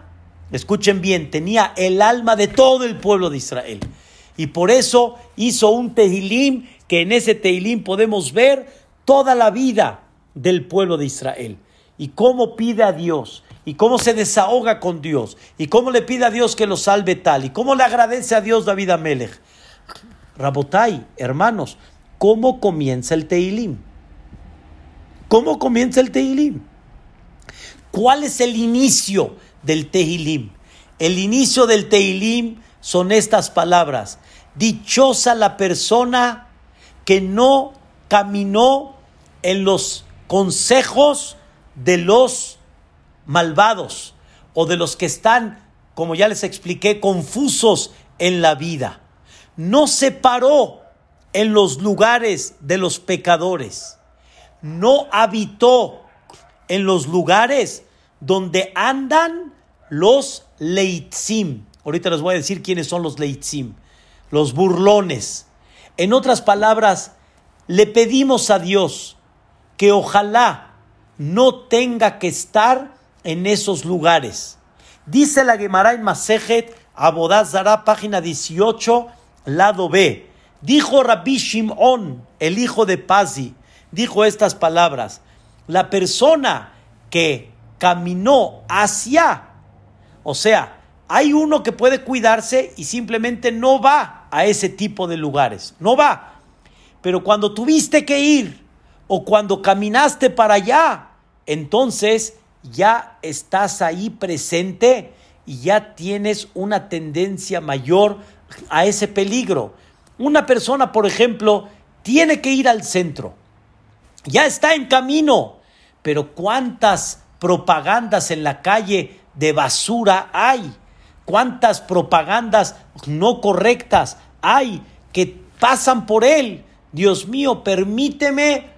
Escuchen 0.50 1.02
bien, 1.02 1.30
tenía 1.30 1.72
el 1.76 2.00
alma 2.00 2.34
de 2.34 2.48
todo 2.48 2.84
el 2.84 2.96
pueblo 2.96 3.28
de 3.28 3.36
Israel. 3.36 3.80
Y 4.36 4.48
por 4.48 4.70
eso 4.70 5.16
hizo 5.36 5.70
un 5.70 5.94
Tehilim, 5.94 6.66
que 6.86 7.02
en 7.02 7.12
ese 7.12 7.34
Tehilim 7.34 7.84
podemos 7.84 8.32
ver 8.32 8.66
toda 9.04 9.34
la 9.34 9.50
vida 9.50 10.00
del 10.34 10.64
pueblo 10.66 10.96
de 10.96 11.06
Israel. 11.06 11.58
Y 11.98 12.08
cómo 12.08 12.56
pide 12.56 12.82
a 12.82 12.92
Dios, 12.92 13.42
y 13.64 13.74
cómo 13.74 13.98
se 13.98 14.14
desahoga 14.14 14.80
con 14.80 15.02
Dios, 15.02 15.36
y 15.58 15.66
cómo 15.66 15.90
le 15.90 16.00
pide 16.00 16.24
a 16.24 16.30
Dios 16.30 16.56
que 16.56 16.66
lo 16.66 16.76
salve 16.76 17.16
tal, 17.16 17.44
y 17.44 17.50
cómo 17.50 17.74
le 17.74 17.82
agradece 17.82 18.34
a 18.34 18.40
Dios 18.40 18.64
David 18.64 18.90
Amelech. 18.90 19.38
Rabotai, 20.38 21.04
hermanos, 21.16 21.76
¿cómo 22.18 22.60
comienza 22.60 23.14
el 23.14 23.26
Tehilim? 23.26 23.78
¿Cómo 25.28 25.58
comienza 25.58 26.00
el 26.00 26.10
Tehilim? 26.10 26.60
¿Cuál 27.90 28.24
es 28.24 28.40
el 28.40 28.56
inicio? 28.56 29.36
del 29.62 29.90
Tehilim. 29.90 30.50
El 30.98 31.18
inicio 31.18 31.66
del 31.66 31.88
Tehilim 31.88 32.60
son 32.80 33.12
estas 33.12 33.50
palabras. 33.50 34.18
Dichosa 34.54 35.34
la 35.34 35.56
persona 35.56 36.48
que 37.04 37.20
no 37.20 37.72
caminó 38.08 38.96
en 39.42 39.64
los 39.64 40.04
consejos 40.26 41.36
de 41.74 41.98
los 41.98 42.58
malvados 43.26 44.14
o 44.54 44.66
de 44.66 44.76
los 44.76 44.96
que 44.96 45.06
están, 45.06 45.64
como 45.94 46.14
ya 46.14 46.28
les 46.28 46.42
expliqué, 46.42 47.00
confusos 47.00 47.92
en 48.18 48.42
la 48.42 48.54
vida. 48.54 49.00
No 49.56 49.86
se 49.86 50.10
paró 50.10 50.82
en 51.32 51.52
los 51.52 51.80
lugares 51.82 52.56
de 52.60 52.78
los 52.78 52.98
pecadores. 52.98 53.98
No 54.62 55.06
habitó 55.12 56.02
en 56.68 56.84
los 56.84 57.06
lugares 57.06 57.84
donde 58.20 58.72
andan 58.74 59.54
los 59.90 60.46
leitzim. 60.58 61.64
Ahorita 61.84 62.10
les 62.10 62.20
voy 62.20 62.34
a 62.34 62.38
decir 62.38 62.62
quiénes 62.62 62.88
son 62.88 63.02
los 63.02 63.18
leitzim, 63.18 63.74
los 64.30 64.52
burlones. 64.54 65.46
En 65.96 66.12
otras 66.12 66.42
palabras, 66.42 67.12
le 67.66 67.86
pedimos 67.86 68.50
a 68.50 68.58
Dios 68.58 69.16
que 69.76 69.92
ojalá 69.92 70.74
no 71.18 71.54
tenga 71.54 72.18
que 72.18 72.28
estar 72.28 72.94
en 73.24 73.46
esos 73.46 73.84
lugares. 73.84 74.58
Dice 75.06 75.44
la 75.44 75.56
Gemara 75.56 75.92
en 75.92 76.02
Masejet, 76.02 76.74
Abodazara, 76.94 77.84
página 77.84 78.20
18, 78.20 79.06
lado 79.46 79.88
B. 79.88 80.28
Dijo 80.60 81.02
Rabbi 81.02 81.36
Shimon, 81.36 82.26
el 82.40 82.58
hijo 82.58 82.84
de 82.86 82.98
Pazi, 82.98 83.54
dijo 83.92 84.24
estas 84.24 84.54
palabras: 84.54 85.20
La 85.66 85.90
persona 85.90 86.72
que 87.10 87.50
caminó 87.78 88.62
hacia, 88.68 89.44
o 90.22 90.34
sea, 90.34 90.78
hay 91.08 91.32
uno 91.32 91.62
que 91.62 91.72
puede 91.72 92.02
cuidarse 92.02 92.74
y 92.76 92.84
simplemente 92.84 93.50
no 93.50 93.80
va 93.80 94.26
a 94.30 94.44
ese 94.44 94.68
tipo 94.68 95.06
de 95.06 95.16
lugares, 95.16 95.74
no 95.80 95.96
va. 95.96 96.34
Pero 97.00 97.24
cuando 97.24 97.54
tuviste 97.54 98.04
que 98.04 98.20
ir 98.20 98.64
o 99.06 99.24
cuando 99.24 99.62
caminaste 99.62 100.28
para 100.28 100.54
allá, 100.54 101.08
entonces 101.46 102.34
ya 102.62 103.18
estás 103.22 103.80
ahí 103.80 104.10
presente 104.10 105.12
y 105.46 105.60
ya 105.60 105.94
tienes 105.94 106.48
una 106.52 106.88
tendencia 106.90 107.60
mayor 107.60 108.18
a 108.68 108.84
ese 108.84 109.08
peligro. 109.08 109.74
Una 110.18 110.46
persona, 110.46 110.92
por 110.92 111.06
ejemplo, 111.06 111.68
tiene 112.02 112.40
que 112.40 112.50
ir 112.50 112.68
al 112.68 112.82
centro, 112.82 113.34
ya 114.24 114.46
está 114.46 114.74
en 114.74 114.86
camino, 114.86 115.56
pero 116.02 116.32
¿cuántas 116.34 117.22
propagandas 117.38 118.30
en 118.30 118.42
la 118.42 118.62
calle 118.62 119.20
de 119.34 119.52
basura 119.52 120.28
hay? 120.32 120.74
¿Cuántas 121.24 121.80
propagandas 121.80 122.76
no 123.06 123.40
correctas 123.40 124.16
hay 124.42 124.82
que 125.12 125.40
pasan 125.60 126.06
por 126.06 126.24
él? 126.24 126.64
Dios 126.92 127.28
mío, 127.28 127.62
permíteme 127.62 128.70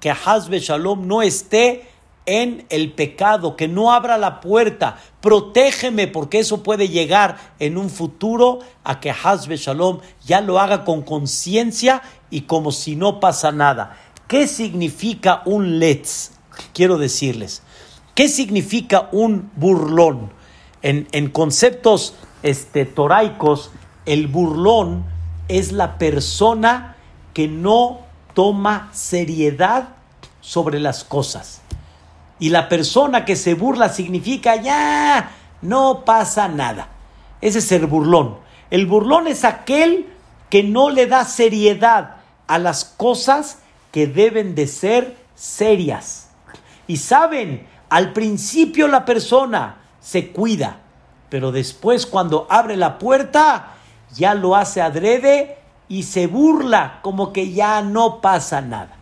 que 0.00 0.10
Hazbe 0.10 0.60
Shalom 0.60 1.06
no 1.06 1.22
esté 1.22 1.90
en 2.26 2.66
el 2.68 2.92
pecado, 2.92 3.56
que 3.56 3.68
no 3.68 3.92
abra 3.92 4.18
la 4.18 4.40
puerta. 4.40 4.98
Protégeme 5.20 6.08
porque 6.08 6.40
eso 6.40 6.62
puede 6.62 6.88
llegar 6.88 7.38
en 7.58 7.78
un 7.78 7.88
futuro 7.88 8.58
a 8.84 9.00
que 9.00 9.10
Hazbe 9.10 9.56
Shalom 9.56 10.00
ya 10.24 10.40
lo 10.40 10.58
haga 10.58 10.84
con 10.84 11.02
conciencia 11.02 12.02
y 12.30 12.42
como 12.42 12.72
si 12.72 12.96
no 12.96 13.20
pasa 13.20 13.52
nada. 13.52 13.96
¿Qué 14.28 14.48
significa 14.48 15.42
un 15.44 15.78
letz? 15.78 16.32
Quiero 16.74 16.98
decirles. 16.98 17.62
¿Qué 18.14 18.28
significa 18.28 19.08
un 19.12 19.50
burlón? 19.56 20.32
En, 20.82 21.30
conceptos 21.30 22.14
este, 22.42 22.84
toraicos, 22.84 23.70
el 24.04 24.28
burlón 24.28 25.04
es 25.48 25.72
la 25.72 25.98
persona 25.98 26.96
que 27.34 27.48
no 27.48 28.00
toma 28.34 28.88
seriedad 28.92 29.88
sobre 30.40 30.78
las 30.78 31.02
cosas. 31.02 31.60
Y 32.38 32.50
la 32.50 32.68
persona 32.68 33.24
que 33.24 33.36
se 33.36 33.54
burla 33.54 33.88
significa 33.88 34.56
ya, 34.56 35.30
no 35.62 36.04
pasa 36.04 36.48
nada. 36.48 36.88
Ese 37.40 37.58
es 37.60 37.72
el 37.72 37.86
burlón. 37.86 38.38
El 38.70 38.86
burlón 38.86 39.26
es 39.26 39.44
aquel 39.44 40.12
que 40.50 40.62
no 40.62 40.90
le 40.90 41.06
da 41.06 41.24
seriedad 41.24 42.16
a 42.46 42.58
las 42.58 42.84
cosas 42.84 43.58
que 43.90 44.06
deben 44.06 44.54
de 44.54 44.66
ser 44.66 45.16
serias. 45.34 46.30
Y 46.86 46.98
saben, 46.98 47.66
al 47.88 48.12
principio 48.12 48.88
la 48.88 49.04
persona 49.04 49.76
se 50.00 50.32
cuida, 50.32 50.78
pero 51.28 51.52
después 51.52 52.06
cuando 52.06 52.46
abre 52.50 52.76
la 52.76 52.98
puerta 52.98 53.74
ya 54.14 54.34
lo 54.34 54.54
hace 54.54 54.80
adrede 54.80 55.58
y 55.88 56.04
se 56.04 56.26
burla 56.26 57.00
como 57.02 57.32
que 57.32 57.52
ya 57.52 57.82
no 57.82 58.20
pasa 58.20 58.60
nada. 58.60 58.96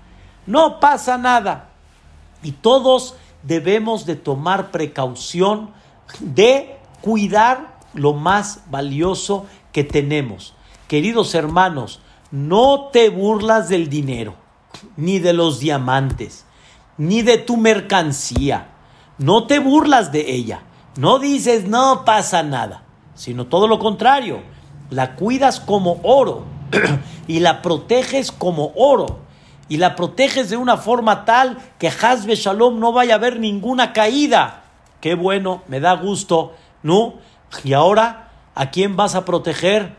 No 0.46 0.80
pasa 0.80 1.18
nada. 1.18 1.68
Y 2.42 2.52
todos 2.52 3.16
debemos 3.46 4.06
de 4.06 4.16
tomar 4.16 4.70
precaución 4.70 5.70
de 6.20 6.76
cuidar 7.00 7.78
lo 7.92 8.12
más 8.12 8.62
valioso 8.70 9.46
que 9.72 9.84
tenemos. 9.84 10.54
Queridos 10.88 11.34
hermanos, 11.34 12.00
no 12.30 12.88
te 12.92 13.10
burlas 13.10 13.68
del 13.68 13.88
dinero, 13.88 14.34
ni 14.96 15.18
de 15.18 15.32
los 15.32 15.60
diamantes, 15.60 16.44
ni 16.98 17.22
de 17.22 17.38
tu 17.38 17.56
mercancía. 17.56 18.68
No 19.18 19.46
te 19.46 19.58
burlas 19.58 20.10
de 20.10 20.32
ella. 20.32 20.62
No 20.96 21.18
dices 21.18 21.66
no 21.66 22.04
pasa 22.04 22.42
nada, 22.42 22.84
sino 23.14 23.46
todo 23.46 23.68
lo 23.68 23.78
contrario. 23.78 24.42
La 24.90 25.16
cuidas 25.16 25.60
como 25.60 26.00
oro 26.02 26.44
y 27.26 27.40
la 27.40 27.62
proteges 27.62 28.32
como 28.32 28.72
oro. 28.76 29.23
Y 29.68 29.78
la 29.78 29.96
proteges 29.96 30.50
de 30.50 30.56
una 30.56 30.76
forma 30.76 31.24
tal 31.24 31.58
que 31.78 31.88
Hazbe 31.88 32.36
Shalom 32.36 32.78
no 32.78 32.92
vaya 32.92 33.14
a 33.14 33.16
haber 33.16 33.40
ninguna 33.40 33.92
caída. 33.92 34.64
Qué 35.00 35.14
bueno, 35.14 35.62
me 35.68 35.80
da 35.80 35.94
gusto, 35.94 36.54
¿no? 36.82 37.14
Y 37.62 37.72
ahora, 37.72 38.30
¿a 38.54 38.70
quién 38.70 38.96
vas 38.96 39.14
a 39.14 39.24
proteger? 39.24 39.96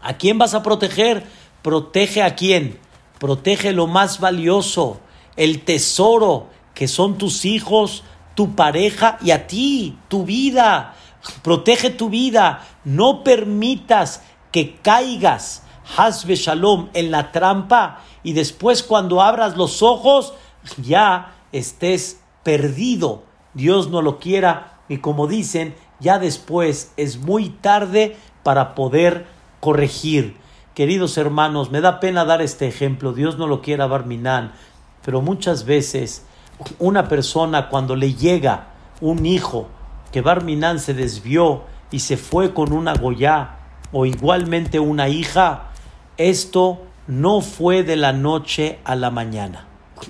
¿A 0.00 0.14
quién 0.14 0.38
vas 0.38 0.54
a 0.54 0.62
proteger? 0.62 1.24
Protege 1.62 2.22
a 2.22 2.34
quién? 2.34 2.78
Protege 3.18 3.72
lo 3.72 3.86
más 3.86 4.18
valioso, 4.18 5.00
el 5.36 5.62
tesoro 5.64 6.48
que 6.74 6.88
son 6.88 7.18
tus 7.18 7.44
hijos, 7.44 8.02
tu 8.34 8.54
pareja 8.54 9.18
y 9.22 9.30
a 9.30 9.46
ti, 9.46 9.98
tu 10.08 10.24
vida. 10.24 10.94
Protege 11.42 11.90
tu 11.90 12.08
vida. 12.08 12.66
No 12.84 13.22
permitas 13.22 14.22
que 14.50 14.76
caigas, 14.76 15.62
hasbe 15.96 16.36
shalom, 16.36 16.88
en 16.94 17.10
la 17.10 17.32
trampa 17.32 18.00
y 18.22 18.32
después 18.32 18.82
cuando 18.82 19.20
abras 19.20 19.56
los 19.56 19.82
ojos 19.82 20.34
ya 20.76 21.34
estés 21.52 22.20
perdido. 22.42 23.24
Dios 23.54 23.90
no 23.90 24.02
lo 24.02 24.18
quiera 24.18 24.80
y 24.88 24.98
como 24.98 25.26
dicen, 25.26 25.74
ya 26.00 26.18
después 26.18 26.92
es 26.96 27.18
muy 27.18 27.50
tarde 27.50 28.16
para 28.42 28.74
poder 28.74 29.26
corregir. 29.60 30.36
Queridos 30.74 31.18
hermanos, 31.18 31.70
me 31.70 31.80
da 31.80 32.00
pena 32.00 32.24
dar 32.24 32.42
este 32.42 32.66
ejemplo, 32.66 33.12
Dios 33.12 33.36
no 33.36 33.46
lo 33.46 33.60
quiera, 33.60 33.86
Barminán, 33.86 34.52
pero 35.04 35.20
muchas 35.20 35.64
veces 35.64 36.24
una 36.78 37.08
persona 37.08 37.68
cuando 37.68 37.94
le 37.96 38.14
llega 38.14 38.68
un 39.00 39.26
hijo 39.26 39.68
que 40.12 40.20
Barminan 40.20 40.78
se 40.78 40.94
desvió 40.94 41.64
y 41.90 42.00
se 42.00 42.16
fue 42.16 42.54
con 42.54 42.72
una 42.72 42.94
Goya 42.94 43.56
o 43.92 44.06
igualmente 44.06 44.80
una 44.80 45.08
hija, 45.08 45.71
esto 46.16 46.80
no 47.06 47.40
fue 47.40 47.82
de 47.82 47.96
la 47.96 48.12
noche 48.12 48.78
a 48.84 48.94
la 48.94 49.10
mañana. 49.10 49.66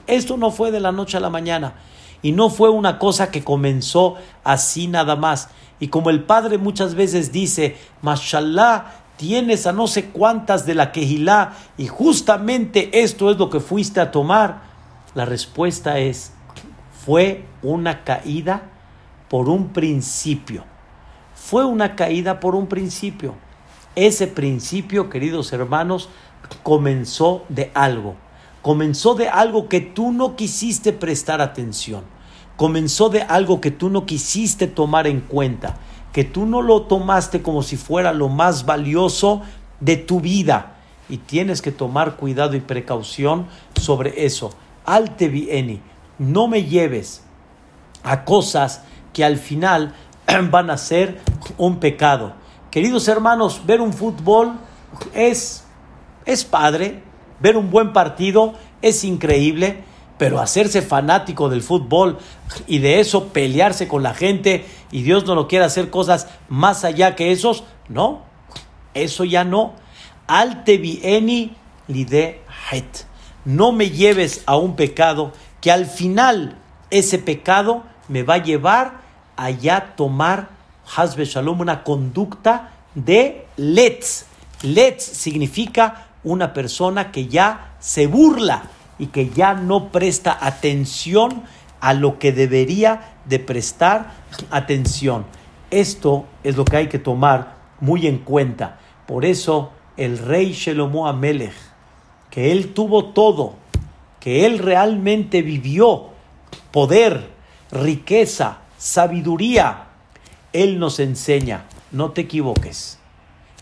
Esto 0.07 0.37
no 0.37 0.51
fue 0.51 0.71
de 0.71 0.81
la 0.81 0.93
noche 0.93 1.17
a 1.17 1.21
la 1.21 1.31
mañana. 1.31 1.75
Y 2.23 2.33
no 2.33 2.51
fue 2.51 2.71
una 2.71 2.99
cosa 2.99 3.31
que 3.31 3.43
comenzó 3.43 4.17
así 4.45 4.87
nada 4.87 5.17
más. 5.17 5.49
Y 5.81 5.89
como 5.89 6.11
el 6.11 6.23
padre 6.23 6.59
muchas 6.59 6.95
veces 6.95 7.33
dice, 7.33 7.77
Mashallah, 8.03 9.03
tienes 9.17 9.67
a 9.67 9.73
no 9.73 9.87
sé 9.87 10.07
cuántas 10.07 10.67
de 10.67 10.75
la 10.75 10.93
Kehilá 10.93 11.55
y 11.77 11.87
justamente 11.87 13.03
esto 13.03 13.31
es 13.31 13.39
lo 13.39 13.51
que 13.51 13.61
fuiste 13.61 14.01
a 14.01 14.11
tomar. 14.11 14.63
La 15.15 15.25
respuesta 15.25 15.99
es, 15.99 16.33
fue 17.05 17.45
una 17.63 18.05
caída 18.05 18.63
por 19.29 19.49
un 19.49 19.69
principio. 19.69 20.65
Fue 21.35 21.65
una 21.65 21.97
caída 21.97 22.39
por 22.39 22.55
un 22.55 22.67
principio. 22.67 23.35
Ese 23.95 24.27
principio, 24.27 25.11
queridos 25.11 25.53
hermanos, 25.53 26.09
comenzó 26.63 27.45
de 27.49 27.71
algo. 27.75 28.17
Comenzó 28.63 29.15
de 29.15 29.29
algo 29.29 29.69
que 29.69 29.81
tú 29.81 30.13
no 30.13 30.37
quisiste 30.37 30.93
prestar 30.93 31.41
atención. 31.41 32.05
Comenzó 32.57 33.09
de 33.09 33.23
algo 33.23 33.61
que 33.61 33.71
tú 33.71 33.91
no 33.91 34.07
quisiste 34.07 34.67
tomar 34.67 35.07
en 35.07 35.21
cuenta. 35.21 35.77
Que 36.13 36.25
tú 36.25 36.47
no 36.47 36.63
lo 36.63 36.83
tomaste 36.83 37.43
como 37.43 37.63
si 37.63 37.77
fuera 37.77 38.13
lo 38.13 38.29
más 38.29 38.65
valioso 38.65 39.43
de 39.81 39.97
tu 39.97 40.21
vida. 40.21 40.77
Y 41.09 41.19
tienes 41.19 41.61
que 41.61 41.73
tomar 41.73 42.17
cuidado 42.17 42.57
y 42.57 42.61
precaución 42.61 43.47
sobre 43.79 44.25
eso. 44.25 44.53
Alte 44.87 45.29
vieni. 45.29 45.81
No 46.19 46.49
me 46.49 46.65
lleves 46.65 47.25
a 48.05 48.25
cosas 48.25 48.83
que 49.13 49.25
al 49.25 49.37
final 49.37 49.95
van 50.51 50.71
a 50.71 50.79
ser 50.79 51.21
un 51.59 51.79
pecado. 51.79 52.35
Queridos 52.73 53.07
hermanos, 53.07 53.67
ver 53.67 53.83
un 53.83 53.93
fútbol 53.93 54.55
es, 55.13 55.63
es 56.25 56.43
padre, 56.43 57.03
ver 57.39 57.59
un 57.59 57.71
buen 57.71 57.93
partido 57.93 58.55
es 58.81 59.05
increíble, 59.05 59.85
pero 60.17 60.41
hacerse 60.41 60.81
fanático 60.81 61.51
del 61.51 61.61
fútbol 61.61 62.17
y 62.67 62.79
de 62.79 63.01
eso 63.01 63.29
pelearse 63.29 63.89
con 63.89 64.03
la 64.03 64.15
gente 64.15 64.65
y 64.91 65.03
Dios 65.03 65.27
no 65.27 65.35
lo 65.35 65.49
quiere 65.49 65.67
hacer 65.67 65.91
cosas 65.91 66.29
más 66.49 66.83
allá 66.87 67.15
que 67.15 67.31
esos, 67.31 67.65
no, 67.91 68.23
eso 68.95 69.25
ya 69.25 69.45
no. 69.45 69.75
Alte 70.27 70.79
vieni 70.79 71.55
lide 71.89 72.41
het. 72.71 73.05
No 73.45 73.73
me 73.73 73.91
lleves 73.91 74.45
a 74.47 74.57
un 74.57 74.77
pecado 74.77 75.33
que 75.61 75.71
al 75.71 75.85
final 75.85 76.57
ese 76.89 77.19
pecado 77.19 77.83
me 78.09 78.23
va 78.23 78.35
a 78.35 78.43
llevar 78.43 79.03
a 79.37 79.51
ya 79.51 79.95
tomar 79.95 80.62
Hasbe 80.95 81.25
Shalom 81.25 81.61
una 81.61 81.85
conducta 81.85 82.73
de 82.95 83.47
letz. 83.57 84.27
Letz 84.63 85.03
significa 85.03 86.09
una 86.23 86.53
persona 86.53 87.11
que 87.11 87.29
ya 87.29 87.77
se 87.81 88.07
burla 88.07 88.65
y 88.99 89.07
que 89.07 89.31
ya 89.31 89.55
no 89.55 89.91
presta 89.91 90.37
atención 90.39 91.45
a 91.81 91.95
lo 91.95 92.19
que 92.19 92.33
debería 92.33 93.15
de 93.25 93.39
prestar 93.39 94.13
atención. 94.51 95.25
Esto 95.71 96.27
es 96.45 96.57
lo 96.57 96.67
que 96.67 96.77
hay 96.77 96.89
que 96.89 96.99
tomar 96.99 97.57
muy 97.81 98.07
en 98.07 98.19
cuenta. 98.19 98.79
Por 99.07 99.25
eso 99.25 99.73
el 99.97 100.19
rey 100.19 100.53
Shelomo 100.53 101.09
Amelech, 101.09 101.55
que 102.29 102.53
él 102.53 102.75
tuvo 102.75 103.07
todo, 103.07 103.55
que 104.21 104.45
él 104.45 104.59
realmente 104.59 105.41
vivió 105.41 106.11
poder, 106.71 107.31
riqueza, 107.71 108.59
sabiduría, 108.77 109.87
él 110.53 110.79
nos 110.79 110.99
enseña, 111.01 111.67
no 111.91 112.13
te 112.13 112.23
equivoques. 112.23 112.99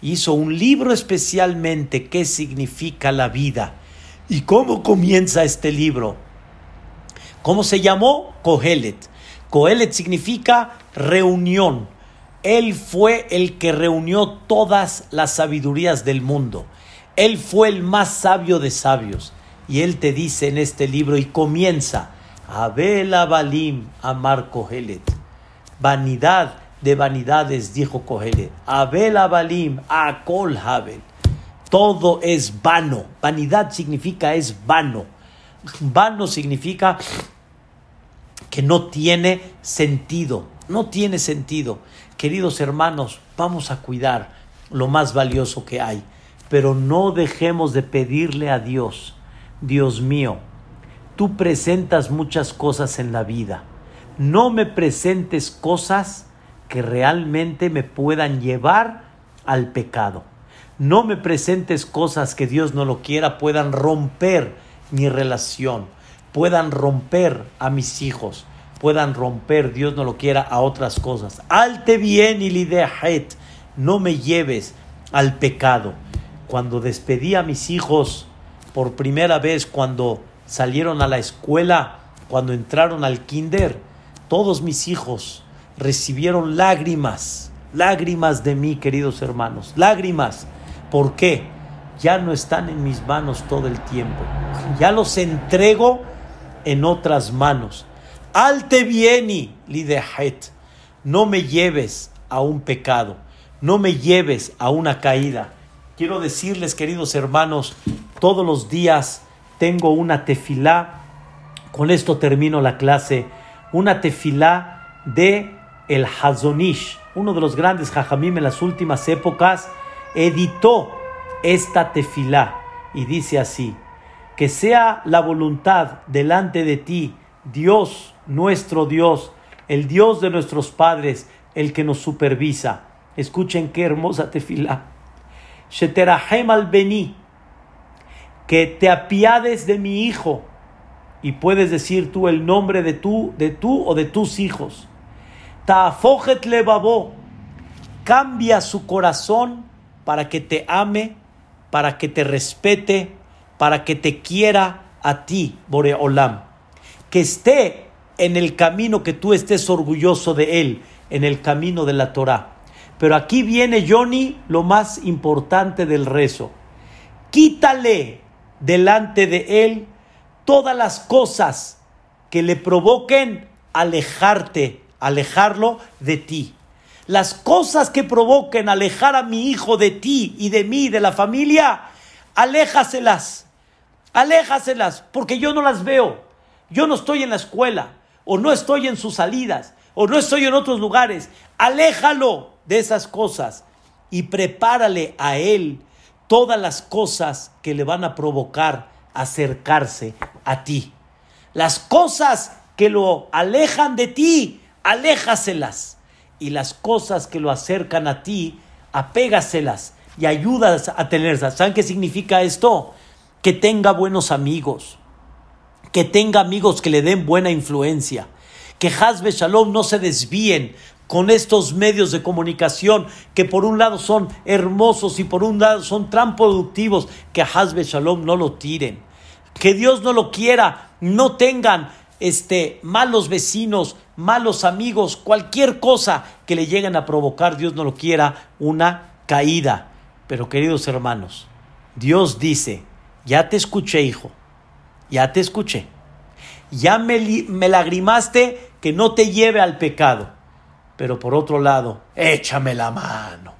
Hizo 0.02 0.32
un 0.32 0.58
libro 0.58 0.92
especialmente 0.92 2.08
qué 2.08 2.24
significa 2.24 3.12
la 3.12 3.28
vida 3.28 3.74
¿Y 4.30 4.42
cómo 4.42 4.84
comienza 4.84 5.42
este 5.42 5.72
libro? 5.72 6.14
¿Cómo 7.42 7.64
se 7.64 7.80
llamó? 7.80 8.32
Kohelet. 8.42 9.10
Kohelet 9.50 9.90
significa 9.92 10.78
reunión. 10.94 11.88
Él 12.44 12.74
fue 12.74 13.26
el 13.30 13.58
que 13.58 13.72
reunió 13.72 14.28
todas 14.46 15.08
las 15.10 15.34
sabidurías 15.34 16.04
del 16.04 16.22
mundo. 16.22 16.64
Él 17.16 17.38
fue 17.38 17.70
el 17.70 17.82
más 17.82 18.14
sabio 18.14 18.60
de 18.60 18.70
sabios. 18.70 19.32
Y 19.66 19.80
él 19.80 19.96
te 19.96 20.12
dice 20.12 20.46
en 20.46 20.58
este 20.58 20.86
libro 20.86 21.16
y 21.16 21.24
comienza, 21.24 22.10
Abel 22.48 23.12
Abalim 23.14 23.88
Amar 24.00 24.50
Kohelet. 24.50 25.02
Vanidad 25.80 26.54
de 26.80 26.94
vanidades, 26.94 27.74
dijo 27.74 28.02
Kohelet. 28.02 28.50
Abel 28.66 29.16
Abalim 29.16 29.80
Akol 29.88 30.56
Habel 30.56 31.02
todo 31.70 32.18
es 32.22 32.62
vano. 32.62 33.04
Vanidad 33.22 33.70
significa 33.70 34.34
es 34.34 34.66
vano. 34.66 35.06
Vano 35.78 36.26
significa 36.26 36.98
que 38.50 38.60
no 38.60 38.88
tiene 38.88 39.40
sentido. 39.62 40.44
No 40.68 40.86
tiene 40.86 41.18
sentido. 41.18 41.78
Queridos 42.16 42.60
hermanos, 42.60 43.20
vamos 43.36 43.70
a 43.70 43.80
cuidar 43.80 44.32
lo 44.70 44.88
más 44.88 45.14
valioso 45.14 45.64
que 45.64 45.80
hay. 45.80 46.02
Pero 46.48 46.74
no 46.74 47.12
dejemos 47.12 47.72
de 47.72 47.84
pedirle 47.84 48.50
a 48.50 48.58
Dios, 48.58 49.14
Dios 49.60 50.00
mío, 50.00 50.38
tú 51.14 51.36
presentas 51.36 52.10
muchas 52.10 52.52
cosas 52.52 52.98
en 52.98 53.12
la 53.12 53.22
vida. 53.22 53.62
No 54.18 54.50
me 54.50 54.66
presentes 54.66 55.52
cosas 55.52 56.26
que 56.70 56.80
realmente 56.80 57.68
me 57.68 57.82
puedan 57.82 58.40
llevar 58.40 59.02
al 59.44 59.72
pecado. 59.72 60.22
No 60.78 61.04
me 61.04 61.18
presentes 61.18 61.84
cosas 61.84 62.34
que 62.34 62.46
Dios 62.46 62.72
no 62.74 62.86
lo 62.86 63.02
quiera, 63.02 63.36
puedan 63.36 63.72
romper 63.72 64.54
mi 64.92 65.10
relación, 65.10 65.86
puedan 66.32 66.70
romper 66.70 67.44
a 67.58 67.68
mis 67.68 68.00
hijos, 68.00 68.46
puedan 68.80 69.14
romper, 69.14 69.74
Dios 69.74 69.94
no 69.96 70.04
lo 70.04 70.16
quiera, 70.16 70.40
a 70.40 70.60
otras 70.60 71.00
cosas. 71.00 71.42
Alte 71.48 71.98
bien 71.98 72.40
y 72.40 72.50
lidehet, 72.50 73.36
no 73.76 73.98
me 73.98 74.16
lleves 74.16 74.74
al 75.12 75.38
pecado. 75.38 75.94
Cuando 76.46 76.80
despedí 76.80 77.34
a 77.34 77.42
mis 77.42 77.68
hijos 77.68 78.26
por 78.72 78.92
primera 78.92 79.40
vez, 79.40 79.66
cuando 79.66 80.22
salieron 80.46 81.02
a 81.02 81.08
la 81.08 81.18
escuela, 81.18 81.98
cuando 82.28 82.52
entraron 82.52 83.04
al 83.04 83.26
kinder, 83.26 83.76
todos 84.28 84.62
mis 84.62 84.86
hijos 84.86 85.42
recibieron 85.80 86.56
lágrimas, 86.56 87.50
lágrimas 87.74 88.44
de 88.44 88.54
mí, 88.54 88.76
queridos 88.76 89.20
hermanos, 89.22 89.72
lágrimas 89.74 90.46
¿Por 90.90 91.14
qué? 91.14 91.44
Ya 92.00 92.18
no 92.18 92.32
están 92.32 92.68
en 92.68 92.82
mis 92.82 93.06
manos 93.06 93.44
todo 93.48 93.68
el 93.68 93.80
tiempo. 93.80 94.22
Ya 94.78 94.90
los 94.90 95.16
entrego 95.18 96.02
en 96.64 96.84
otras 96.84 97.32
manos. 97.32 97.86
Alte 98.32 98.84
vieni, 98.84 99.54
lidehet. 99.68 100.52
No 101.04 101.26
me 101.26 101.44
lleves 101.44 102.10
a 102.28 102.40
un 102.40 102.60
pecado. 102.60 103.16
No 103.60 103.78
me 103.78 103.94
lleves 103.94 104.52
a 104.58 104.70
una 104.70 105.00
caída. 105.00 105.52
Quiero 105.96 106.18
decirles, 106.18 106.74
queridos 106.74 107.14
hermanos, 107.14 107.76
todos 108.20 108.44
los 108.44 108.68
días 108.68 109.22
tengo 109.58 109.90
una 109.90 110.24
tefilá. 110.24 111.02
Con 111.70 111.90
esto 111.90 112.16
termino 112.16 112.60
la 112.60 112.78
clase. 112.78 113.26
Una 113.72 114.00
tefilá 114.00 115.02
de 115.04 115.54
el 115.90 116.06
Hazonish, 116.06 116.98
uno 117.16 117.34
de 117.34 117.40
los 117.40 117.56
grandes 117.56 117.90
jajamim 117.90 118.38
en 118.38 118.44
las 118.44 118.62
últimas 118.62 119.08
épocas 119.08 119.68
editó 120.14 120.92
esta 121.42 121.92
tefilá 121.92 122.60
y 122.94 123.06
dice 123.06 123.40
así, 123.40 123.74
que 124.36 124.48
sea 124.48 125.02
la 125.04 125.20
voluntad 125.20 125.98
delante 126.06 126.62
de 126.62 126.76
ti, 126.76 127.16
Dios, 127.42 128.14
nuestro 128.28 128.86
Dios, 128.86 129.32
el 129.66 129.88
Dios 129.88 130.20
de 130.20 130.30
nuestros 130.30 130.70
padres, 130.70 131.28
el 131.56 131.72
que 131.72 131.82
nos 131.82 131.98
supervisa. 131.98 132.82
Escuchen 133.16 133.70
qué 133.70 133.82
hermosa 133.82 134.30
tefilá. 134.30 134.84
Sheterahem 135.70 136.50
al 136.50 136.68
beni, 136.68 137.16
que 138.46 138.66
te 138.66 138.88
apiades 138.88 139.66
de 139.66 139.76
mi 139.76 140.04
hijo, 140.04 140.42
y 141.20 141.32
puedes 141.32 141.72
decir 141.72 142.12
tú 142.12 142.28
el 142.28 142.46
nombre 142.46 142.84
de 142.84 142.92
tú, 142.92 143.34
de 143.38 143.50
tú 143.50 143.84
o 143.84 143.96
de 143.96 144.04
tus 144.04 144.38
hijos. 144.38 144.86
Cambia 148.04 148.60
su 148.60 148.86
corazón 148.86 149.64
para 150.04 150.28
que 150.28 150.40
te 150.40 150.64
ame, 150.68 151.16
para 151.70 151.98
que 151.98 152.08
te 152.08 152.24
respete, 152.24 153.12
para 153.58 153.84
que 153.84 153.94
te 153.94 154.20
quiera 154.20 154.82
a 155.02 155.26
ti, 155.26 155.58
Boreolam. 155.68 156.42
Que 157.10 157.20
esté 157.20 157.86
en 158.18 158.36
el 158.36 158.56
camino 158.56 159.02
que 159.02 159.12
tú 159.12 159.32
estés 159.32 159.70
orgulloso 159.70 160.34
de 160.34 160.60
él, 160.60 160.82
en 161.10 161.24
el 161.24 161.40
camino 161.40 161.84
de 161.84 161.92
la 161.92 162.12
Torah. 162.12 162.56
Pero 162.98 163.14
aquí 163.14 163.42
viene 163.42 163.86
Johnny 163.88 164.38
lo 164.48 164.62
más 164.62 165.04
importante 165.04 165.86
del 165.86 166.04
rezo. 166.04 166.50
Quítale 167.30 168.20
delante 168.60 169.26
de 169.26 169.64
él 169.64 169.86
todas 170.44 170.76
las 170.76 171.00
cosas 171.00 171.80
que 172.28 172.42
le 172.42 172.56
provoquen 172.56 173.48
alejarte, 173.72 174.79
alejarlo 175.00 175.78
de 175.98 176.16
ti. 176.16 176.54
Las 177.06 177.34
cosas 177.34 177.90
que 177.90 178.04
provoquen 178.04 178.68
alejar 178.68 179.16
a 179.16 179.22
mi 179.22 179.50
hijo 179.50 179.76
de 179.76 179.90
ti 179.90 180.36
y 180.38 180.50
de 180.50 180.64
mí, 180.64 180.88
de 180.88 181.00
la 181.00 181.12
familia, 181.12 181.82
aléjaselas. 182.34 183.46
Aléjaselas, 184.12 185.04
porque 185.12 185.38
yo 185.38 185.52
no 185.52 185.62
las 185.62 185.82
veo. 185.82 186.22
Yo 186.68 186.86
no 186.86 186.94
estoy 186.94 187.22
en 187.22 187.30
la 187.30 187.36
escuela, 187.36 187.94
o 188.24 188.38
no 188.38 188.52
estoy 188.52 188.86
en 188.86 188.96
sus 188.96 189.16
salidas, 189.16 189.74
o 189.94 190.06
no 190.06 190.18
estoy 190.18 190.44
en 190.44 190.54
otros 190.54 190.78
lugares. 190.78 191.28
Aléjalo 191.58 192.50
de 192.66 192.78
esas 192.78 193.08
cosas 193.08 193.64
y 194.10 194.24
prepárale 194.24 195.14
a 195.18 195.36
él 195.36 195.80
todas 196.28 196.60
las 196.60 196.82
cosas 196.82 197.50
que 197.62 197.74
le 197.74 197.82
van 197.82 198.04
a 198.04 198.14
provocar 198.14 198.88
acercarse 199.14 200.14
a 200.44 200.62
ti. 200.62 200.92
Las 201.54 201.80
cosas 201.80 202.52
que 202.76 202.88
lo 202.88 203.28
alejan 203.32 203.96
de 203.96 204.06
ti, 204.06 204.59
aléjaselas 204.82 205.98
y 206.38 206.50
las 206.50 206.74
cosas 206.74 207.26
que 207.26 207.40
lo 207.40 207.50
acercan 207.50 208.06
a 208.08 208.22
ti, 208.22 208.58
apégaselas 208.92 209.94
y 210.18 210.26
ayúdas 210.26 210.90
a 210.94 211.08
tenerlas. 211.08 211.56
¿Saben 211.56 211.74
qué 211.74 211.82
significa 211.82 212.42
esto? 212.42 212.94
Que 213.42 213.52
tenga 213.52 213.92
buenos 213.92 214.32
amigos, 214.32 214.98
que 215.92 216.04
tenga 216.04 216.40
amigos 216.40 216.82
que 216.82 216.90
le 216.90 217.02
den 217.02 217.26
buena 217.26 217.50
influencia, 217.50 218.26
que 218.78 218.88
Hazbe 218.88 219.30
Shalom 219.30 219.72
no 219.72 219.84
se 219.84 219.98
desvíen 219.98 220.74
con 221.06 221.28
estos 221.28 221.74
medios 221.74 222.12
de 222.12 222.22
comunicación 222.22 223.06
que 223.34 223.44
por 223.44 223.64
un 223.64 223.78
lado 223.78 223.98
son 223.98 224.28
hermosos 224.44 225.18
y 225.18 225.24
por 225.24 225.42
un 225.42 225.58
lado 225.58 225.82
son 225.82 226.08
tan 226.08 226.36
productivos, 226.36 227.08
que 227.32 227.42
Hazbe 227.42 227.82
Shalom 227.82 228.24
no 228.24 228.36
lo 228.36 228.52
tiren. 228.52 229.00
Que 229.54 229.74
Dios 229.74 230.02
no 230.02 230.12
lo 230.12 230.30
quiera, 230.30 230.92
no 231.00 231.36
tengan 231.36 231.90
este, 232.20 232.78
malos 232.82 233.28
vecinos, 233.28 233.96
malos 234.20 234.64
amigos, 234.64 235.16
cualquier 235.16 235.80
cosa 235.80 236.24
que 236.46 236.54
le 236.54 236.66
lleguen 236.66 236.94
a 236.94 237.06
provocar, 237.06 237.56
Dios 237.56 237.74
no 237.74 237.84
lo 237.84 237.94
quiera, 237.94 238.50
una 238.58 239.10
caída. 239.26 239.88
Pero 240.26 240.48
queridos 240.48 240.86
hermanos, 240.86 241.48
Dios 241.96 242.38
dice, 242.38 242.84
ya 243.24 243.48
te 243.48 243.56
escuché 243.56 244.02
hijo, 244.02 244.30
ya 245.10 245.32
te 245.32 245.40
escuché. 245.40 245.86
Ya 246.70 246.98
me, 246.98 247.18
me 247.48 247.68
lagrimaste 247.68 248.70
que 248.80 248.92
no 248.92 249.14
te 249.14 249.32
lleve 249.32 249.60
al 249.60 249.78
pecado. 249.78 250.30
Pero 250.96 251.18
por 251.18 251.34
otro 251.34 251.58
lado, 251.58 252.02
échame 252.14 252.74
la 252.74 252.90
mano. 252.90 253.54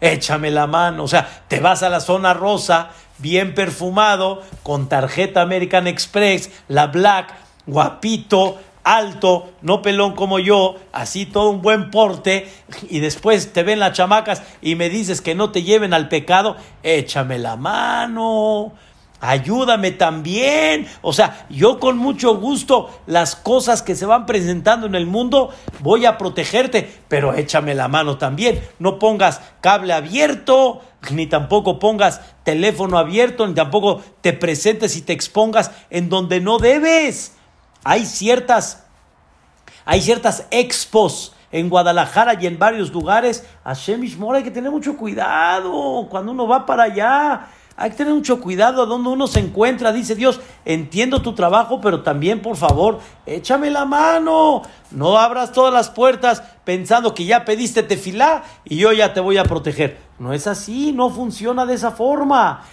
Échame 0.00 0.50
la 0.50 0.66
mano. 0.66 1.04
O 1.04 1.08
sea, 1.08 1.44
te 1.48 1.60
vas 1.60 1.82
a 1.82 1.88
la 1.88 2.00
zona 2.00 2.34
rosa, 2.34 2.90
bien 3.18 3.54
perfumado, 3.54 4.42
con 4.62 4.88
tarjeta 4.88 5.40
American 5.40 5.86
Express, 5.86 6.50
la 6.68 6.88
Black, 6.88 7.32
guapito, 7.66 8.58
alto, 8.96 9.50
no 9.62 9.82
pelón 9.82 10.14
como 10.14 10.38
yo, 10.38 10.76
así 10.92 11.26
todo 11.26 11.50
un 11.50 11.62
buen 11.62 11.90
porte, 11.90 12.48
y 12.88 13.00
después 13.00 13.52
te 13.52 13.62
ven 13.62 13.78
las 13.80 13.92
chamacas 13.92 14.42
y 14.62 14.74
me 14.74 14.88
dices 14.88 15.20
que 15.20 15.34
no 15.34 15.50
te 15.50 15.62
lleven 15.62 15.92
al 15.92 16.08
pecado, 16.08 16.56
échame 16.82 17.38
la 17.38 17.56
mano 17.56 18.72
ayúdame 19.20 19.90
también. 19.90 20.86
O 21.02 21.12
sea, 21.12 21.46
yo 21.50 21.78
con 21.78 21.98
mucho 21.98 22.36
gusto 22.36 22.90
las 23.06 23.36
cosas 23.36 23.82
que 23.82 23.94
se 23.94 24.06
van 24.06 24.26
presentando 24.26 24.86
en 24.86 24.94
el 24.94 25.06
mundo 25.06 25.50
voy 25.80 26.06
a 26.06 26.18
protegerte, 26.18 26.90
pero 27.08 27.34
échame 27.34 27.74
la 27.74 27.88
mano 27.88 28.18
también. 28.18 28.60
No 28.78 28.98
pongas 28.98 29.40
cable 29.60 29.92
abierto, 29.92 30.80
ni 31.10 31.26
tampoco 31.26 31.78
pongas 31.78 32.20
teléfono 32.44 32.98
abierto, 32.98 33.46
ni 33.46 33.54
tampoco 33.54 34.02
te 34.20 34.32
presentes 34.32 34.96
y 34.96 35.02
te 35.02 35.12
expongas 35.12 35.70
en 35.90 36.08
donde 36.08 36.40
no 36.40 36.58
debes. 36.58 37.34
Hay 37.88 38.04
ciertas, 38.04 38.84
hay 39.86 40.02
ciertas 40.02 40.46
expos 40.50 41.34
en 41.50 41.70
Guadalajara 41.70 42.34
y 42.38 42.46
en 42.46 42.58
varios 42.58 42.92
lugares. 42.92 43.46
Hashem 43.64 44.04
Ishmor, 44.04 44.36
hay 44.36 44.42
que 44.42 44.50
tener 44.50 44.70
mucho 44.70 44.94
cuidado 44.94 46.06
cuando 46.10 46.32
uno 46.32 46.46
va 46.46 46.66
para 46.66 46.82
allá 46.82 47.48
hay 47.80 47.90
que 47.90 47.96
tener 47.96 48.12
mucho 48.12 48.40
cuidado 48.40 48.86
donde 48.86 49.08
uno 49.08 49.28
se 49.28 49.38
encuentra. 49.38 49.92
Dice 49.92 50.16
Dios, 50.16 50.40
entiendo 50.64 51.22
tu 51.22 51.34
trabajo, 51.34 51.80
pero 51.80 52.02
también, 52.02 52.42
por 52.42 52.56
favor, 52.56 52.98
échame 53.24 53.70
la 53.70 53.84
mano. 53.84 54.62
No 54.90 55.16
abras 55.16 55.52
todas 55.52 55.72
las 55.72 55.88
puertas 55.88 56.42
pensando 56.64 57.14
que 57.14 57.24
ya 57.24 57.44
pediste 57.44 57.84
tefilá 57.84 58.42
y 58.64 58.78
yo 58.78 58.92
ya 58.92 59.14
te 59.14 59.20
voy 59.20 59.38
a 59.38 59.44
proteger. 59.44 59.96
No 60.18 60.32
es 60.32 60.48
así, 60.48 60.92
no 60.92 61.08
funciona 61.10 61.66
de 61.66 61.74
esa 61.74 61.92
forma. 61.92 62.64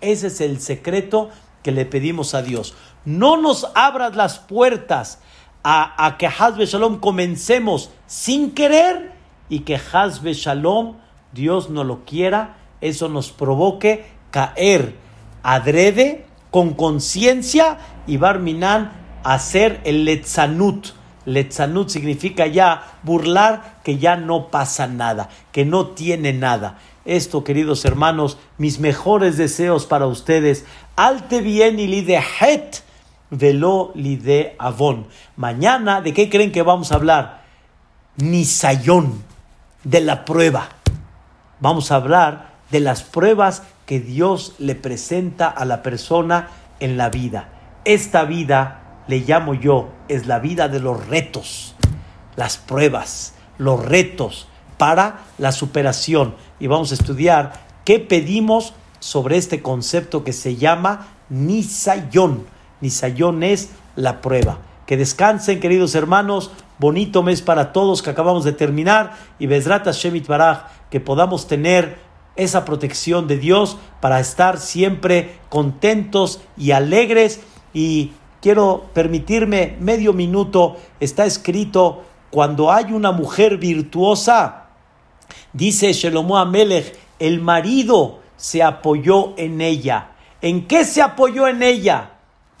Ese 0.00 0.28
es 0.28 0.40
el 0.40 0.60
secreto 0.60 1.28
que 1.64 1.72
le 1.72 1.84
pedimos 1.84 2.32
a 2.34 2.42
Dios. 2.42 2.76
No 3.04 3.36
nos 3.36 3.66
abras 3.74 4.16
las 4.16 4.38
puertas 4.38 5.20
a, 5.64 6.16
que 6.18 6.26
Hazbe 6.26 6.66
Shalom 6.66 6.98
comencemos 6.98 7.90
sin 8.06 8.52
querer 8.52 9.12
y 9.48 9.60
que 9.60 9.76
Hazbe 9.76 10.34
Shalom, 10.34 10.96
Dios 11.32 11.70
no 11.70 11.84
lo 11.84 12.04
quiera, 12.04 12.56
eso 12.80 13.08
nos 13.08 13.30
provoque 13.30 14.06
caer 14.30 14.96
adrede, 15.42 16.26
con 16.50 16.74
conciencia, 16.74 17.78
y 18.06 18.16
Barminan 18.16 18.92
hacer 19.24 19.80
el 19.84 20.04
letzanut. 20.04 20.88
Letzanut 21.24 21.88
significa 21.88 22.46
ya 22.46 22.98
burlar 23.02 23.80
que 23.84 23.98
ya 23.98 24.16
no 24.16 24.48
pasa 24.48 24.86
nada, 24.86 25.28
que 25.52 25.64
no 25.64 25.88
tiene 25.88 26.32
nada. 26.32 26.78
Esto, 27.04 27.44
queridos 27.44 27.84
hermanos, 27.84 28.38
mis 28.58 28.80
mejores 28.80 29.36
deseos 29.36 29.86
para 29.86 30.06
ustedes. 30.06 30.64
Alte 30.96 31.40
bien 31.40 31.78
y 31.78 31.86
lide 31.86 32.20
het, 32.40 32.82
velo 33.32 33.90
lide 33.94 34.54
avon. 34.58 35.08
Mañana, 35.36 36.00
¿de 36.00 36.12
qué 36.12 36.30
creen 36.30 36.52
que 36.52 36.62
vamos 36.62 36.92
a 36.92 36.96
hablar? 36.96 37.42
Nisayón, 38.16 39.24
de 39.82 40.00
la 40.00 40.24
prueba. 40.24 40.68
Vamos 41.58 41.90
a 41.90 41.96
hablar 41.96 42.52
de 42.70 42.80
las 42.80 43.02
pruebas 43.02 43.64
que 43.86 43.98
Dios 43.98 44.54
le 44.58 44.74
presenta 44.74 45.48
a 45.48 45.64
la 45.64 45.82
persona 45.82 46.50
en 46.78 46.96
la 46.96 47.08
vida. 47.08 47.48
Esta 47.84 48.24
vida, 48.24 49.02
le 49.08 49.20
llamo 49.20 49.54
yo, 49.54 49.88
es 50.08 50.26
la 50.26 50.38
vida 50.38 50.68
de 50.68 50.78
los 50.78 51.06
retos, 51.08 51.74
las 52.36 52.58
pruebas, 52.58 53.34
los 53.58 53.84
retos 53.84 54.46
para 54.78 55.20
la 55.38 55.52
superación. 55.52 56.34
Y 56.60 56.66
vamos 56.66 56.90
a 56.92 56.94
estudiar 56.94 57.52
qué 57.84 57.98
pedimos 57.98 58.74
sobre 59.00 59.36
este 59.36 59.62
concepto 59.62 60.22
que 60.22 60.32
se 60.32 60.56
llama 60.56 61.08
Nisayón. 61.28 62.44
Nisayón 62.82 63.42
es 63.42 63.70
la 63.96 64.20
prueba. 64.20 64.58
Que 64.86 64.98
descansen, 64.98 65.60
queridos 65.60 65.94
hermanos. 65.94 66.50
Bonito 66.78 67.22
mes 67.22 67.40
para 67.40 67.72
todos 67.72 68.02
que 68.02 68.10
acabamos 68.10 68.44
de 68.44 68.52
terminar. 68.52 69.16
Y 69.38 69.46
Bezrat 69.46 69.88
Shemit 69.90 70.26
Baraj, 70.26 70.64
que 70.90 71.00
podamos 71.00 71.46
tener 71.46 71.96
esa 72.36 72.64
protección 72.64 73.26
de 73.28 73.38
Dios 73.38 73.78
para 74.00 74.20
estar 74.20 74.58
siempre 74.58 75.38
contentos 75.48 76.42
y 76.58 76.72
alegres. 76.72 77.40
Y 77.72 78.12
quiero 78.42 78.90
permitirme 78.92 79.76
medio 79.80 80.12
minuto, 80.12 80.76
está 81.00 81.24
escrito, 81.24 82.02
cuando 82.30 82.72
hay 82.72 82.92
una 82.92 83.12
mujer 83.12 83.58
virtuosa, 83.58 84.68
dice 85.52 85.92
Shelomo 85.92 86.38
Amelech, 86.38 86.98
el 87.18 87.40
marido 87.40 88.20
se 88.36 88.62
apoyó 88.62 89.34
en 89.36 89.60
ella. 89.60 90.12
¿En 90.40 90.66
qué 90.66 90.84
se 90.84 91.02
apoyó 91.02 91.46
en 91.46 91.62
ella? 91.62 92.12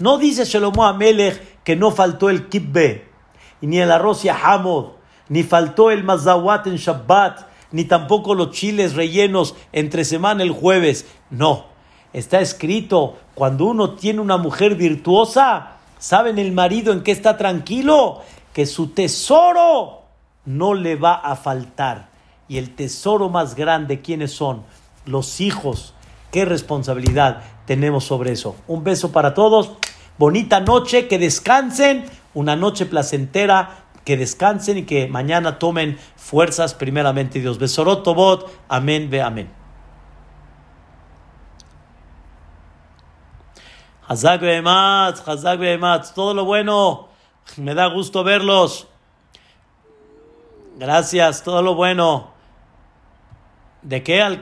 No 0.02 0.18
dice 0.18 0.46
Shelomo 0.46 0.84
Amelech 0.84 1.62
que 1.62 1.76
no 1.76 1.92
faltó 1.92 2.28
el 2.28 2.48
kibbe, 2.48 3.06
ni 3.60 3.78
el 3.78 3.92
arroz 3.92 4.24
y 4.24 4.28
hamod, 4.30 4.94
ni 5.28 5.44
faltó 5.44 5.92
el 5.92 6.02
mazawat 6.02 6.66
en 6.66 6.74
Shabbat, 6.74 7.46
ni 7.70 7.84
tampoco 7.84 8.34
los 8.34 8.50
chiles 8.50 8.96
rellenos 8.96 9.54
entre 9.70 10.04
semana 10.04 10.42
el 10.42 10.50
jueves. 10.50 11.06
No, 11.30 11.66
está 12.12 12.40
escrito, 12.40 13.16
cuando 13.36 13.66
uno 13.66 13.92
tiene 13.92 14.18
una 14.20 14.38
mujer 14.38 14.74
virtuosa, 14.74 15.76
¿saben 16.00 16.40
el 16.40 16.50
marido 16.50 16.92
en 16.92 17.04
qué 17.04 17.12
está 17.12 17.36
tranquilo? 17.36 18.22
Que 18.52 18.66
su 18.66 18.88
tesoro 18.88 20.02
no 20.44 20.74
le 20.74 20.96
va 20.96 21.14
a 21.14 21.36
faltar. 21.36 22.08
Y 22.48 22.58
el 22.58 22.74
tesoro 22.74 23.28
más 23.28 23.54
grande, 23.54 24.00
¿quiénes 24.00 24.32
son? 24.32 24.64
Los 25.06 25.40
hijos. 25.40 25.94
¿Qué 26.32 26.44
responsabilidad 26.44 27.44
tenemos 27.66 28.02
sobre 28.02 28.32
eso? 28.32 28.56
Un 28.66 28.82
beso 28.82 29.12
para 29.12 29.32
todos. 29.34 29.76
Bonita 30.22 30.60
noche, 30.60 31.08
que 31.08 31.18
descansen. 31.18 32.04
Una 32.32 32.54
noche 32.54 32.86
placentera 32.86 33.86
que 34.04 34.16
descansen 34.16 34.78
y 34.78 34.82
que 34.84 35.08
mañana 35.08 35.58
tomen 35.58 35.98
fuerzas 36.14 36.74
primeramente 36.74 37.40
Dios. 37.40 37.58
Besorot 37.58 38.04
Tobot, 38.04 38.48
amén, 38.68 39.10
ve 39.10 39.20
amén. 39.20 39.50
Hazak 44.06 44.42
Behematz, 44.42 45.26
Hazak 45.26 45.58
Behematz, 45.58 46.14
todo 46.14 46.34
lo 46.34 46.44
bueno, 46.44 47.08
me 47.56 47.74
da 47.74 47.86
gusto 47.86 48.22
verlos. 48.22 48.86
Gracias, 50.78 51.42
todo 51.42 51.62
lo 51.62 51.74
bueno. 51.74 52.30
¿De 53.82 54.04
qué? 54.04 54.38